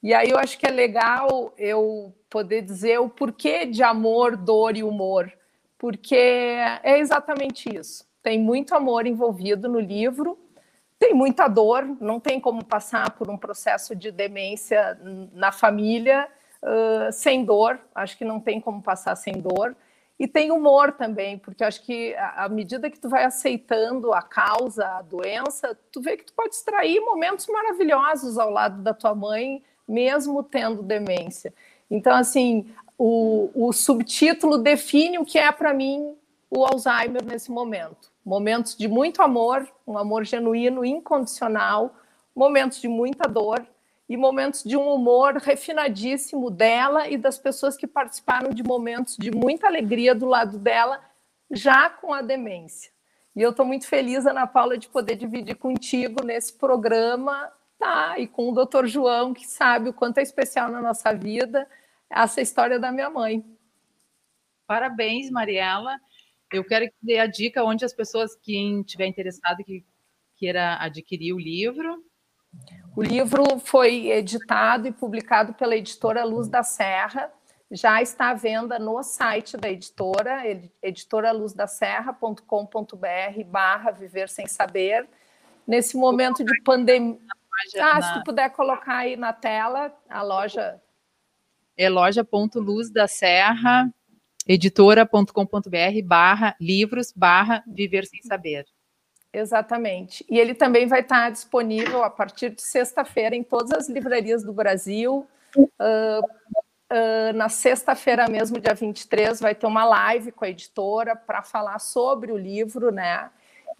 E 0.00 0.14
aí 0.14 0.30
eu 0.30 0.38
acho 0.38 0.56
que 0.56 0.66
é 0.66 0.70
legal 0.70 1.52
eu 1.58 2.14
poder 2.30 2.62
dizer 2.62 3.00
o 3.00 3.08
porquê 3.08 3.66
de 3.66 3.82
amor, 3.82 4.36
dor 4.36 4.76
e 4.76 4.84
humor, 4.84 5.32
porque 5.78 6.16
é 6.82 6.98
exatamente 6.98 7.74
isso. 7.74 8.04
Tem 8.22 8.38
muito 8.38 8.74
amor 8.74 9.06
envolvido 9.06 9.68
no 9.68 9.78
livro, 9.78 10.36
tem 10.98 11.14
muita 11.14 11.46
dor, 11.46 11.84
não 12.00 12.18
tem 12.18 12.40
como 12.40 12.64
passar 12.64 13.10
por 13.12 13.30
um 13.30 13.38
processo 13.38 13.94
de 13.94 14.10
demência 14.10 14.98
na 15.32 15.52
família 15.52 16.28
uh, 16.62 17.12
sem 17.12 17.44
dor, 17.44 17.78
acho 17.94 18.18
que 18.18 18.24
não 18.24 18.40
tem 18.40 18.60
como 18.60 18.82
passar 18.82 19.14
sem 19.14 19.34
dor. 19.34 19.76
E 20.18 20.26
tem 20.26 20.50
humor 20.50 20.90
também, 20.90 21.38
porque 21.38 21.62
acho 21.62 21.80
que 21.84 22.12
à 22.16 22.48
medida 22.48 22.90
que 22.90 22.98
tu 22.98 23.08
vai 23.08 23.24
aceitando 23.24 24.12
a 24.12 24.20
causa, 24.20 24.84
a 24.84 25.02
doença, 25.02 25.78
tu 25.92 26.00
vê 26.00 26.16
que 26.16 26.24
tu 26.24 26.32
pode 26.32 26.56
extrair 26.56 26.98
momentos 27.00 27.46
maravilhosos 27.46 28.36
ao 28.36 28.50
lado 28.50 28.82
da 28.82 28.92
tua 28.92 29.14
mãe, 29.14 29.62
mesmo 29.86 30.42
tendo 30.42 30.82
demência. 30.82 31.54
Então, 31.88 32.16
assim, 32.16 32.68
o, 32.98 33.50
o 33.54 33.72
subtítulo 33.72 34.58
define 34.58 35.18
o 35.18 35.24
que 35.24 35.38
é 35.38 35.50
para 35.52 35.72
mim 35.72 36.16
o 36.50 36.64
Alzheimer 36.64 37.24
nesse 37.24 37.50
momento. 37.50 38.10
Momentos 38.24 38.76
de 38.76 38.88
muito 38.88 39.22
amor, 39.22 39.66
um 39.86 39.96
amor 39.96 40.24
genuíno, 40.24 40.84
incondicional, 40.84 41.94
momentos 42.34 42.80
de 42.80 42.88
muita 42.88 43.28
dor 43.28 43.64
e 44.08 44.16
momentos 44.16 44.64
de 44.64 44.76
um 44.76 44.92
humor 44.92 45.36
refinadíssimo 45.36 46.50
dela 46.50 47.08
e 47.08 47.16
das 47.16 47.38
pessoas 47.38 47.76
que 47.76 47.86
participaram 47.86 48.50
de 48.50 48.62
momentos 48.62 49.16
de 49.16 49.30
muita 49.30 49.68
alegria 49.68 50.14
do 50.14 50.26
lado 50.26 50.58
dela, 50.58 51.00
já 51.50 51.88
com 51.88 52.12
a 52.12 52.20
demência. 52.20 52.90
E 53.36 53.42
eu 53.42 53.50
estou 53.50 53.64
muito 53.64 53.86
feliz, 53.86 54.26
Ana 54.26 54.46
Paula, 54.46 54.76
de 54.76 54.88
poder 54.88 55.14
dividir 55.14 55.54
contigo 55.54 56.24
nesse 56.24 56.52
programa 56.52 57.52
Tá, 57.78 58.18
e 58.18 58.26
com 58.26 58.50
o 58.50 58.52
doutor 58.52 58.88
João, 58.88 59.32
que 59.32 59.46
sabe 59.46 59.90
o 59.90 59.92
quanto 59.92 60.18
é 60.18 60.22
especial 60.22 60.68
na 60.68 60.82
nossa 60.82 61.12
vida 61.12 61.64
essa 62.10 62.40
história 62.40 62.78
da 62.78 62.90
minha 62.90 63.10
mãe. 63.10 63.44
Parabéns, 64.66 65.30
Mariela. 65.30 65.98
Eu 66.52 66.64
quero 66.64 66.86
que 66.86 66.94
dê 67.02 67.18
a 67.18 67.26
dica 67.26 67.64
onde 67.64 67.84
as 67.84 67.92
pessoas, 67.92 68.34
quem 68.34 68.82
tiver 68.82 69.06
interessado, 69.06 69.62
que 69.64 69.84
queira 70.36 70.76
adquirir 70.80 71.34
o 71.34 71.38
livro. 71.38 72.02
O 72.96 73.02
livro 73.02 73.58
foi 73.58 74.10
editado 74.10 74.88
e 74.88 74.92
publicado 74.92 75.52
pela 75.54 75.76
editora 75.76 76.24
Luz 76.24 76.48
da 76.48 76.62
Serra. 76.62 77.30
Já 77.70 78.00
está 78.00 78.30
à 78.30 78.34
venda 78.34 78.78
no 78.78 79.02
site 79.02 79.58
da 79.58 79.70
editora, 79.70 80.42
editoraluzdaserra.com.br 80.82 83.44
barra 83.46 83.90
Viver 83.90 84.30
Sem 84.30 84.46
Saber. 84.46 85.06
Nesse 85.66 85.98
momento 85.98 86.42
de 86.42 86.62
pandemia, 86.62 87.18
ah, 87.78 88.00
se 88.00 88.14
tu 88.14 88.24
puder 88.24 88.48
colocar 88.50 88.96
aí 88.96 89.16
na 89.16 89.34
tela 89.34 89.94
a 90.08 90.22
loja. 90.22 90.80
É 91.78 91.88
loja.luz 91.88 92.90
da 92.90 93.06
serra, 93.06 93.88
editora.com.br 94.46 96.02
barra 96.04 96.56
livros 96.60 97.12
barra 97.14 97.62
viver 97.66 98.04
sem 98.04 98.20
saber. 98.22 98.66
Exatamente. 99.32 100.24
E 100.28 100.38
ele 100.40 100.54
também 100.54 100.86
vai 100.86 101.00
estar 101.00 101.30
disponível 101.30 102.02
a 102.02 102.10
partir 102.10 102.50
de 102.50 102.62
sexta-feira 102.62 103.36
em 103.36 103.44
todas 103.44 103.70
as 103.70 103.88
livrarias 103.88 104.42
do 104.42 104.52
Brasil. 104.52 105.26
Uh, 105.56 106.20
uh, 106.20 107.32
na 107.34 107.48
sexta-feira 107.48 108.26
mesmo, 108.28 108.60
dia 108.60 108.74
23, 108.74 109.40
vai 109.40 109.54
ter 109.54 109.66
uma 109.66 109.84
live 109.84 110.32
com 110.32 110.44
a 110.44 110.48
editora 110.48 111.14
para 111.14 111.42
falar 111.42 111.78
sobre 111.78 112.32
o 112.32 112.36
livro, 112.36 112.90
né? 112.90 113.30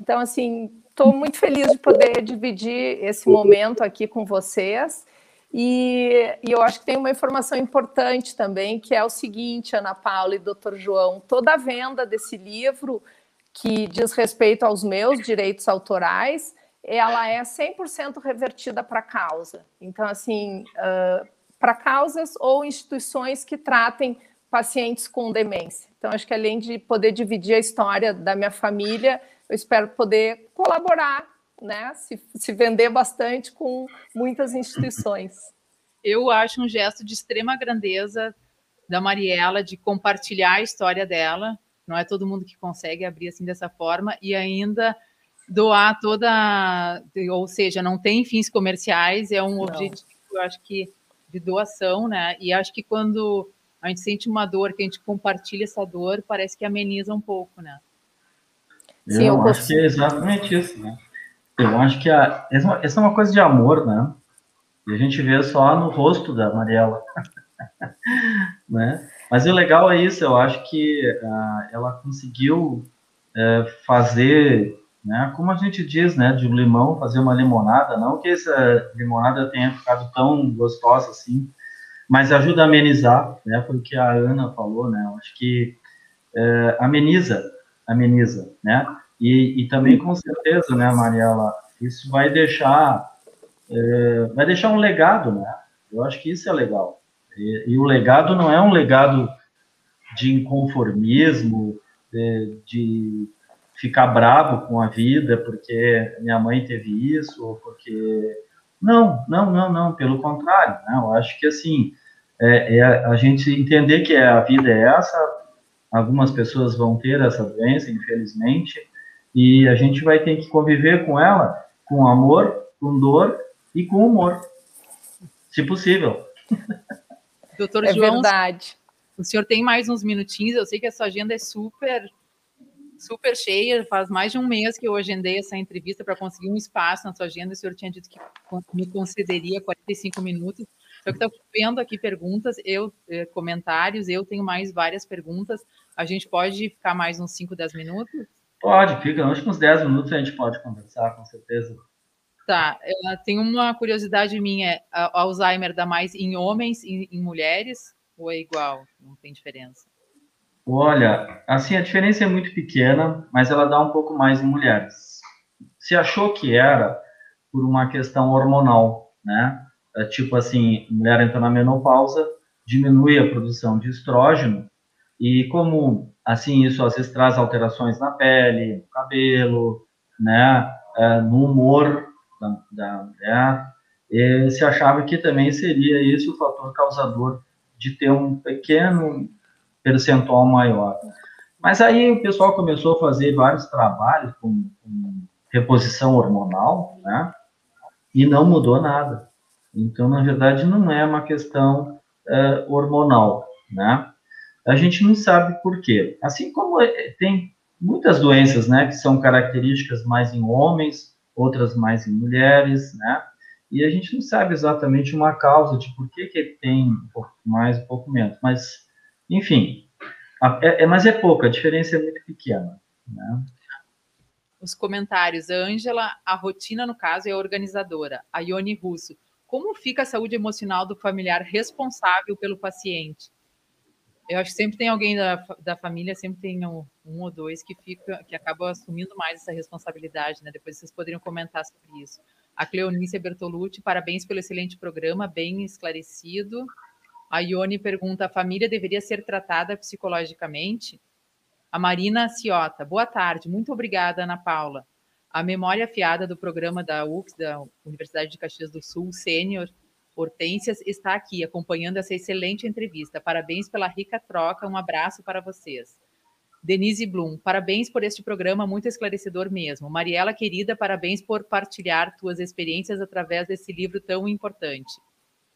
Então, 0.01 0.21
assim, 0.21 0.71
estou 0.91 1.13
muito 1.13 1.39
feliz 1.39 1.73
de 1.73 1.79
poder 1.79 2.23
dividir 2.23 3.03
esse 3.03 3.29
momento 3.29 3.83
aqui 3.83 4.07
com 4.07 4.25
vocês. 4.25 5.05
E, 5.53 6.37
e, 6.47 6.53
eu 6.53 6.61
acho 6.61 6.81
que 6.81 6.87
tem 6.87 6.97
uma 6.97 7.11
informação 7.11 7.57
importante 7.57 8.37
também, 8.37 8.79
que 8.79 8.95
é 8.95 9.03
o 9.03 9.09
seguinte, 9.09 9.75
Ana 9.75 9.95
Paula 9.95 10.35
e 10.35 10.39
Dr. 10.39 10.75
João: 10.75 11.21
toda 11.21 11.55
a 11.55 11.57
venda 11.57 12.05
desse 12.05 12.37
livro, 12.37 13.03
que 13.53 13.87
diz 13.87 14.13
respeito 14.13 14.65
aos 14.65 14.85
meus 14.85 15.21
direitos 15.21 15.67
autorais, 15.67 16.55
ela 16.85 17.29
é 17.29 17.43
100% 17.43 18.23
revertida 18.23 18.83
para 18.83 19.01
a 19.01 19.03
causa. 19.03 19.65
Então, 19.81 20.07
assim, 20.07 20.65
uh, 20.77 21.27
para 21.59 21.75
causas 21.75 22.35
ou 22.39 22.65
instituições 22.65 23.45
que 23.45 23.59
tratem 23.59 24.19
pacientes 24.51 25.09
com 25.09 25.33
demência. 25.33 25.91
Então, 25.99 26.11
acho 26.11 26.27
que 26.27 26.33
além 26.33 26.59
de 26.59 26.79
poder 26.79 27.13
dividir 27.13 27.55
a 27.55 27.59
história 27.59 28.15
da 28.15 28.35
minha 28.35 28.51
família, 28.51 29.21
eu 29.49 29.55
espero 29.55 29.89
poder 29.89 30.49
colaborar, 30.55 31.27
né, 31.61 31.93
se, 31.95 32.21
se 32.35 32.53
vender 32.53 32.89
bastante 32.89 33.53
com 33.53 33.87
muitas 34.15 34.55
instituições. 34.55 35.37
Eu 36.03 36.31
acho 36.31 36.63
um 36.63 36.69
gesto 36.69 37.05
de 37.05 37.15
extrema 37.15 37.57
grandeza 37.57 38.35
da 38.89 39.01
Mariela 39.01 39.63
de 39.63 39.77
compartilhar 39.77 40.55
a 40.55 40.63
história 40.63 41.05
dela. 41.05 41.59
Não 41.87 41.97
é 41.97 42.05
todo 42.05 42.27
mundo 42.27 42.45
que 42.45 42.57
consegue 42.57 43.05
abrir 43.05 43.29
assim 43.29 43.45
dessa 43.45 43.69
forma 43.69 44.17
e 44.23 44.35
ainda 44.35 44.97
doar 45.49 45.99
toda, 46.01 47.03
ou 47.31 47.49
seja, 47.49 47.83
não 47.83 47.99
tem 47.99 48.25
fins 48.25 48.49
comerciais, 48.49 49.31
é 49.33 49.43
um 49.43 49.57
não. 49.57 49.63
objetivo, 49.63 50.07
eu 50.33 50.43
acho 50.43 50.61
que 50.61 50.93
de 51.31 51.41
doação, 51.41 52.07
né? 52.09 52.37
E 52.39 52.53
acho 52.53 52.73
que 52.73 52.83
quando 52.83 53.51
a 53.81 53.89
gente 53.89 54.01
sente 54.01 54.29
uma 54.29 54.47
dor, 54.47 54.73
que 54.75 54.83
a 54.83 54.85
gente 54.85 55.01
compartilha 55.01 55.65
essa 55.65 55.85
dor, 55.85 56.23
parece 56.27 56.57
que 56.57 56.65
ameniza 56.65 57.15
um 57.15 57.21
pouco, 57.21 57.61
né? 57.63 57.79
Sim, 59.09 59.25
eu, 59.25 59.35
eu 59.35 59.43
acho 59.47 59.67
que 59.67 59.75
é 59.75 59.85
exatamente 59.87 60.55
isso, 60.55 60.79
né? 60.79 60.99
Eu 61.59 61.77
acho 61.81 62.01
que 62.01 62.09
a, 62.09 62.47
essa, 62.53 62.81
essa 62.83 63.01
é 63.01 63.03
uma 63.03 63.15
coisa 63.15 63.33
de 63.33 63.41
amor, 63.41 63.85
né? 63.85 64.13
E 64.87 64.95
a 64.95 64.97
gente 64.97 65.21
vê 65.21 65.43
só 65.43 65.79
no 65.79 65.91
rosto 65.91 66.35
da 66.35 66.55
Mariela, 66.55 67.03
né? 68.69 69.09
Mas 69.31 69.45
o 69.45 69.53
legal 69.53 69.91
é 69.91 70.01
isso, 70.01 70.25
eu 70.25 70.37
acho 70.37 70.63
que 70.71 71.03
uh, 71.23 71.75
ela 71.75 71.93
conseguiu 72.03 72.85
uh, 73.37 73.85
fazer, 73.85 74.75
né, 75.05 75.33
como 75.37 75.51
a 75.51 75.57
gente 75.57 75.85
diz, 75.85 76.17
né, 76.17 76.33
de 76.33 76.47
um 76.47 76.55
limão 76.55 76.99
fazer 76.99 77.19
uma 77.19 77.35
limonada, 77.35 77.99
não 77.99 78.19
que 78.19 78.29
essa 78.29 78.91
limonada 78.95 79.51
tenha 79.51 79.73
ficado 79.73 80.11
tão 80.13 80.51
gostosa 80.53 81.11
assim, 81.11 81.51
mas 82.09 82.33
ajuda 82.33 82.63
a 82.63 82.65
amenizar, 82.65 83.37
né, 83.45 83.61
porque 83.61 83.97
a 83.97 84.13
Ana 84.13 84.53
falou, 84.53 84.89
né, 84.89 85.05
eu 85.07 85.19
acho 85.19 85.37
que 85.37 85.77
uh, 86.35 86.83
ameniza, 86.83 87.45
ameniza, 87.87 88.51
né? 88.65 88.87
E, 89.21 89.63
e 89.63 89.69
também 89.69 89.99
com 89.99 90.15
certeza, 90.15 90.75
né, 90.77 90.91
Mariela, 90.93 91.53
isso 91.81 92.11
vai 92.11 92.31
deixar 92.31 93.09
é, 93.71 94.25
vai 94.35 94.47
deixar 94.47 94.71
um 94.71 94.77
legado, 94.77 95.33
né? 95.33 95.55
Eu 95.93 96.05
acho 96.05 96.23
que 96.23 96.31
isso 96.31 96.49
é 96.49 96.53
legal. 96.53 97.03
E, 97.37 97.65
e 97.69 97.79
o 97.79 97.85
legado 97.85 98.35
não 98.35 98.51
é 98.51 98.61
um 98.61 98.71
legado 98.71 99.29
de 100.17 100.33
inconformismo, 100.33 101.79
de, 102.13 102.61
de, 102.67 103.29
ficar 103.75 104.09
bravo 104.09 104.67
com 104.67 104.81
a 104.81 104.89
vida 104.89 105.37
porque 105.37 106.17
minha 106.21 106.39
mãe 106.39 106.65
teve 106.65 107.15
isso, 107.15 107.47
ou 107.47 107.57
porque 107.57 108.37
Não, 108.81 109.25
não, 109.29 109.53
não, 109.53 109.73
não, 109.73 109.95
pelo 109.95 110.21
contrário, 110.21 110.75
né? 110.87 110.99
eu 111.01 111.13
acho 111.13 111.39
que 111.39 111.47
assim, 111.47 111.93
é, 112.41 112.79
é, 112.79 112.83
a 113.05 113.15
gente 113.15 113.51
entender 113.53 114.01
que 114.01 114.17
a 114.17 114.41
vida 114.41 114.69
é 114.69 114.83
essa, 114.83 115.17
algumas 115.93 116.31
pessoas 116.31 116.77
vão 116.77 116.97
ter 116.97 117.21
essa 117.21 117.45
doença, 117.45 117.91
infelizmente, 117.91 118.81
e 119.35 119.69
a 119.69 119.75
gente 119.75 120.03
vai 120.03 120.23
ter 120.23 120.37
que 120.37 120.49
conviver 120.49 121.07
com 121.07 121.19
ela 121.19 121.69
com 121.89 122.07
amor, 122.07 122.67
com 122.79 123.01
dor 123.01 123.41
e 123.75 123.87
com 123.87 124.07
humor, 124.07 124.41
se 125.51 125.65
possível. 125.65 126.25
Doutor 127.59 127.85
é 127.85 127.95
João, 127.95 128.15
verdade. 128.15 128.77
O 129.17 129.25
senhor 129.25 129.45
tem 129.45 129.63
mais 129.63 129.89
uns 129.89 130.05
minutinhos, 130.05 130.57
eu 130.57 130.67
sei 130.67 130.79
que 130.79 130.87
a 130.87 130.93
sua 130.93 131.07
agenda 131.07 131.35
é 131.35 131.39
super 131.39 132.09
super 132.99 133.37
cheia, 133.37 133.85
faz 133.85 134.09
mais 134.11 134.33
de 134.33 134.39
um 134.39 134.47
mês 134.47 134.77
que 134.77 134.87
eu 134.87 134.97
agendei 134.97 135.39
essa 135.39 135.57
entrevista 135.57 136.03
para 136.03 136.17
conseguir 136.17 136.51
um 136.51 136.57
espaço 136.57 137.07
na 137.07 137.15
sua 137.15 137.27
agenda, 137.27 137.53
o 137.53 137.57
senhor 137.57 137.75
tinha 137.75 137.91
dito 137.91 138.09
que 138.11 138.19
me 138.75 138.87
concederia 138.89 139.61
45 139.61 140.21
minutos, 140.21 140.67
eu 141.07 141.13
estou 141.13 141.31
vendo 141.55 141.79
aqui 141.79 141.97
perguntas, 141.97 142.57
eu 142.65 142.93
eh, 143.09 143.25
comentários, 143.27 144.09
eu 144.09 144.27
tenho 144.27 144.43
mais 144.43 144.73
várias 144.73 145.07
perguntas, 145.07 145.65
a 145.97 146.05
gente 146.05 146.29
pode 146.29 146.71
ficar 146.71 146.93
mais 146.93 147.21
uns 147.21 147.31
5, 147.37 147.55
10 147.55 147.75
minutos? 147.75 148.27
Pode, 148.61 149.01
fica, 149.03 149.25
acho 149.27 149.43
que 149.43 149.49
uns 149.49 149.59
10 149.59 149.85
minutos 149.85 150.13
a 150.13 150.19
gente 150.19 150.33
pode 150.33 150.63
conversar, 150.63 151.15
com 151.17 151.25
certeza. 151.25 151.77
Tá, 152.47 152.79
tem 153.25 153.39
uma 153.39 153.75
curiosidade 153.75 154.41
minha, 154.41 154.81
a 154.93 155.21
Alzheimer 155.21 155.75
dá 155.75 155.85
mais 155.85 156.15
em 156.15 156.37
homens 156.37 156.83
e 156.83 157.09
em 157.13 157.23
mulheres, 157.23 157.79
ou 158.17 158.33
é 158.33 158.39
igual, 158.39 158.85
não 158.99 159.15
tem 159.17 159.33
diferença? 159.33 159.83
Olha, 160.67 161.43
assim, 161.47 161.77
a 161.77 161.83
diferença 161.83 162.25
é 162.25 162.27
muito 162.27 162.55
pequena, 162.55 163.29
mas 163.33 163.51
ela 163.51 163.67
dá 163.67 163.81
um 163.81 163.91
pouco 163.91 164.15
mais 164.17 164.41
em 164.41 164.47
mulheres. 164.47 165.21
Se 165.79 165.95
achou 165.95 166.35
que 166.35 166.55
era 166.55 167.01
por 167.53 167.65
uma 167.65 167.89
questão 167.89 168.31
hormonal, 168.31 169.13
né? 169.25 169.65
É, 169.97 170.05
tipo 170.05 170.37
assim, 170.37 170.87
mulher 170.91 171.21
entra 171.21 171.41
na 171.41 171.51
menopausa, 171.51 172.27
diminui 172.67 173.19
a 173.19 173.31
produção 173.31 173.79
de 173.79 173.89
estrógeno, 173.89 174.69
e 175.19 175.49
como, 175.49 176.15
assim, 176.29 176.67
isso 176.67 176.85
às 176.85 176.95
vezes 176.95 177.11
traz 177.11 177.39
alterações 177.39 177.99
na 177.99 178.11
pele, 178.11 178.77
no 178.77 178.89
cabelo, 178.89 179.87
né? 180.21 180.71
É, 180.99 181.21
no 181.23 181.47
humor 181.47 182.07
da, 182.39 182.59
da 182.71 183.05
mulher, 183.05 184.51
se 184.51 184.63
achava 184.63 185.03
que 185.05 185.17
também 185.17 185.51
seria 185.53 186.15
esse 186.15 186.29
o 186.29 186.37
fator 186.37 186.73
causador 186.75 187.41
de 187.79 187.93
ter 187.97 188.11
um 188.11 188.37
pequeno 188.37 189.27
percentual 189.83 190.45
maior. 190.45 190.99
Mas 191.59 191.81
aí 191.81 192.11
o 192.11 192.21
pessoal 192.21 192.55
começou 192.55 192.97
a 192.97 193.01
fazer 193.01 193.35
vários 193.35 193.65
trabalhos 193.67 194.35
com, 194.35 194.71
com 194.83 195.23
reposição 195.51 196.15
hormonal, 196.15 197.01
né? 197.03 197.33
E 198.15 198.27
não 198.27 198.45
mudou 198.45 198.83
nada. 198.83 199.29
Então, 199.75 200.09
na 200.11 200.23
verdade, 200.23 200.67
não 200.67 200.91
é 200.91 201.05
uma 201.07 201.23
questão 201.23 202.01
uh, 202.29 202.73
hormonal, 202.73 203.47
né? 203.73 204.08
A 204.69 204.77
gente 204.77 205.03
não 205.03 205.15
sabe 205.15 205.61
por 205.63 205.81
quê. 205.81 206.19
Assim 206.23 206.53
como 206.53 206.81
é, 206.81 207.13
tem 207.19 207.55
muitas 207.81 208.21
doenças, 208.21 208.69
né, 208.69 208.87
que 208.87 208.95
são 208.95 209.21
características 209.21 210.05
mais 210.05 210.35
em 210.35 210.43
homens, 210.43 211.17
outras 211.35 211.77
mais 211.77 212.07
em 212.07 212.13
mulheres, 212.13 212.97
né? 212.97 213.23
E 213.71 213.85
a 213.85 213.91
gente 213.91 214.15
não 214.15 214.21
sabe 214.21 214.55
exatamente 214.55 215.15
uma 215.15 215.35
causa 215.35 215.79
de 215.79 215.95
por 215.95 216.09
que, 216.11 216.27
que 216.27 216.59
tem 216.61 216.85
um 216.85 217.09
pouco 217.13 217.33
mais, 217.45 217.79
um 217.79 217.87
pouco 217.87 218.11
menos. 218.11 218.39
Mas 218.43 218.89
enfim, 219.29 219.89
é, 220.63 220.85
é, 220.85 220.87
mas 220.87 221.05
é 221.05 221.13
pouco, 221.13 221.45
a 221.45 221.51
diferença 221.51 221.97
é 221.97 222.03
muito 222.03 222.25
pequena. 222.25 222.81
Né? 223.07 223.45
Os 224.61 224.75
comentários. 224.75 225.51
Ângela, 225.51 226.17
a 226.25 226.35
rotina, 226.35 226.87
no 226.87 226.97
caso, 226.97 227.29
é 227.29 227.35
organizadora. 227.35 228.23
A 228.33 228.41
Ione 228.41 228.75
Russo. 228.75 229.17
Como 229.47 229.75
fica 229.75 230.03
a 230.03 230.07
saúde 230.07 230.35
emocional 230.35 230.87
do 230.87 230.97
familiar 230.97 231.43
responsável 231.43 232.37
pelo 232.37 232.59
paciente? 232.59 233.31
Eu 234.29 234.39
acho 234.39 234.51
que 234.51 234.57
sempre 234.57 234.77
tem 234.77 234.89
alguém 234.89 235.17
da, 235.17 235.43
da 235.61 235.75
família, 235.75 236.15
sempre 236.15 236.39
tem 236.41 236.67
um, 236.67 236.85
um, 237.05 237.23
ou 237.23 237.31
dois 237.31 237.63
que 237.63 237.75
fica, 237.75 238.23
que 238.25 238.37
acaba 238.37 238.71
assumindo 238.71 239.17
mais 239.17 239.41
essa 239.41 239.53
responsabilidade, 239.53 240.45
né? 240.45 240.51
Depois 240.53 240.77
vocês 240.77 240.93
poderiam 240.93 241.19
comentar 241.19 241.65
sobre 241.65 242.03
isso. 242.03 242.21
A 242.55 242.67
Cleonícia 242.67 243.19
Bertolucci, 243.19 243.81
parabéns 243.81 244.27
pelo 244.27 244.39
excelente 244.39 244.77
programa, 244.77 245.27
bem 245.27 245.65
esclarecido. 245.65 246.67
A 247.31 247.39
Ione 247.41 247.79
pergunta: 247.79 248.27
a 248.27 248.29
família 248.29 248.69
deveria 248.69 249.01
ser 249.01 249.25
tratada 249.25 249.77
psicologicamente? 249.79 251.01
A 251.73 251.79
Marina 251.79 252.29
Ciota, 252.29 252.85
boa 252.85 253.07
tarde, 253.07 253.49
muito 253.49 253.73
obrigada, 253.73 254.25
Ana 254.25 254.37
Paula. 254.37 254.87
A 255.31 255.43
memória 255.43 255.87
afiada 255.87 256.27
do 256.27 256.37
programa 256.37 256.85
da 256.85 257.05
UFS, 257.07 257.35
da 257.37 257.63
Universidade 257.85 258.31
de 258.31 258.39
Caxias 258.39 258.71
do 258.71 258.83
Sul, 258.83 259.11
Sênior 259.11 259.71
Hortências, 260.21 260.81
está 260.85 261.15
aqui 261.15 261.45
acompanhando 261.45 261.99
essa 261.99 262.13
excelente 262.13 262.67
entrevista. 262.67 263.21
Parabéns 263.21 263.69
pela 263.69 263.87
rica 263.87 264.19
troca, 264.19 264.67
um 264.67 264.77
abraço 264.77 265.23
para 265.23 265.41
vocês. 265.41 265.97
Denise 266.61 267.07
Blum, 267.07 267.39
parabéns 267.39 267.89
por 267.89 268.03
este 268.03 268.21
programa 268.21 268.67
muito 268.67 268.89
esclarecedor 268.89 269.49
mesmo. 269.49 269.89
Mariela, 269.89 270.35
querida, 270.35 270.75
parabéns 270.75 271.23
por 271.23 271.45
partilhar 271.45 272.17
tuas 272.17 272.41
experiências 272.41 273.01
através 273.01 273.47
desse 273.47 273.73
livro 273.73 274.01
tão 274.01 274.27
importante. 274.27 274.93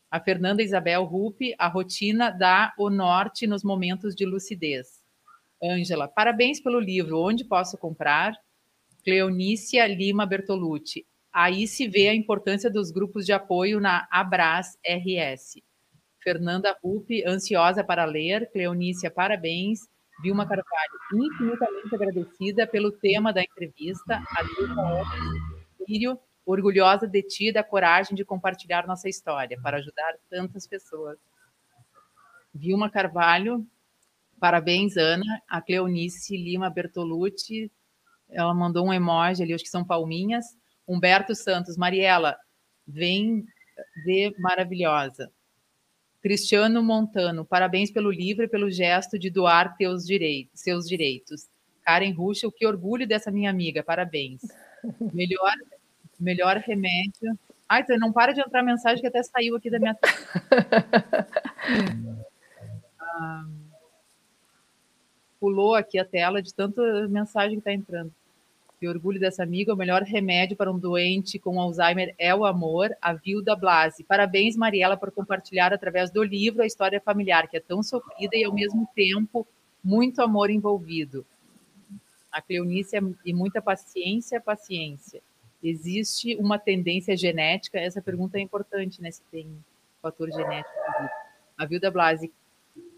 A 0.08 0.20
Fernanda 0.20 0.62
Isabel 0.62 1.02
Ruppe, 1.02 1.56
a 1.58 1.66
rotina 1.66 2.30
dá 2.30 2.72
o 2.78 2.88
norte 2.88 3.48
nos 3.48 3.64
momentos 3.64 4.14
de 4.14 4.24
lucidez. 4.24 5.02
Ângela, 5.60 6.06
parabéns 6.06 6.60
pelo 6.60 6.78
livro. 6.78 7.20
Onde 7.20 7.44
posso 7.44 7.76
comprar? 7.76 8.36
Cleonícia 9.02 9.84
Lima 9.88 10.24
Bertolucci. 10.24 11.04
Aí 11.32 11.66
se 11.66 11.88
vê 11.88 12.08
a 12.08 12.14
importância 12.14 12.70
dos 12.70 12.90
grupos 12.90 13.24
de 13.24 13.32
apoio 13.32 13.80
na 13.80 14.06
Abras 14.10 14.78
RS. 14.84 15.62
Fernanda 16.22 16.76
Ruppe, 16.82 17.24
ansiosa 17.26 17.82
para 17.82 18.04
ler. 18.04 18.50
Cleonícia, 18.52 19.10
parabéns. 19.10 19.80
Vilma 20.22 20.46
Carvalho, 20.46 20.92
infinitamente 21.14 21.94
agradecida 21.94 22.66
pelo 22.66 22.92
tema 22.92 23.32
da 23.32 23.42
entrevista. 23.42 24.22
Adilma 24.36 25.02
Lírio, 25.88 26.18
orgulhosa 26.46 27.08
de 27.08 27.22
ti 27.22 27.52
da 27.52 27.64
coragem 27.64 28.14
de 28.14 28.24
compartilhar 28.24 28.86
nossa 28.86 29.08
história 29.08 29.58
para 29.60 29.78
ajudar 29.78 30.14
tantas 30.30 30.66
pessoas. 30.66 31.18
Vilma 32.54 32.90
Carvalho, 32.90 33.66
parabéns, 34.38 34.96
Ana. 34.96 35.42
A 35.48 35.60
Cleonice 35.60 36.36
Lima 36.36 36.70
Bertolucci, 36.70 37.72
ela 38.28 38.54
mandou 38.54 38.86
um 38.86 38.92
emoji 38.92 39.42
ali, 39.42 39.54
acho 39.54 39.64
que 39.64 39.70
são 39.70 39.84
palminhas. 39.84 40.44
Humberto 40.86 41.34
Santos, 41.34 41.76
Mariela, 41.76 42.36
vem 42.86 43.44
de 44.04 44.34
maravilhosa. 44.38 45.30
Cristiano 46.20 46.82
Montano, 46.82 47.44
parabéns 47.44 47.90
pelo 47.90 48.10
livro 48.10 48.44
e 48.44 48.48
pelo 48.48 48.70
gesto 48.70 49.18
de 49.18 49.28
doar 49.28 49.76
teus 49.76 50.06
direitos, 50.06 50.60
seus 50.60 50.86
direitos. 50.86 51.48
Karen 51.82 52.12
Ruschel, 52.12 52.52
que 52.52 52.66
orgulho 52.66 53.06
dessa 53.06 53.30
minha 53.30 53.50
amiga, 53.50 53.82
parabéns. 53.82 54.40
Melhor 55.12 55.52
melhor 56.22 56.56
remédio. 56.58 57.36
Ai, 57.68 57.84
você 57.84 57.96
não 57.96 58.12
para 58.12 58.32
de 58.32 58.40
entrar 58.40 58.62
mensagem 58.62 59.00
que 59.00 59.08
até 59.08 59.22
saiu 59.22 59.56
aqui 59.56 59.68
da 59.68 59.78
minha 59.78 59.96
ah, 63.00 63.46
pulou 65.40 65.74
aqui 65.74 65.98
a 65.98 66.04
tela 66.04 66.40
de 66.40 66.54
tanta 66.54 67.08
mensagem 67.08 67.54
que 67.54 67.58
está 67.58 67.72
entrando. 67.72 68.14
Que 68.82 68.88
orgulho 68.88 69.20
dessa 69.20 69.44
amiga. 69.44 69.72
O 69.72 69.76
melhor 69.76 70.02
remédio 70.02 70.56
para 70.56 70.68
um 70.68 70.76
doente 70.76 71.38
com 71.38 71.60
Alzheimer 71.60 72.16
é 72.18 72.34
o 72.34 72.44
amor. 72.44 72.90
A 73.00 73.12
Vilda 73.12 73.54
Blasi. 73.54 74.02
Parabéns, 74.02 74.56
Mariela, 74.56 74.96
por 74.96 75.12
compartilhar 75.12 75.72
através 75.72 76.10
do 76.10 76.20
livro 76.20 76.62
a 76.62 76.66
história 76.66 77.00
familiar, 77.00 77.46
que 77.46 77.56
é 77.56 77.60
tão 77.60 77.80
sofrida 77.80 78.36
e, 78.36 78.42
ao 78.42 78.52
mesmo 78.52 78.88
tempo, 78.92 79.46
muito 79.84 80.20
amor 80.20 80.50
envolvido. 80.50 81.24
A 82.32 82.42
Cleonice 82.42 82.96
e 83.24 83.32
muita 83.32 83.62
paciência, 83.62 84.40
paciência. 84.40 85.22
Existe 85.62 86.34
uma 86.34 86.58
tendência 86.58 87.16
genética? 87.16 87.78
Essa 87.78 88.02
pergunta 88.02 88.36
é 88.36 88.40
importante, 88.40 89.00
né? 89.00 89.12
Se 89.12 89.22
tem 89.30 89.48
fator 90.02 90.28
genético. 90.28 90.74
A 91.56 91.64
Vilda 91.66 91.88
Blasi, 91.88 92.32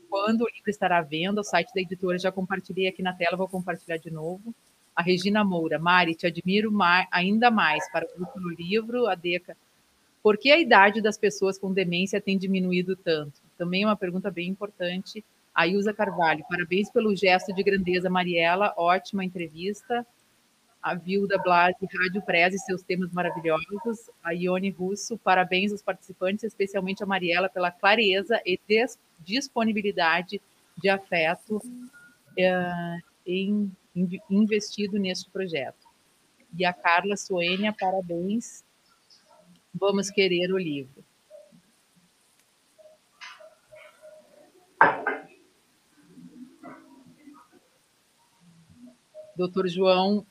quando 0.09 0.45
o 0.45 0.49
livro 0.49 0.71
estará 0.71 0.97
à 0.97 1.03
venda, 1.03 1.43
o 1.43 1.45
site 1.45 1.75
da 1.75 1.83
editora 1.83 2.17
já 2.17 2.33
compartilhei 2.33 2.89
aqui 2.89 3.03
na 3.03 3.13
tela, 3.13 3.37
vou 3.37 3.47
compartilhar 3.47 3.99
de 3.99 4.11
novo. 4.11 4.55
A 4.95 5.03
Regina 5.03 5.45
Moura, 5.45 5.79
Mari, 5.79 6.15
te 6.15 6.27
admiro 6.27 6.71
mais, 6.71 7.07
ainda 7.11 7.51
mais 7.51 7.91
para 7.91 8.07
o 8.37 8.49
livro, 8.49 9.07
a 9.07 9.15
Deca. 9.15 9.57
Por 10.23 10.39
que 10.39 10.51
a 10.51 10.59
idade 10.59 11.03
das 11.03 11.19
pessoas 11.19 11.59
com 11.59 11.73
demência 11.73 12.21
tem 12.21 12.39
diminuído 12.39 12.97
tanto? 12.97 13.41
Também 13.59 13.83
é 13.83 13.87
uma 13.87 13.97
pergunta 13.97 14.31
bem 14.31 14.49
importante. 14.49 15.25
A 15.55 15.67
Ilza 15.67 15.93
Carvalho, 15.93 16.45
parabéns 16.49 16.91
pelo 16.91 17.15
gesto 17.15 17.53
de 17.53 17.63
grandeza, 17.63 18.09
Mariela, 18.09 18.75
ótima 18.77 19.25
entrevista 19.25 20.07
a 20.85 20.95
Vilda 20.95 21.39
Blasi, 21.39 21.89
Rádio 21.99 22.21
Preza 22.21 22.57
e 22.57 22.59
seus 22.59 22.83
temas 22.83 23.11
maravilhosos, 23.11 24.11
a 24.23 24.33
Ione 24.33 24.69
Russo, 24.69 25.17
parabéns 25.17 25.73
aos 25.73 25.81
participantes, 25.81 26.45
especialmente 26.45 27.03
a 27.03 27.07
Mariela, 27.07 27.49
pela 27.49 27.71
clareza 27.71 28.39
e 28.45 28.61
disponibilidade 29.21 30.43
de 30.77 30.89
afeto 30.91 31.59
em, 32.37 33.01
em, 33.27 33.73
investido 33.95 34.99
neste 34.99 35.31
projeto. 35.31 35.87
E 36.57 36.65
a 36.65 36.73
Carla 36.73 37.17
Soênia, 37.17 37.75
parabéns 37.79 38.65
vamos 39.75 40.09
querer 40.09 40.53
o 40.53 40.59
livro. 40.59 41.05
Doutor 49.37 49.67
João, 49.67 50.25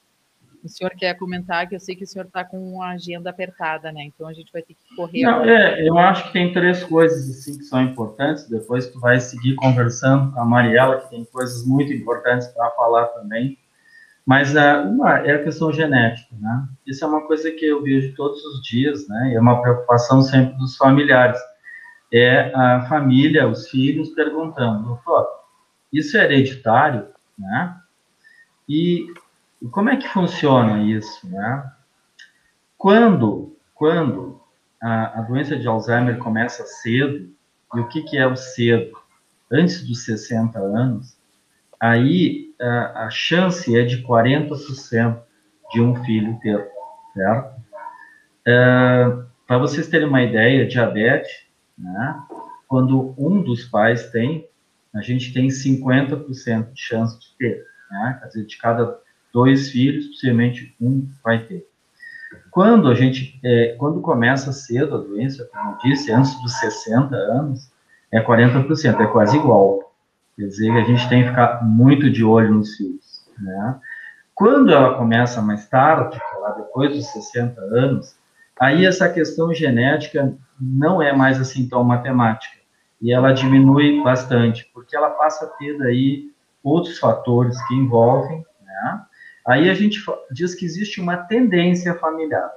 o 0.64 0.70
senhor 0.70 0.92
quer 0.92 1.14
comentar 1.16 1.68
que 1.68 1.76
eu 1.76 1.80
sei 1.80 1.96
que 1.96 2.06
o 2.06 2.08
senhor 2.08 2.26
está 2.26 2.44
com 2.44 2.82
a 2.82 2.92
agenda 2.92 3.30
apertada, 3.30 3.92
né? 3.92 4.04
Então 4.06 4.28
a 4.28 4.34
gente 4.34 4.52
vai 4.52 4.62
ter 4.62 4.76
que 4.76 4.96
correr. 4.96 5.24
Não, 5.24 5.44
é, 5.44 5.86
eu 5.88 5.98
acho 5.98 6.28
que 6.28 6.34
tem 6.34 6.54
três 6.54 6.84
coisas 6.84 7.30
assim 7.30 7.58
que 7.58 7.66
são 7.66 7.82
importantes. 7.82 8.48
Depois 8.48 8.88
tu 8.88 9.00
vai 9.00 9.20
seguir 9.20 9.56
conversando 9.56 10.32
com 10.32 10.40
a 10.40 10.46
Mariela, 10.46 11.02
que 11.02 11.10
tem 11.10 11.26
coisas 11.26 11.66
muito 11.66 11.92
importantes 11.92 12.48
para 12.48 12.72
falar 12.72 13.08
também. 13.08 13.58
Mas 14.26 14.56
uh, 14.56 14.88
uma 14.88 15.20
é 15.20 15.34
a 15.34 15.44
questão 15.44 15.72
genética, 15.72 16.34
né? 16.40 16.66
Isso 16.88 17.04
é 17.04 17.08
uma 17.08 17.28
coisa 17.28 17.52
que 17.52 17.66
eu 17.66 17.84
vejo 17.84 18.16
todos 18.16 18.42
os 18.46 18.64
dias, 18.64 19.06
né? 19.10 19.32
E 19.32 19.36
é 19.36 19.40
uma 19.40 19.62
preocupação 19.62 20.22
sempre 20.22 20.58
dos 20.58 20.78
familiares. 20.78 21.40
É 22.12 22.54
a 22.56 22.86
família, 22.88 23.48
os 23.48 23.68
filhos 23.70 24.10
perguntando, 24.12 24.84
doutor, 24.84 25.28
isso 25.92 26.16
é 26.16 26.24
hereditário, 26.24 27.08
né? 27.38 27.76
E 28.70 29.08
como 29.70 29.90
é 29.90 29.98
que 29.98 30.08
funciona 30.08 30.84
isso, 30.84 31.30
né? 31.30 31.72
Quando, 32.78 33.56
quando 33.74 34.42
a, 34.82 35.20
a 35.20 35.22
doença 35.22 35.56
de 35.56 35.68
Alzheimer 35.68 36.18
começa 36.18 36.66
cedo, 36.66 37.30
e 37.74 37.80
o 37.80 37.88
que, 37.88 38.02
que 38.04 38.18
é 38.18 38.28
o 38.28 38.36
cedo? 38.36 38.92
Antes 39.52 39.88
dos 39.88 40.04
60 40.04 40.60
anos, 40.60 41.18
aí 41.80 42.54
a, 42.60 43.06
a 43.06 43.10
chance 43.10 43.76
é 43.78 43.84
de 43.84 44.04
40% 44.04 45.20
de 45.72 45.82
um 45.82 45.96
filho 46.04 46.38
ter, 46.42 46.70
certo? 47.14 47.62
É, 48.46 49.18
Para 49.48 49.58
vocês 49.58 49.88
terem 49.88 50.08
uma 50.08 50.22
ideia, 50.22 50.68
diabetes, 50.68 51.32
né? 51.78 52.20
Quando 52.68 53.14
um 53.18 53.42
dos 53.42 53.66
pais 53.66 54.10
tem, 54.10 54.48
a 54.94 55.02
gente 55.02 55.34
tem 55.34 55.48
50% 55.48 56.74
de 56.74 56.82
chance 56.82 57.20
de 57.20 57.36
ter, 57.38 57.66
né? 57.90 58.18
Quer 58.22 58.28
dizer, 58.28 58.46
de 58.46 58.58
cada 58.58 59.03
dois 59.34 59.70
filhos, 59.70 60.08
possivelmente 60.08 60.76
um 60.80 61.10
vai 61.24 61.40
ter. 61.40 61.66
Quando 62.52 62.88
a 62.88 62.94
gente, 62.94 63.40
é, 63.44 63.76
quando 63.80 64.00
começa 64.00 64.54
cedo 64.54 64.96
a 64.96 65.00
doença, 65.00 65.50
como 65.52 65.72
eu 65.72 65.78
disse, 65.80 66.12
antes 66.12 66.40
dos 66.42 66.54
60 66.60 67.16
anos, 67.16 67.72
é 68.12 68.22
40%, 68.22 69.00
é 69.00 69.08
quase 69.08 69.36
igual. 69.36 69.92
Quer 70.36 70.48
dizer, 70.48 70.72
a 70.72 70.84
gente 70.84 71.10
tem 71.10 71.24
que 71.24 71.30
ficar 71.30 71.64
muito 71.64 72.10
de 72.12 72.24
olho 72.24 72.54
nos 72.54 72.76
filhos, 72.76 73.28
né? 73.40 73.80
Quando 74.36 74.72
ela 74.72 74.98
começa 74.98 75.42
mais 75.42 75.68
tarde, 75.68 76.20
lá 76.40 76.52
depois 76.52 76.96
dos 76.96 77.08
60 77.08 77.60
anos, 77.62 78.16
aí 78.60 78.86
essa 78.86 79.08
questão 79.10 79.54
genética 79.54 80.36
não 80.60 81.02
é 81.02 81.14
mais 81.14 81.40
assim 81.40 81.68
tão 81.68 81.84
matemática. 81.84 82.58
E 83.02 83.12
ela 83.12 83.32
diminui 83.32 84.02
bastante, 84.04 84.70
porque 84.74 84.96
ela 84.96 85.12
passa 85.12 85.46
a 85.46 85.50
ter 85.50 85.78
daí 85.78 86.32
outros 86.64 86.98
fatores 86.98 87.62
que 87.68 87.76
envolvem, 87.76 88.44
né? 88.64 89.02
Aí 89.48 89.70
a 89.70 89.74
gente 89.74 90.02
diz 90.32 90.56
que 90.56 90.66
existe 90.66 91.02
uma 91.02 91.18
tendência 91.18 91.94
familiar, 91.96 92.50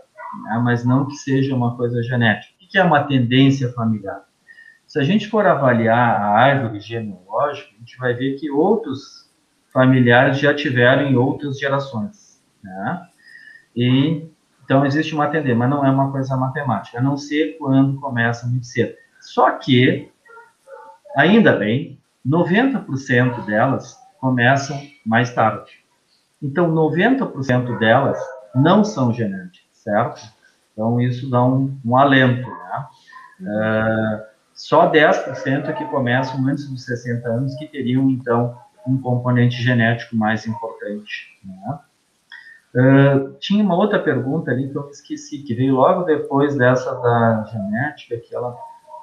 né? 0.45 0.61
mas 0.63 0.85
não 0.85 1.07
que 1.07 1.17
seja 1.17 1.55
uma 1.55 1.77
coisa 1.77 2.03
genética. 2.03 2.55
O 2.63 2.69
que 2.69 2.79
é 2.79 2.83
uma 2.83 3.05
tendência 3.05 3.73
familiar? 3.73 4.25
Se 4.87 5.01
a 5.01 5.03
gente 5.03 5.29
for 5.29 5.45
avaliar 5.47 6.21
a 6.21 6.29
árvore 6.29 6.79
genealógica, 6.79 7.71
a 7.75 7.79
gente 7.79 7.99
vai 7.99 8.15
ver 8.15 8.37
que 8.37 8.51
outros 8.51 9.29
familiares 9.73 10.39
já 10.39 10.55
tiveram 10.55 11.03
em 11.03 11.17
outras 11.17 11.59
gerações. 11.59 12.41
Né? 12.63 13.07
E, 13.75 14.29
então, 14.65 14.87
existe 14.87 15.13
uma 15.13 15.27
tendência, 15.27 15.57
mas 15.57 15.71
não 15.71 15.85
é 15.85 15.91
uma 15.91 16.13
coisa 16.13 16.37
matemática, 16.37 16.99
a 16.99 17.03
não 17.03 17.17
ser 17.17 17.57
quando 17.59 18.01
começa 18.01 18.47
muito 18.47 18.67
cedo. 18.67 18.95
Só 19.21 19.51
que, 19.59 20.09
ainda 21.17 21.53
bem, 21.57 22.01
90% 22.25 23.45
delas 23.45 23.97
começam 24.21 24.81
mais 25.05 25.35
tarde. 25.35 25.86
Então, 26.43 26.73
90% 26.73 27.79
delas 27.79 28.19
não 28.55 28.85
são 28.85 29.13
genéticas, 29.13 29.69
certo? 29.73 30.21
Então, 30.73 31.01
isso 31.01 31.31
dá 31.31 31.45
um, 31.45 31.79
um 31.85 31.97
alento, 31.97 32.49
né? 32.49 32.87
Uh, 33.41 34.23
só 34.53 34.91
10% 34.91 35.69
é 35.69 35.73
que 35.73 35.85
começam 35.87 36.47
antes 36.47 36.69
dos 36.69 36.85
60 36.85 37.29
anos 37.29 37.55
que 37.57 37.67
teriam, 37.67 38.11
então, 38.11 38.59
um 38.87 38.99
componente 38.99 39.63
genético 39.63 40.17
mais 40.17 40.47
importante, 40.47 41.39
né? 41.45 41.79
Uh, 42.75 43.33
tinha 43.39 43.65
uma 43.65 43.75
outra 43.75 43.99
pergunta 43.99 44.51
ali 44.51 44.71
que 44.71 44.77
eu 44.77 44.89
esqueci, 44.91 45.39
que 45.39 45.55
veio 45.55 45.77
logo 45.77 46.03
depois 46.03 46.57
dessa 46.57 46.95
da 46.95 47.45
genética, 47.51 48.19
que 48.19 48.35
ela 48.35 48.55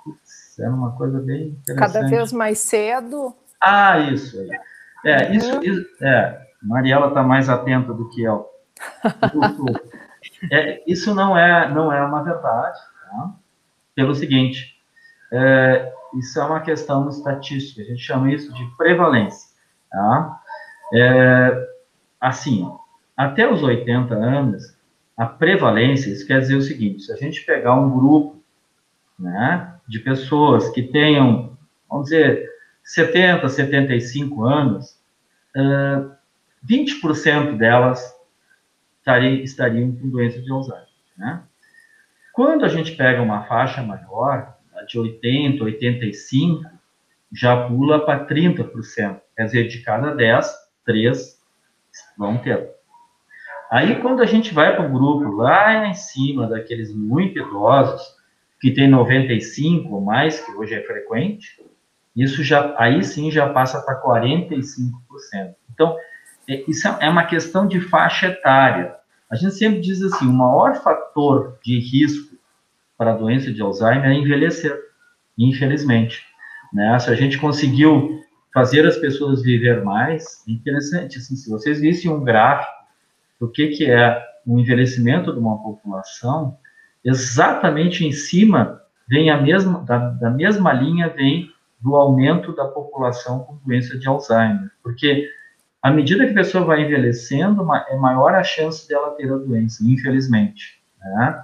putz, 0.03 0.59
era 0.59 0.69
uma 0.69 0.91
coisa 0.91 1.19
bem 1.19 1.47
interessante. 1.47 1.93
Cada 1.93 2.07
vez 2.07 2.31
mais 2.31 2.59
cedo. 2.59 3.35
Ah, 3.59 3.97
isso. 3.99 4.37
É, 5.03 5.27
uhum. 5.27 5.33
isso, 5.33 5.63
isso 5.63 6.03
é, 6.03 6.41
Mariela 6.63 7.07
está 7.07 7.21
mais 7.23 7.49
atenta 7.49 7.93
do 7.93 8.09
que 8.09 8.23
eu. 8.23 8.47
é, 10.51 10.81
isso 10.87 11.13
não 11.13 11.37
é, 11.37 11.69
não 11.69 11.91
é 11.91 12.01
uma 12.03 12.23
verdade, 12.23 12.79
tá? 13.09 13.33
pelo 13.95 14.15
seguinte, 14.15 14.75
é, 15.31 15.91
isso 16.17 16.39
é 16.39 16.43
uma 16.43 16.61
questão 16.61 17.07
estatística, 17.09 17.81
a 17.81 17.85
gente 17.85 18.01
chama 18.01 18.31
isso 18.31 18.53
de 18.53 18.65
prevalência. 18.77 19.49
Tá? 19.91 20.41
É, 20.93 21.67
assim, 22.19 22.71
até 23.15 23.49
os 23.51 23.61
80 23.61 24.13
anos, 24.13 24.75
a 25.17 25.25
prevalência, 25.25 26.09
isso 26.09 26.25
quer 26.25 26.39
dizer 26.39 26.55
o 26.55 26.61
seguinte, 26.61 27.03
se 27.03 27.11
a 27.11 27.15
gente 27.15 27.45
pegar 27.45 27.75
um 27.75 27.91
grupo 27.91 28.41
né, 29.19 29.75
de 29.87 29.99
pessoas 29.99 30.69
que 30.69 30.81
tenham, 30.81 31.57
vamos 31.89 32.05
dizer, 32.05 32.49
70, 32.83 33.47
75 33.47 34.43
anos, 34.43 34.99
uh, 35.55 36.12
20% 36.69 37.57
delas 37.57 38.13
estariam, 38.99 39.35
estariam 39.35 39.91
com 39.91 40.09
doença 40.09 40.41
de 40.41 40.51
Alzheimer. 40.51 40.87
Né? 41.17 41.43
Quando 42.33 42.65
a 42.65 42.69
gente 42.69 42.95
pega 42.95 43.21
uma 43.21 43.43
faixa 43.43 43.81
maior, 43.83 44.53
de 44.87 44.99
80, 44.99 45.63
85, 45.63 46.63
já 47.31 47.67
pula 47.67 48.05
para 48.05 48.25
30%. 48.25 49.19
Quer 49.35 49.45
dizer, 49.45 49.67
de 49.67 49.81
cada 49.81 50.13
10, 50.13 50.53
3 50.85 51.41
vão 52.17 52.37
ter. 52.37 52.71
Aí, 53.71 53.99
quando 54.01 54.21
a 54.21 54.25
gente 54.25 54.53
vai 54.53 54.75
para 54.75 54.85
o 54.85 54.91
grupo 54.91 55.31
lá 55.35 55.87
em 55.87 55.93
cima, 55.93 56.47
daqueles 56.47 56.93
muito 56.93 57.39
idosos, 57.39 58.15
que 58.59 58.71
tem 58.71 58.87
95 58.87 59.93
ou 59.93 60.01
mais, 60.01 60.39
que 60.39 60.51
hoje 60.51 60.75
é 60.75 60.83
frequente, 60.83 61.59
isso 62.15 62.43
já, 62.43 62.75
aí 62.77 63.03
sim 63.03 63.31
já 63.31 63.51
passa 63.51 63.81
para 63.81 63.99
45%. 64.01 65.55
Então, 65.73 65.97
é, 66.49 66.63
isso 66.69 66.87
é 66.87 67.09
uma 67.09 67.25
questão 67.25 67.67
de 67.67 67.79
faixa 67.79 68.27
etária. 68.27 68.95
A 69.29 69.35
gente 69.35 69.55
sempre 69.55 69.81
diz 69.81 70.01
assim, 70.01 70.27
o 70.27 70.33
maior 70.33 70.75
fator 70.75 71.57
de 71.63 71.79
risco 71.79 72.35
para 72.97 73.13
a 73.13 73.17
doença 73.17 73.51
de 73.51 73.61
Alzheimer 73.61 74.05
é 74.05 74.13
envelhecer, 74.13 74.77
infelizmente. 75.37 76.23
Né? 76.71 76.97
Se 76.99 77.09
a 77.09 77.15
gente 77.15 77.37
conseguiu 77.37 78.21
fazer 78.53 78.85
as 78.85 78.97
pessoas 78.97 79.41
viver 79.41 79.83
mais, 79.83 80.43
é 80.47 80.51
interessante. 80.51 81.17
Assim, 81.17 81.35
se 81.35 81.49
vocês 81.49 81.79
vissem 81.79 82.11
um 82.11 82.23
gráfico 82.23 82.71
do 83.39 83.49
que, 83.49 83.69
que 83.69 83.89
é 83.89 84.23
o 84.45 84.59
envelhecimento 84.59 85.33
de 85.33 85.39
uma 85.39 85.61
população, 85.61 86.57
exatamente 87.03 88.05
em 88.05 88.11
cima 88.11 88.81
vem 89.07 89.29
a 89.29 89.41
mesma, 89.41 89.83
da, 89.83 89.97
da 89.97 90.29
mesma 90.29 90.71
linha 90.71 91.09
vem 91.09 91.49
do 91.81 91.95
aumento 91.95 92.55
da 92.55 92.65
população 92.65 93.39
com 93.39 93.57
doença 93.65 93.97
de 93.97 94.07
Alzheimer, 94.07 94.71
porque 94.81 95.27
à 95.83 95.91
medida 95.91 96.25
que 96.25 96.31
a 96.31 96.35
pessoa 96.35 96.63
vai 96.63 96.81
envelhecendo, 96.81 97.67
é 97.89 97.97
maior 97.97 98.33
a 98.33 98.43
chance 98.43 98.87
dela 98.87 99.11
ter 99.17 99.29
a 99.29 99.37
doença, 99.37 99.83
infelizmente. 99.85 100.81
Né? 100.97 101.43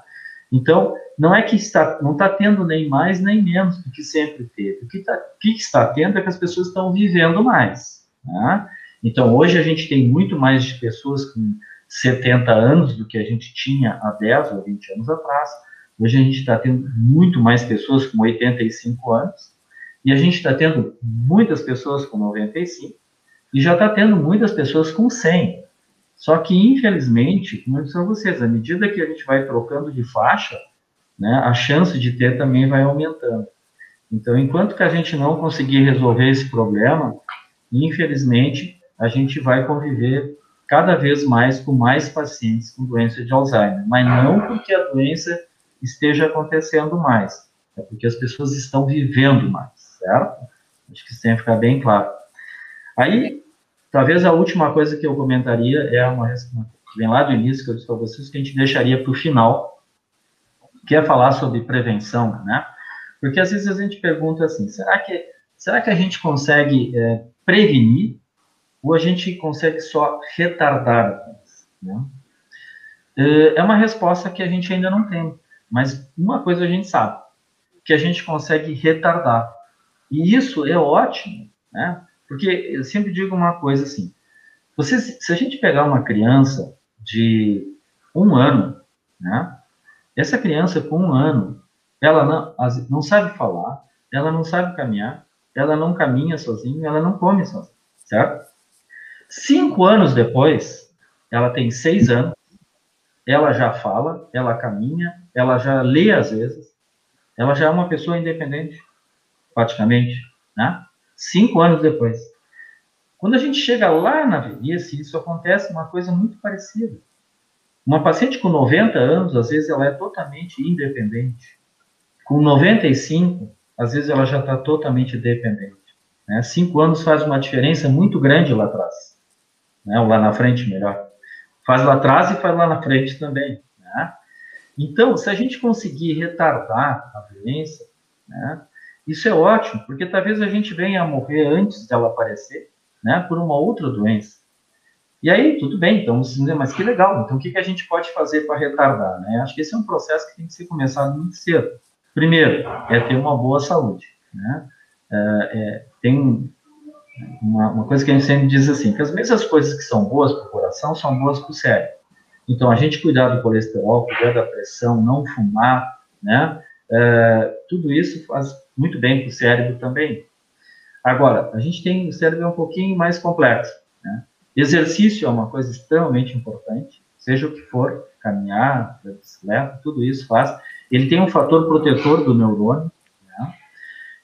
Então, 0.50 0.96
não 1.18 1.36
é 1.36 1.42
que 1.42 1.58
está, 1.58 2.02
não 2.02 2.14
está 2.14 2.30
tendo 2.30 2.66
nem 2.66 2.88
mais 2.88 3.20
nem 3.20 3.44
menos 3.44 3.84
do 3.84 3.92
que 3.92 4.02
sempre 4.02 4.46
teve. 4.56 4.86
O 4.86 4.88
que, 4.88 5.00
tá, 5.00 5.14
o 5.14 5.40
que 5.40 5.50
está 5.52 5.88
tendo 5.88 6.18
é 6.18 6.22
que 6.22 6.30
as 6.30 6.38
pessoas 6.38 6.68
estão 6.68 6.94
vivendo 6.94 7.44
mais. 7.44 8.08
Né? 8.26 8.70
Então, 9.04 9.36
hoje 9.36 9.58
a 9.58 9.62
gente 9.62 9.90
tem 9.90 10.08
muito 10.08 10.40
mais 10.40 10.72
pessoas 10.72 11.26
com 11.26 11.56
70 11.90 12.50
anos 12.50 12.96
do 12.96 13.06
que 13.06 13.18
a 13.18 13.24
gente 13.24 13.54
tinha 13.54 14.00
há 14.02 14.12
10 14.12 14.54
ou 14.54 14.64
20 14.64 14.94
anos 14.94 15.10
atrás. 15.10 15.50
Hoje 16.00 16.18
a 16.18 16.22
gente 16.22 16.40
está 16.40 16.58
tendo 16.58 16.88
muito 16.96 17.42
mais 17.42 17.66
pessoas 17.66 18.08
com 18.08 18.22
85 18.22 19.12
anos. 19.12 19.54
E 20.06 20.14
a 20.14 20.16
gente 20.16 20.38
está 20.38 20.54
tendo 20.54 20.98
muitas 21.04 21.62
pessoas 21.62 22.06
com 22.06 22.18
95 22.18 22.99
e 23.54 23.62
já 23.62 23.74
está 23.74 23.90
tendo 23.90 24.16
muitas 24.16 24.52
pessoas 24.52 24.92
com 24.92 25.10
100. 25.10 25.64
Só 26.16 26.38
que, 26.40 26.56
infelizmente, 26.56 27.60
como 27.60 27.80
eu 27.80 27.84
disse 27.84 27.98
a 27.98 28.04
vocês, 28.04 28.42
à 28.42 28.48
medida 28.48 28.90
que 28.90 29.02
a 29.02 29.06
gente 29.06 29.26
vai 29.26 29.46
trocando 29.46 29.92
de 29.92 30.04
faixa, 30.04 30.58
né, 31.18 31.42
a 31.44 31.54
chance 31.54 31.98
de 31.98 32.12
ter 32.14 32.38
também 32.38 32.68
vai 32.68 32.84
aumentando. 32.84 33.48
Então, 34.12 34.38
enquanto 34.38 34.76
que 34.76 34.84
a 34.84 34.90
gente 34.90 35.16
não 35.16 35.40
conseguir 35.40 35.84
resolver 35.84 36.30
esse 36.30 36.50
problema, 36.50 37.16
infelizmente, 37.72 38.80
a 38.98 39.08
gente 39.08 39.40
vai 39.40 39.66
conviver 39.66 40.38
cada 40.68 40.96
vez 40.96 41.26
mais 41.26 41.60
com 41.60 41.74
mais 41.74 42.10
pacientes 42.10 42.72
com 42.72 42.86
doença 42.86 43.24
de 43.24 43.34
Alzheimer. 43.34 43.88
Mas 43.88 44.06
não 44.06 44.42
porque 44.48 44.74
a 44.74 44.92
doença 44.92 45.40
esteja 45.82 46.28
acontecendo 46.28 46.98
mais. 46.98 47.50
É 47.78 47.82
porque 47.82 48.06
as 48.06 48.16
pessoas 48.16 48.56
estão 48.56 48.86
vivendo 48.86 49.50
mais, 49.50 49.72
certo? 49.76 50.48
Acho 50.92 51.06
que 51.06 51.12
isso 51.12 51.22
tem 51.22 51.34
que 51.34 51.40
ficar 51.40 51.56
bem 51.56 51.80
claro. 51.80 52.10
Aí, 53.00 53.42
talvez 53.90 54.26
a 54.26 54.34
última 54.34 54.74
coisa 54.74 54.98
que 54.98 55.08
eu 55.08 55.16
comentaria 55.16 55.80
é 55.96 56.06
uma 56.06 56.34
vem 56.98 57.08
lá 57.08 57.24
do 57.24 57.32
início, 57.32 57.64
que 57.64 57.72
eu 57.72 57.76
disse 57.76 57.88
para 57.88 57.96
vocês, 57.96 58.30
que 58.30 58.38
a 58.38 58.44
gente 58.44 58.54
deixaria 58.54 59.02
para 59.02 59.10
o 59.10 59.16
final, 59.16 59.82
que 60.86 60.94
é 60.94 61.02
falar 61.02 61.32
sobre 61.32 61.62
prevenção, 61.62 62.44
né? 62.44 62.66
Porque 63.22 63.40
às 63.40 63.52
vezes 63.52 63.70
a 63.70 63.82
gente 63.82 64.02
pergunta 64.02 64.44
assim, 64.44 64.68
será 64.68 65.00
que, 65.00 65.24
será 65.56 65.80
que 65.80 65.90
a 65.90 65.96
gente 65.96 66.22
consegue 66.22 66.92
é, 66.98 67.24
prevenir 67.46 68.18
ou 68.84 68.94
a 68.94 69.00
gente 69.00 69.34
consegue 69.36 69.80
só 69.80 70.20
retardar? 70.36 71.22
Né? 71.82 72.04
É, 73.18 73.60
é 73.60 73.64
uma 73.64 73.78
resposta 73.78 74.30
que 74.30 74.44
a 74.44 74.48
gente 74.48 74.74
ainda 74.74 74.90
não 74.90 75.08
tem, 75.08 75.40
mas 75.72 76.12
uma 76.18 76.44
coisa 76.44 76.66
a 76.66 76.68
gente 76.68 76.88
sabe, 76.90 77.22
que 77.86 77.94
a 77.94 77.98
gente 77.98 78.26
consegue 78.26 78.74
retardar. 78.74 79.50
E 80.12 80.36
isso 80.36 80.68
é 80.68 80.78
ótimo, 80.78 81.50
né? 81.72 82.06
Porque 82.30 82.48
eu 82.48 82.84
sempre 82.84 83.12
digo 83.12 83.36
uma 83.36 83.60
coisa 83.60 83.84
assim, 83.84 84.14
você, 84.78 85.00
se 85.00 85.34
a 85.34 85.36
gente 85.36 85.58
pegar 85.58 85.84
uma 85.84 86.04
criança 86.04 86.78
de 87.02 87.76
um 88.16 88.36
ano, 88.36 88.80
né? 89.20 89.58
Essa 90.16 90.38
criança 90.38 90.80
com 90.80 91.00
um 91.00 91.14
ano, 91.14 91.62
ela 92.00 92.24
não, 92.24 92.56
não 92.90 93.02
sabe 93.02 93.36
falar, 93.36 93.84
ela 94.14 94.32
não 94.32 94.44
sabe 94.44 94.76
caminhar, 94.76 95.26
ela 95.56 95.76
não 95.76 95.96
caminha 95.96 96.38
sozinha, 96.38 96.88
ela 96.88 97.02
não 97.02 97.18
come 97.18 97.46
sozinha, 97.46 97.76
certo? 97.98 98.46
Cinco 99.28 99.84
anos 99.84 100.14
depois, 100.14 100.94
ela 101.32 101.50
tem 101.50 101.72
seis 101.72 102.10
anos, 102.10 102.34
ela 103.28 103.54
já 103.54 103.74
fala, 103.74 104.30
ela 104.34 104.58
caminha, 104.58 105.22
ela 105.34 105.58
já 105.58 105.82
lê 105.82 106.12
às 106.12 106.32
vezes, 106.32 106.68
ela 107.38 107.56
já 107.56 107.66
é 107.66 107.70
uma 107.70 107.90
pessoa 107.90 108.18
independente, 108.18 108.80
praticamente, 109.54 110.22
né? 110.56 110.86
Cinco 111.20 111.60
anos 111.60 111.82
depois. 111.82 112.18
Quando 113.18 113.36
a 113.36 113.38
gente 113.38 113.58
chega 113.58 113.90
lá 113.90 114.26
na 114.26 114.40
velhice, 114.40 115.02
isso 115.02 115.18
acontece 115.18 115.70
uma 115.74 115.88
coisa 115.88 116.14
muito 116.14 116.38
parecida. 116.38 116.98
Uma 117.86 118.02
paciente 118.02 118.40
com 118.40 118.48
90 118.48 118.98
anos, 118.98 119.36
às 119.36 119.50
vezes, 119.50 119.70
ela 119.70 119.86
é 119.86 119.92
totalmente 119.92 120.62
independente. 120.62 121.60
Com 122.24 122.42
95, 122.42 123.54
às 123.78 123.92
vezes, 123.92 124.10
ela 124.10 124.24
já 124.24 124.40
está 124.40 124.56
totalmente 124.56 125.18
dependente. 125.18 125.76
Né? 126.26 126.42
Cinco 126.42 126.80
anos 126.80 127.04
faz 127.04 127.22
uma 127.24 127.38
diferença 127.38 127.90
muito 127.90 128.18
grande 128.18 128.54
lá 128.54 128.66
atrás 128.66 129.20
né? 129.86 130.00
ou 130.00 130.08
lá 130.08 130.20
na 130.20 130.32
frente, 130.32 130.70
melhor. 130.70 131.10
Faz 131.66 131.84
lá 131.84 131.96
atrás 131.96 132.32
e 132.32 132.36
faz 132.36 132.56
lá 132.56 132.66
na 132.66 132.82
frente 132.82 133.20
também. 133.20 133.62
Né? 133.78 134.14
Então, 134.78 135.18
se 135.18 135.30
a 135.30 135.34
gente 135.34 135.60
conseguir 135.60 136.14
retardar 136.14 137.12
a 137.14 137.28
violência, 137.30 137.86
né, 138.26 138.62
isso 139.10 139.28
é 139.28 139.34
ótimo, 139.34 139.84
porque 139.88 140.06
talvez 140.06 140.42
a 140.42 140.48
gente 140.48 140.74
venha 140.74 141.02
a 141.02 141.08
morrer 141.08 141.48
antes 141.48 141.88
dela 141.88 142.08
aparecer, 142.08 142.70
né, 143.04 143.26
por 143.28 143.38
uma 143.38 143.56
outra 143.56 143.90
doença. 143.90 144.38
E 145.22 145.30
aí, 145.30 145.58
tudo 145.58 145.78
bem, 145.78 146.04
então, 146.04 146.22
mas 146.56 146.72
que 146.72 146.84
legal, 146.84 147.24
então 147.24 147.36
o 147.36 147.40
que, 147.40 147.58
a 147.58 147.62
gente 147.62 147.88
pode 147.88 148.14
fazer 148.14 148.42
para 148.42 148.58
retardar? 148.58 149.20
Né? 149.22 149.42
Acho 149.42 149.54
que 149.54 149.62
esse 149.62 149.74
é 149.74 149.78
um 149.78 149.84
processo 149.84 150.30
que 150.30 150.38
tem 150.38 150.48
que 150.48 150.54
ser 150.54 150.66
começado 150.66 151.18
muito 151.18 151.36
cedo. 151.36 151.70
Primeiro, 152.14 152.70
é 152.90 153.02
ter 153.02 153.16
uma 153.16 153.36
boa 153.36 153.60
saúde. 153.60 154.06
Né? 154.34 154.70
É, 155.12 155.18
é, 155.54 155.86
tem 156.02 156.54
uma, 157.42 157.72
uma, 157.72 157.86
coisa 157.86 158.06
que 158.06 158.12
a 158.12 158.14
gente 158.14 158.26
sempre 158.26 158.48
diz 158.48 158.70
assim, 158.70 158.94
que 158.94 159.02
as 159.02 159.14
mesmas 159.14 159.44
coisas 159.44 159.74
que 159.74 159.84
são 159.84 160.06
boas 160.06 160.32
para 160.32 160.44
o 160.44 160.52
coração 160.52 160.96
são 160.96 161.20
boas 161.20 161.40
para 161.40 161.52
o 161.52 161.54
cérebro. 161.54 162.00
Então, 162.48 162.72
a 162.72 162.76
gente 162.76 163.02
cuidar 163.02 163.36
do 163.36 163.42
colesterol, 163.42 164.06
cuidar 164.06 164.34
da 164.34 164.44
pressão, 164.44 165.02
não 165.02 165.26
fumar, 165.26 166.00
né? 166.24 166.64
É, 166.92 167.54
tudo 167.70 167.92
isso 167.92 168.26
faz 168.26 168.52
muito 168.80 168.98
bem 168.98 169.20
para 169.20 169.28
o 169.28 169.34
cérebro 169.34 169.78
também. 169.78 170.26
Agora, 171.04 171.52
a 171.54 171.60
gente 171.60 171.84
tem 171.84 172.08
o 172.08 172.14
cérebro 172.14 172.46
é 172.46 172.48
um 172.48 172.54
pouquinho 172.54 172.98
mais 172.98 173.20
complexo. 173.20 173.74
Né? 174.02 174.24
Exercício 174.56 175.28
é 175.28 175.30
uma 175.30 175.50
coisa 175.50 175.70
extremamente 175.70 176.36
importante, 176.38 177.04
seja 177.18 177.48
o 177.48 177.54
que 177.54 177.62
for, 177.64 178.08
caminhar, 178.22 179.02
bicicleta, 179.04 179.82
tudo 179.84 180.02
isso 180.02 180.26
faz. 180.26 180.58
Ele 180.90 181.10
tem 181.10 181.22
um 181.22 181.28
fator 181.28 181.68
protetor 181.68 182.24
do 182.24 182.34
neurônio. 182.34 182.90
Né? 183.28 183.54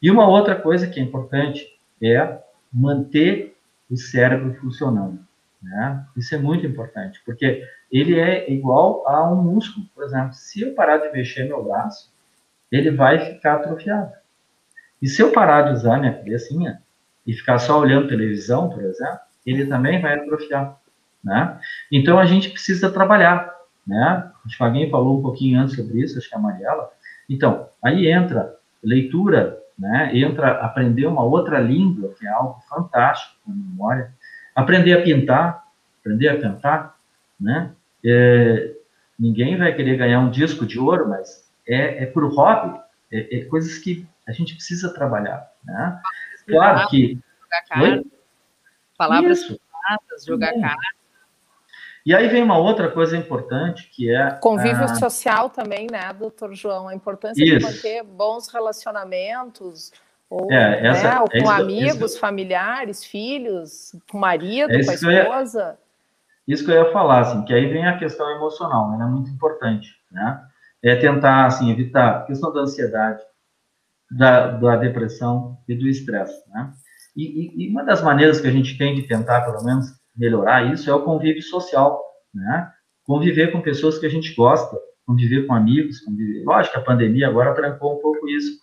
E 0.02 0.10
uma 0.10 0.26
outra 0.26 0.56
coisa 0.56 0.88
que 0.88 1.02
é 1.02 1.04
importante 1.04 1.68
é 2.02 2.40
manter 2.72 3.58
o 3.92 3.98
cérebro 3.98 4.54
funcionando. 4.56 5.20
Né? 5.62 6.06
Isso 6.16 6.34
é 6.34 6.38
muito 6.38 6.66
importante, 6.66 7.22
porque 7.26 7.62
ele 7.92 8.18
é 8.18 8.50
igual 8.50 9.06
a 9.06 9.30
um 9.30 9.42
músculo. 9.42 9.86
Por 9.94 10.06
exemplo, 10.06 10.34
se 10.34 10.62
eu 10.62 10.74
parar 10.74 10.98
de 10.98 11.12
mexer 11.12 11.44
meu 11.44 11.62
braço, 11.62 12.14
ele 12.72 12.92
vai 12.92 13.20
ficar 13.20 13.56
atrofiado. 13.56 14.12
E 15.02 15.08
se 15.08 15.22
eu 15.22 15.32
parar 15.32 15.64
de 15.64 15.74
usar 15.74 16.00
minha 16.00 16.14
cabecinha 16.14 16.82
e 17.26 17.34
ficar 17.34 17.58
só 17.60 17.80
olhando 17.80 18.08
televisão, 18.08 18.70
por 18.70 18.84
exemplo, 18.84 19.20
ele 19.46 19.66
também 19.66 20.02
vai 20.02 20.16
atrofiar. 20.16 20.78
Né? 21.24 21.60
Então 21.92 22.20
a 22.20 22.26
gente 22.26 22.50
precisa 22.50 22.90
trabalhar. 22.92 23.54
Né? 23.86 24.32
Acho 24.46 24.58
que 24.58 24.64
alguém 24.64 24.90
falou 24.90 25.20
um 25.20 25.22
pouquinho 25.22 25.60
antes 25.60 25.76
sobre 25.76 26.02
isso, 26.02 26.18
acho 26.18 26.30
que 26.30 26.36
é 26.36 26.38
a 26.38 26.42
Mariela. 26.42 26.90
Então, 27.30 27.68
aí 27.82 28.08
entra 28.08 28.56
leitura 28.84 29.66
né? 29.78 30.12
Entra 30.18 30.52
aprender 30.62 31.06
uma 31.06 31.24
outra 31.24 31.60
língua, 31.60 32.14
que 32.18 32.26
é 32.26 32.30
algo 32.30 32.60
fantástico 32.70 33.36
com 33.46 33.52
memória. 33.52 34.12
Aprender 34.56 34.94
a 34.94 35.02
pintar, 35.02 35.64
aprender 36.00 36.30
a 36.30 36.40
cantar, 36.40 36.96
né? 37.40 37.72
É, 38.04 38.74
ninguém 39.20 39.58
vai 39.58 39.74
querer 39.74 39.98
ganhar 39.98 40.20
um 40.20 40.30
disco 40.30 40.66
de 40.66 40.80
ouro, 40.80 41.10
mas 41.10 41.50
é, 41.68 42.04
é 42.04 42.06
por 42.06 42.24
hobby, 42.34 42.80
é, 43.12 43.40
é 43.40 43.46
coisas 43.46 43.78
que 43.78 44.08
a 44.28 44.32
gente 44.32 44.56
precisa 44.56 44.94
trabalhar, 44.94 45.52
né? 45.64 46.02
Claro 46.48 46.88
que... 46.90 47.20
Jogar 47.42 47.66
cartas, 47.68 48.12
palavras 48.98 49.40
Isso. 49.40 49.60
jogar 50.26 50.54
cartas. 50.54 50.96
E 52.06 52.14
aí 52.14 52.28
vem 52.28 52.44
uma 52.44 52.58
outra 52.58 52.92
coisa 52.92 53.18
importante 53.18 53.90
que 53.90 54.14
é. 54.14 54.32
Convívio 54.34 54.84
a... 54.84 54.96
social 54.96 55.50
também, 55.50 55.88
né, 55.92 56.14
doutor 56.14 56.54
João? 56.54 56.88
A 56.88 56.94
importância 56.94 57.44
Isso. 57.44 57.68
de 57.68 57.74
manter 57.74 58.04
bons 58.04 58.48
relacionamentos, 58.48 59.92
ou, 60.30 60.52
é, 60.52 60.86
essa, 60.86 61.10
né, 61.10 61.20
ou 61.20 61.30
com 61.30 61.52
é 61.52 61.62
amigos, 61.62 62.12
isso, 62.12 62.20
familiares, 62.20 63.04
filhos, 63.04 63.96
com 64.10 64.18
o 64.18 64.22
marido, 64.22 64.72
é 64.72 64.84
com 64.84 64.92
a 64.92 64.94
esposa. 64.94 65.80
Ia, 66.48 66.54
isso 66.54 66.64
que 66.64 66.72
eu 66.72 66.84
ia 66.84 66.92
falar, 66.92 67.22
assim, 67.22 67.44
que 67.44 67.54
aí 67.54 67.72
vem 67.72 67.88
a 67.88 67.98
questão 67.98 68.30
emocional, 68.36 68.92
né, 68.92 69.04
é 69.04 69.08
muito 69.08 69.32
importante, 69.32 69.96
né? 70.12 70.44
É 70.84 70.96
tentar, 70.96 71.48
assim, 71.48 71.72
evitar 71.72 72.18
a 72.18 72.22
questão 72.26 72.54
da 72.54 72.62
ansiedade, 72.62 73.24
da, 74.12 74.52
da 74.52 74.76
depressão 74.78 75.58
e 75.68 75.76
do 75.76 75.88
estresse, 75.88 76.38
né? 76.50 76.72
E, 77.16 77.24
e, 77.24 77.66
e 77.66 77.70
uma 77.72 77.84
das 77.84 78.02
maneiras 78.02 78.42
que 78.42 78.48
a 78.48 78.52
gente 78.52 78.78
tem 78.78 78.96
de 78.96 79.04
tentar, 79.04 79.42
pelo 79.42 79.64
menos, 79.64 79.88
melhorar 80.16 80.72
isso 80.72 80.90
é 80.90 80.94
o 80.94 81.04
convívio 81.04 81.42
social, 81.42 82.02
né? 82.34 82.72
Conviver 83.04 83.52
com 83.52 83.62
pessoas 83.62 83.98
que 83.98 84.06
a 84.06 84.10
gente 84.10 84.34
gosta, 84.36 84.78
conviver 85.06 85.46
com 85.46 85.54
amigos, 85.54 86.00
conviver... 86.02 86.44
lógico, 86.44 86.78
a 86.78 86.82
pandemia 86.82 87.28
agora 87.28 87.54
trancou 87.54 87.98
um 87.98 88.02
pouco 88.02 88.28
isso. 88.30 88.60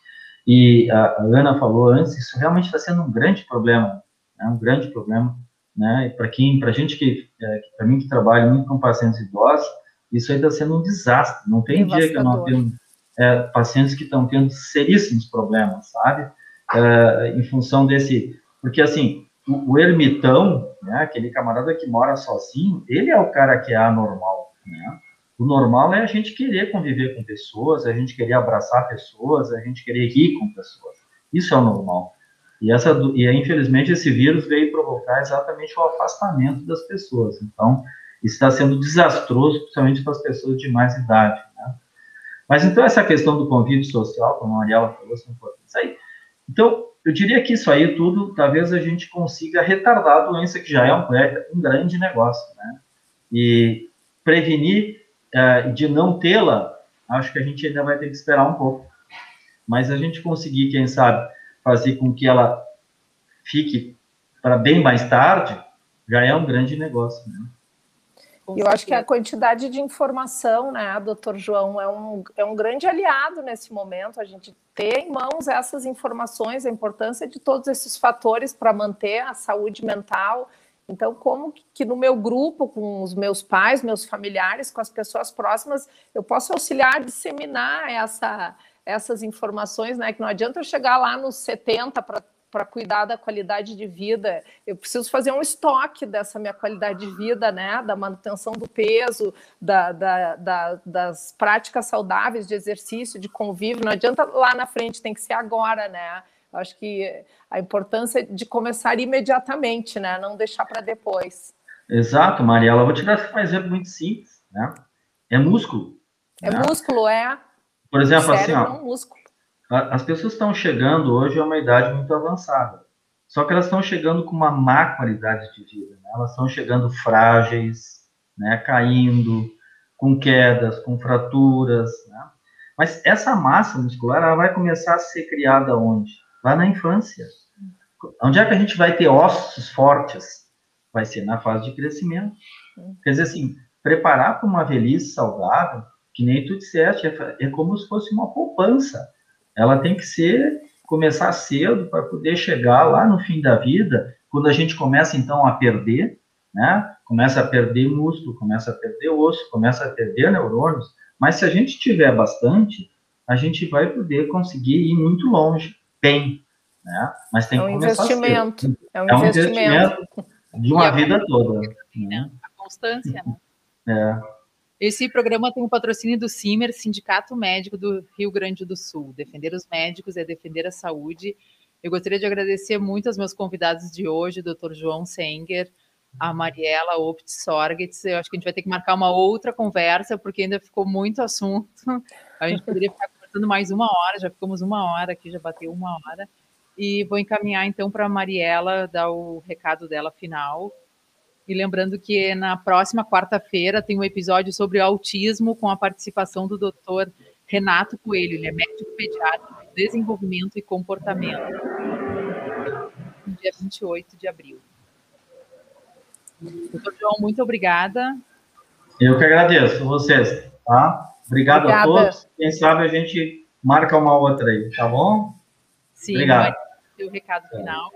E 0.47 0.91
a, 0.91 1.05
a 1.05 1.23
Ana 1.23 1.59
falou 1.59 1.89
antes, 1.89 2.17
isso 2.19 2.39
realmente 2.39 2.67
está 2.67 2.79
sendo 2.79 3.03
um 3.03 3.13
grande 3.13 3.45
problema, 3.47 4.03
né? 4.37 4.47
um 4.47 4.59
grande 4.59 4.89
problema, 4.89 5.37
né? 5.77 6.13
Para 6.17 6.29
quem, 6.29 6.59
para 6.59 6.73
gente 6.73 6.97
que, 6.97 7.29
é, 7.41 7.61
para 7.77 7.87
mim 7.87 7.99
que 7.99 8.09
trabalha 8.09 8.51
muito 8.51 8.69
com 8.69 8.79
pacientes 8.79 9.21
idosos, 9.21 9.67
isso 10.11 10.31
aí 10.31 10.37
está 10.37 10.51
sendo 10.51 10.79
um 10.79 10.83
desastre. 10.83 11.51
Não 11.51 11.63
tem 11.63 11.87
dia 11.87 12.09
que 12.09 12.17
eu 12.17 12.25
não 12.25 12.45
tenho 12.45 12.71
é, 13.19 13.43
pacientes 13.45 13.95
que 13.95 14.05
estão 14.05 14.27
tendo 14.27 14.51
seríssimos 14.51 15.27
problemas, 15.27 15.91
sabe? 15.91 16.31
É, 16.75 17.35
em 17.37 17.43
função 17.45 17.87
desse, 17.87 18.41
porque 18.61 18.81
assim, 18.81 19.27
o, 19.47 19.73
o 19.73 19.79
ermitão, 19.79 20.69
né, 20.83 21.03
aquele 21.03 21.31
camarada 21.31 21.75
que 21.75 21.87
mora 21.87 22.17
sozinho, 22.17 22.85
ele 22.89 23.11
é 23.11 23.21
o 23.21 23.31
cara 23.31 23.59
que 23.59 23.73
é 23.73 23.77
anormal, 23.77 24.53
né? 24.67 24.99
O 25.39 25.45
normal 25.45 25.93
é 25.93 26.03
a 26.03 26.07
gente 26.07 26.35
querer 26.37 26.71
conviver 26.71 27.17
com 27.17 27.25
pessoas, 27.25 27.85
a 27.85 27.93
gente 27.93 28.15
querer 28.15 28.35
abraçar 28.35 28.87
pessoas, 28.89 29.53
a 29.53 29.61
gente 29.61 29.85
querer 29.85 30.07
rir 30.07 30.39
com 30.39 30.53
pessoas. 30.55 30.95
Isso 31.33 31.53
é 31.53 31.57
o 31.57 31.63
normal. 31.63 32.13
E, 32.61 32.71
essa, 32.71 32.93
e 33.15 33.29
infelizmente 33.29 33.91
esse 33.91 34.09
vírus 34.09 34.47
veio 34.47 34.71
provocar 34.71 35.21
exatamente 35.21 35.77
o 35.77 35.83
afastamento 35.83 36.65
das 36.65 36.87
pessoas. 36.87 37.43
Então, 37.43 37.83
está 38.23 38.53
sendo 38.53 38.79
desastroso, 38.79 39.59
principalmente 39.63 40.05
para 40.05 40.13
as 40.13 40.23
pessoas 40.23 40.59
de 40.59 40.71
mais 40.71 40.97
idade. 40.97 41.41
Mas 42.53 42.67
então, 42.67 42.85
essa 42.85 43.03
questão 43.03 43.39
do 43.39 43.49
convívio 43.49 43.83
social, 43.83 44.39
como 44.39 44.57
a 44.57 44.59
Mariela 44.59 44.93
falou, 44.93 45.15
é 45.15 45.31
importante. 45.31 45.75
aí. 45.75 45.97
Então, 46.47 46.85
eu 47.03 47.11
diria 47.11 47.43
que 47.43 47.55
isso 47.55 47.73
aí 47.73 47.97
tudo, 47.97 48.35
talvez 48.35 48.75
a 48.75 48.79
gente 48.79 49.09
consiga 49.09 49.63
retardar 49.63 50.19
a 50.19 50.27
doença, 50.27 50.61
que 50.61 50.71
já 50.71 50.87
é 50.87 50.95
um, 50.95 51.07
um 51.57 51.63
grande 51.63 51.99
negócio, 51.99 52.55
né? 52.55 52.79
E 53.33 53.89
prevenir 54.23 55.01
uh, 55.35 55.73
de 55.73 55.89
não 55.89 56.19
tê-la, 56.19 56.79
acho 57.09 57.33
que 57.33 57.39
a 57.39 57.43
gente 57.43 57.67
ainda 57.67 57.83
vai 57.85 57.97
ter 57.97 58.09
que 58.09 58.17
esperar 58.17 58.47
um 58.47 58.53
pouco. 58.53 58.87
Mas 59.67 59.91
a 59.91 59.97
gente 59.97 60.21
conseguir, 60.21 60.71
quem 60.71 60.87
sabe, 60.87 61.27
fazer 61.65 61.97
com 61.97 62.13
que 62.13 62.29
ela 62.29 62.63
fique 63.43 63.97
para 64.43 64.59
bem 64.59 64.83
mais 64.83 65.09
tarde, 65.09 65.59
já 66.07 66.23
é 66.23 66.35
um 66.35 66.45
grande 66.45 66.77
negócio, 66.77 67.27
né? 67.33 67.47
Com 68.45 68.53
eu 68.53 68.57
certeza. 68.57 68.75
acho 68.75 68.87
que 68.87 68.95
a 68.95 69.05
quantidade 69.05 69.69
de 69.69 69.81
informação, 69.81 70.73
né, 70.73 70.99
doutor 71.01 71.39
João, 71.39 71.81
é 71.81 71.89
um, 71.89 72.25
é 72.37 72.45
um 72.45 72.57
grande 72.57 72.87
aliado 72.87 73.41
nesse 73.41 73.73
momento, 73.73 74.21
a 74.21 74.25
gente 74.25 74.55
ter 74.75 74.99
em 74.99 75.11
mãos 75.11 75.47
essas 75.47 75.87
informações, 75.87 76.67
a 76.67 76.71
importância 76.71 77.27
de 77.27 77.39
todos 77.39 77.69
esses 77.69 77.97
fatores 77.97 78.53
para 78.53 78.73
manter 78.73 79.21
a 79.21 79.35
saúde 79.35 79.85
mental. 79.85 80.51
Então, 80.89 81.15
como 81.15 81.55
que 81.73 81.85
no 81.85 81.97
meu 81.97 82.17
grupo, 82.17 82.69
com 82.69 83.03
os 83.03 83.15
meus 83.15 83.43
pais, 83.43 83.83
meus 83.83 84.05
familiares, 84.05 84.71
com 84.71 84.81
as 84.81 84.91
pessoas 84.91 85.31
próximas, 85.31 85.89
eu 86.13 86.23
posso 86.23 86.53
auxiliar 86.53 86.97
a 86.97 86.99
disseminar 86.99 87.89
essa, 87.91 88.57
essas 88.85 89.23
informações, 89.23 89.97
né? 89.97 90.13
Que 90.13 90.21
não 90.21 90.29
adianta 90.29 90.59
eu 90.59 90.65
chegar 90.65 90.97
lá 90.97 91.17
nos 91.17 91.37
70 91.37 92.03
para 92.03 92.23
para 92.53 92.67
cuidar 92.67 93.07
da 93.07 93.17
qualidade 93.17 93.75
de 93.75 93.87
vida, 93.87 94.45
eu 94.67 94.77
preciso 94.77 95.11
fazer 95.11 95.33
um 95.33 95.41
estoque 95.41 96.05
dessa 96.05 96.39
minha 96.39 96.53
qualidade 96.53 97.07
de 97.07 97.17
vida, 97.17 97.51
né? 97.51 97.83
Da 97.83 97.97
manutenção 97.97 98.53
do 98.53 98.69
peso, 98.69 99.33
da, 99.59 99.91
da, 99.91 100.37
da, 100.37 100.81
das 100.85 101.35
práticas 101.37 101.87
saudáveis 101.87 102.47
de 102.47 102.55
exercício, 102.55 103.19
de 103.19 103.29
convívio. 103.29 103.87
Não 103.87 103.93
adianta 103.93 104.25
lá 104.25 104.55
na 104.55 104.67
frente, 104.67 105.01
tem 105.01 105.15
que 105.15 105.23
ser 105.23 105.33
agora, 105.33 105.89
né? 105.89 106.23
Eu 106.53 106.59
acho 106.59 106.79
que 106.79 107.25
a 107.51 107.59
importância 107.59 108.23
de 108.23 108.45
começar 108.45 109.01
imediatamente, 109.01 109.99
né? 109.99 110.19
Não 110.19 110.37
deixar 110.37 110.67
para 110.67 110.83
depois. 110.83 111.55
Exato, 111.89 112.43
Mariela. 112.43 112.83
Eu 112.83 112.85
vou 112.85 112.95
te 112.95 113.03
dar 113.03 113.35
um 113.35 113.39
exemplo 113.39 113.71
muito 113.71 113.89
simples, 113.89 114.43
né? 114.53 114.75
É 115.31 115.39
músculo. 115.39 115.97
É 116.43 116.51
né? 116.51 116.61
músculo, 116.69 117.09
é. 117.09 117.39
Por 117.91 118.03
exemplo, 118.03 118.31
assim, 118.35 118.53
ó. 118.53 118.67
É 118.67 118.71
um 118.71 118.85
músculo 118.85 119.22
as 119.73 120.03
pessoas 120.03 120.35
estão 120.35 120.53
chegando 120.53 121.15
hoje 121.15 121.39
a 121.39 121.45
uma 121.45 121.57
idade 121.57 121.95
muito 121.95 122.13
avançada. 122.13 122.85
Só 123.27 123.45
que 123.45 123.53
elas 123.53 123.65
estão 123.65 123.83
chegando 123.83 124.25
com 124.25 124.37
uma 124.37 124.51
má 124.51 124.95
qualidade 124.97 125.51
de 125.55 125.65
vida. 125.65 125.95
Né? 125.95 126.11
Elas 126.15 126.31
estão 126.31 126.47
chegando 126.47 126.91
frágeis, 126.91 128.03
né? 128.37 128.59
caindo, 128.59 129.51
com 129.97 130.19
quedas, 130.19 130.79
com 130.81 130.99
fraturas. 130.99 131.91
Né? 132.09 132.25
Mas 132.77 133.01
essa 133.07 133.35
massa 133.35 133.79
muscular 133.79 134.23
ela 134.23 134.35
vai 134.35 134.53
começar 134.53 134.97
a 134.97 134.99
ser 134.99 135.23
criada 135.31 135.75
onde? 135.75 136.13
Lá 136.45 136.55
na 136.55 136.67
infância. 136.67 137.25
Onde 138.23 138.39
é 138.39 138.45
que 138.45 138.53
a 138.53 138.59
gente 138.59 138.77
vai 138.77 138.95
ter 138.95 139.09
ossos 139.09 139.71
fortes? 139.71 140.43
Vai 140.93 141.07
ser 141.07 141.25
na 141.25 141.39
fase 141.39 141.65
de 141.65 141.75
crescimento. 141.75 142.37
Quer 143.03 143.11
dizer 143.11 143.23
assim, 143.23 143.55
preparar 143.83 144.39
para 144.39 144.49
uma 144.49 144.65
velhice 144.65 145.15
saudável, 145.15 145.83
que 146.13 146.27
nem 146.27 146.45
tu 146.45 146.59
disseste, 146.59 147.07
é, 147.07 147.37
é 147.41 147.49
como 147.49 147.75
se 147.79 147.89
fosse 147.89 148.13
uma 148.13 148.35
poupança 148.35 149.09
ela 149.57 149.79
tem 149.79 149.97
que 149.97 150.05
ser 150.05 150.61
começar 150.87 151.33
cedo 151.33 151.87
para 151.87 152.03
poder 152.03 152.37
chegar 152.37 152.85
lá 152.85 153.07
no 153.07 153.19
fim 153.21 153.41
da 153.41 153.57
vida, 153.57 154.15
quando 154.29 154.49
a 154.49 154.53
gente 154.53 154.77
começa 154.77 155.17
então 155.17 155.47
a 155.47 155.53
perder, 155.53 156.19
né? 156.55 156.95
Começa 157.05 157.41
a 157.41 157.47
perder 157.47 157.89
músculo, 157.89 158.37
começa 158.37 158.71
a 158.71 158.75
perder 158.75 159.11
osso, 159.11 159.51
começa 159.51 159.85
a 159.85 159.91
perder 159.91 160.31
neurônios. 160.31 160.87
Mas 161.19 161.37
se 161.37 161.45
a 161.45 161.49
gente 161.49 161.79
tiver 161.79 162.15
bastante, 162.15 162.91
a 163.27 163.37
gente 163.37 163.67
vai 163.67 163.91
poder 163.91 164.29
conseguir 164.29 164.77
ir 164.77 164.95
muito 164.95 165.27
longe, 165.27 165.77
bem, 166.01 166.45
né? 166.85 167.13
Mas 167.33 167.49
tem 167.49 167.59
é 167.59 167.63
um 167.63 167.67
que 167.67 167.73
começar 167.75 168.05
investimento. 168.05 168.61
Cedo. 168.63 168.79
É 168.93 169.03
um, 169.03 169.09
é 169.09 169.15
um 169.15 169.19
investimento. 169.19 169.57
investimento 169.57 170.27
de 170.55 170.73
uma 170.73 170.91
vida 170.91 171.25
toda. 171.27 171.61
Né? 171.97 172.31
A 172.43 172.49
constância, 172.63 173.23
né? 173.25 173.37
É. 173.89 174.42
Esse 174.83 175.09
programa 175.09 175.53
tem 175.53 175.63
o 175.63 175.69
patrocínio 175.69 176.19
do 176.19 176.29
CIMER, 176.29 176.73
Sindicato 176.73 177.37
Médico 177.37 177.79
do 177.79 178.05
Rio 178.19 178.33
Grande 178.33 178.65
do 178.65 178.77
Sul. 178.77 179.13
Defender 179.17 179.55
os 179.55 179.65
médicos 179.71 180.17
é 180.17 180.25
defender 180.25 180.67
a 180.67 180.73
saúde. 180.73 181.37
Eu 181.81 181.89
gostaria 181.89 182.19
de 182.19 182.27
agradecer 182.27 182.79
muito 182.79 183.07
aos 183.07 183.17
meus 183.17 183.33
convidados 183.33 183.93
de 183.93 184.09
hoje, 184.09 184.41
o 184.41 184.43
Dr. 184.43 184.73
João 184.73 185.07
Senger, 185.07 185.71
a 186.19 186.35
Mariela 186.35 186.97
Opt 186.99 187.31
Sorgitz. 187.31 188.05
Eu 188.07 188.19
acho 188.19 188.29
que 188.29 188.37
a 188.37 188.39
gente 188.39 188.45
vai 188.45 188.53
ter 188.53 188.63
que 188.63 188.69
marcar 188.69 188.95
uma 188.95 189.13
outra 189.13 189.53
conversa, 189.53 190.19
porque 190.19 190.43
ainda 190.43 190.59
ficou 190.59 190.85
muito 190.85 191.23
assunto. 191.23 191.69
A 192.41 192.49
gente 192.49 192.65
poderia 192.65 192.91
ficar 192.91 193.07
conversando 193.07 193.47
mais 193.47 193.71
uma 193.71 193.87
hora, 193.87 194.19
já 194.19 194.31
ficamos 194.31 194.63
uma 194.63 194.85
hora 194.95 195.13
aqui, 195.13 195.31
já 195.31 195.39
bateu 195.39 195.73
uma 195.73 195.93
hora. 195.93 196.29
E 196.77 197.05
vou 197.05 197.21
encaminhar 197.21 197.65
então 197.67 197.89
para 197.89 198.07
a 198.07 198.09
Mariela 198.09 198.89
dar 198.89 199.13
o 199.13 199.39
recado 199.47 199.89
dela 199.89 200.11
final. 200.11 200.73
E 201.47 201.55
lembrando 201.55 201.99
que 201.99 202.35
na 202.35 202.57
próxima 202.57 203.05
quarta-feira 203.05 203.83
tem 203.83 203.99
um 203.99 204.05
episódio 204.05 204.53
sobre 204.53 204.81
autismo 204.81 205.57
com 205.57 205.69
a 205.69 205.77
participação 205.77 206.47
do 206.47 206.57
doutor 206.57 207.13
Renato 207.47 207.99
Coelho, 207.99 208.35
ele 208.35 208.47
é 208.47 208.53
médico 208.53 208.91
pediatra 208.97 209.67
de 209.67 209.75
desenvolvimento 209.75 210.57
e 210.57 210.63
comportamento, 210.63 211.53
no 213.27 213.35
dia 213.35 213.51
28 213.61 214.17
de 214.17 214.27
abril. 214.27 214.59
Doutor 216.41 216.95
João, 216.99 217.17
muito 217.21 217.43
obrigada. 217.43 218.17
Eu 219.01 219.19
que 219.19 219.25
agradeço 219.25 219.85
vocês, 219.85 220.51
tá? 220.65 221.15
Obrigado 221.27 221.65
Obrigada. 221.65 221.83
a 221.83 222.05
todos. 222.05 222.29
Quem 222.37 222.53
sabe 222.53 222.85
a 222.85 222.89
gente 222.89 223.47
marca 223.63 223.97
uma 223.97 224.17
outra 224.17 224.51
aí, 224.51 224.71
tá 224.75 224.89
bom? 224.89 225.35
Sim, 225.93 226.15
Obrigado. 226.15 226.57
o 227.01 227.11
recado 227.11 227.49
final. 227.49 227.93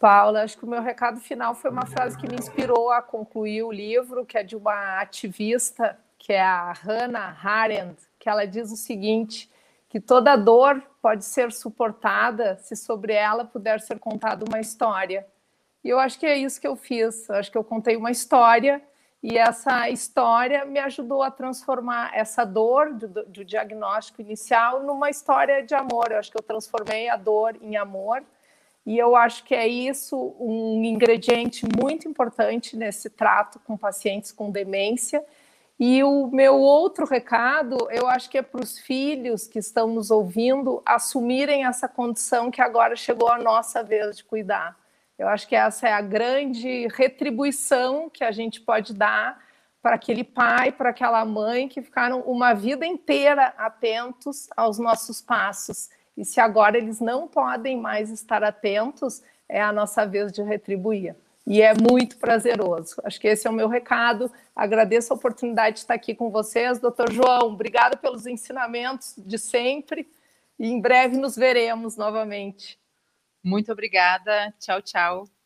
Paula, 0.00 0.44
acho 0.44 0.56
que 0.56 0.64
o 0.64 0.68
meu 0.68 0.80
recado 0.80 1.20
final 1.20 1.54
foi 1.54 1.70
uma 1.70 1.84
frase 1.84 2.16
que 2.16 2.26
me 2.26 2.34
inspirou 2.34 2.90
a 2.90 3.02
concluir 3.02 3.62
o 3.64 3.70
livro, 3.70 4.24
que 4.24 4.38
é 4.38 4.42
de 4.42 4.56
uma 4.56 4.98
ativista, 4.98 5.94
que 6.18 6.32
é 6.32 6.40
a 6.40 6.72
Hannah 6.72 7.36
Arendt, 7.44 8.00
que 8.18 8.26
ela 8.26 8.46
diz 8.46 8.72
o 8.72 8.76
seguinte, 8.76 9.50
que 9.90 10.00
toda 10.00 10.36
dor 10.36 10.82
pode 11.02 11.26
ser 11.26 11.52
suportada 11.52 12.56
se 12.62 12.74
sobre 12.74 13.12
ela 13.12 13.44
puder 13.44 13.78
ser 13.78 13.98
contada 13.98 14.42
uma 14.48 14.58
história. 14.58 15.26
E 15.84 15.90
eu 15.90 15.98
acho 15.98 16.18
que 16.18 16.24
é 16.24 16.38
isso 16.38 16.58
que 16.58 16.66
eu 16.66 16.76
fiz. 16.76 17.28
Eu 17.28 17.34
acho 17.34 17.52
que 17.52 17.58
eu 17.58 17.64
contei 17.64 17.94
uma 17.94 18.10
história 18.10 18.80
e 19.22 19.36
essa 19.36 19.90
história 19.90 20.64
me 20.64 20.78
ajudou 20.78 21.22
a 21.22 21.30
transformar 21.30 22.10
essa 22.14 22.42
dor 22.46 22.94
do, 22.94 23.06
do 23.26 23.44
diagnóstico 23.44 24.22
inicial 24.22 24.82
numa 24.82 25.10
história 25.10 25.62
de 25.62 25.74
amor. 25.74 26.10
Eu 26.10 26.18
acho 26.18 26.30
que 26.30 26.38
eu 26.38 26.42
transformei 26.42 27.10
a 27.10 27.16
dor 27.16 27.54
em 27.60 27.76
amor 27.76 28.24
e 28.86 28.98
eu 28.98 29.14
acho 29.14 29.44
que 29.44 29.54
é 29.54 29.68
isso 29.68 30.34
um 30.38 30.82
ingrediente 30.84 31.66
muito 31.78 32.08
importante 32.08 32.76
nesse 32.76 33.10
trato 33.10 33.60
com 33.60 33.76
pacientes 33.76 34.32
com 34.32 34.50
demência. 34.50 35.24
E 35.78 36.02
o 36.02 36.26
meu 36.26 36.56
outro 36.56 37.06
recado, 37.06 37.88
eu 37.90 38.06
acho 38.06 38.28
que 38.28 38.38
é 38.38 38.42
para 38.42 38.60
os 38.60 38.78
filhos 38.78 39.46
que 39.46 39.58
estão 39.58 39.88
nos 39.88 40.10
ouvindo 40.10 40.82
assumirem 40.84 41.64
essa 41.64 41.88
condição 41.88 42.50
que 42.50 42.60
agora 42.60 42.96
chegou 42.96 43.28
a 43.28 43.38
nossa 43.38 43.82
vez 43.82 44.16
de 44.16 44.24
cuidar. 44.24 44.78
Eu 45.18 45.28
acho 45.28 45.46
que 45.46 45.54
essa 45.54 45.88
é 45.88 45.92
a 45.92 46.00
grande 46.00 46.88
retribuição 46.88 48.08
que 48.10 48.24
a 48.24 48.30
gente 48.30 48.60
pode 48.60 48.94
dar 48.94 49.42
para 49.82 49.94
aquele 49.94 50.24
pai, 50.24 50.72
para 50.72 50.90
aquela 50.90 51.24
mãe 51.24 51.68
que 51.68 51.80
ficaram 51.80 52.20
uma 52.20 52.52
vida 52.54 52.86
inteira 52.86 53.54
atentos 53.56 54.48
aos 54.56 54.78
nossos 54.78 55.20
passos 55.22 55.88
e 56.20 56.24
se 56.26 56.38
agora 56.38 56.76
eles 56.76 57.00
não 57.00 57.26
podem 57.26 57.80
mais 57.80 58.10
estar 58.10 58.44
atentos, 58.44 59.22
é 59.48 59.58
a 59.58 59.72
nossa 59.72 60.04
vez 60.04 60.30
de 60.30 60.42
retribuir. 60.42 61.16
E 61.46 61.62
é 61.62 61.72
muito 61.72 62.18
prazeroso. 62.18 62.96
Acho 63.02 63.18
que 63.18 63.26
esse 63.26 63.46
é 63.46 63.50
o 63.50 63.54
meu 63.54 63.68
recado. 63.68 64.30
Agradeço 64.54 65.14
a 65.14 65.16
oportunidade 65.16 65.76
de 65.76 65.80
estar 65.80 65.94
aqui 65.94 66.14
com 66.14 66.30
vocês. 66.30 66.78
Doutor 66.78 67.10
João, 67.10 67.54
obrigado 67.54 67.96
pelos 67.96 68.26
ensinamentos 68.26 69.14
de 69.16 69.38
sempre. 69.38 70.06
E 70.58 70.68
em 70.68 70.78
breve 70.78 71.16
nos 71.16 71.36
veremos 71.36 71.96
novamente. 71.96 72.78
Muito 73.42 73.72
obrigada. 73.72 74.52
Tchau, 74.60 74.82
tchau. 74.82 75.39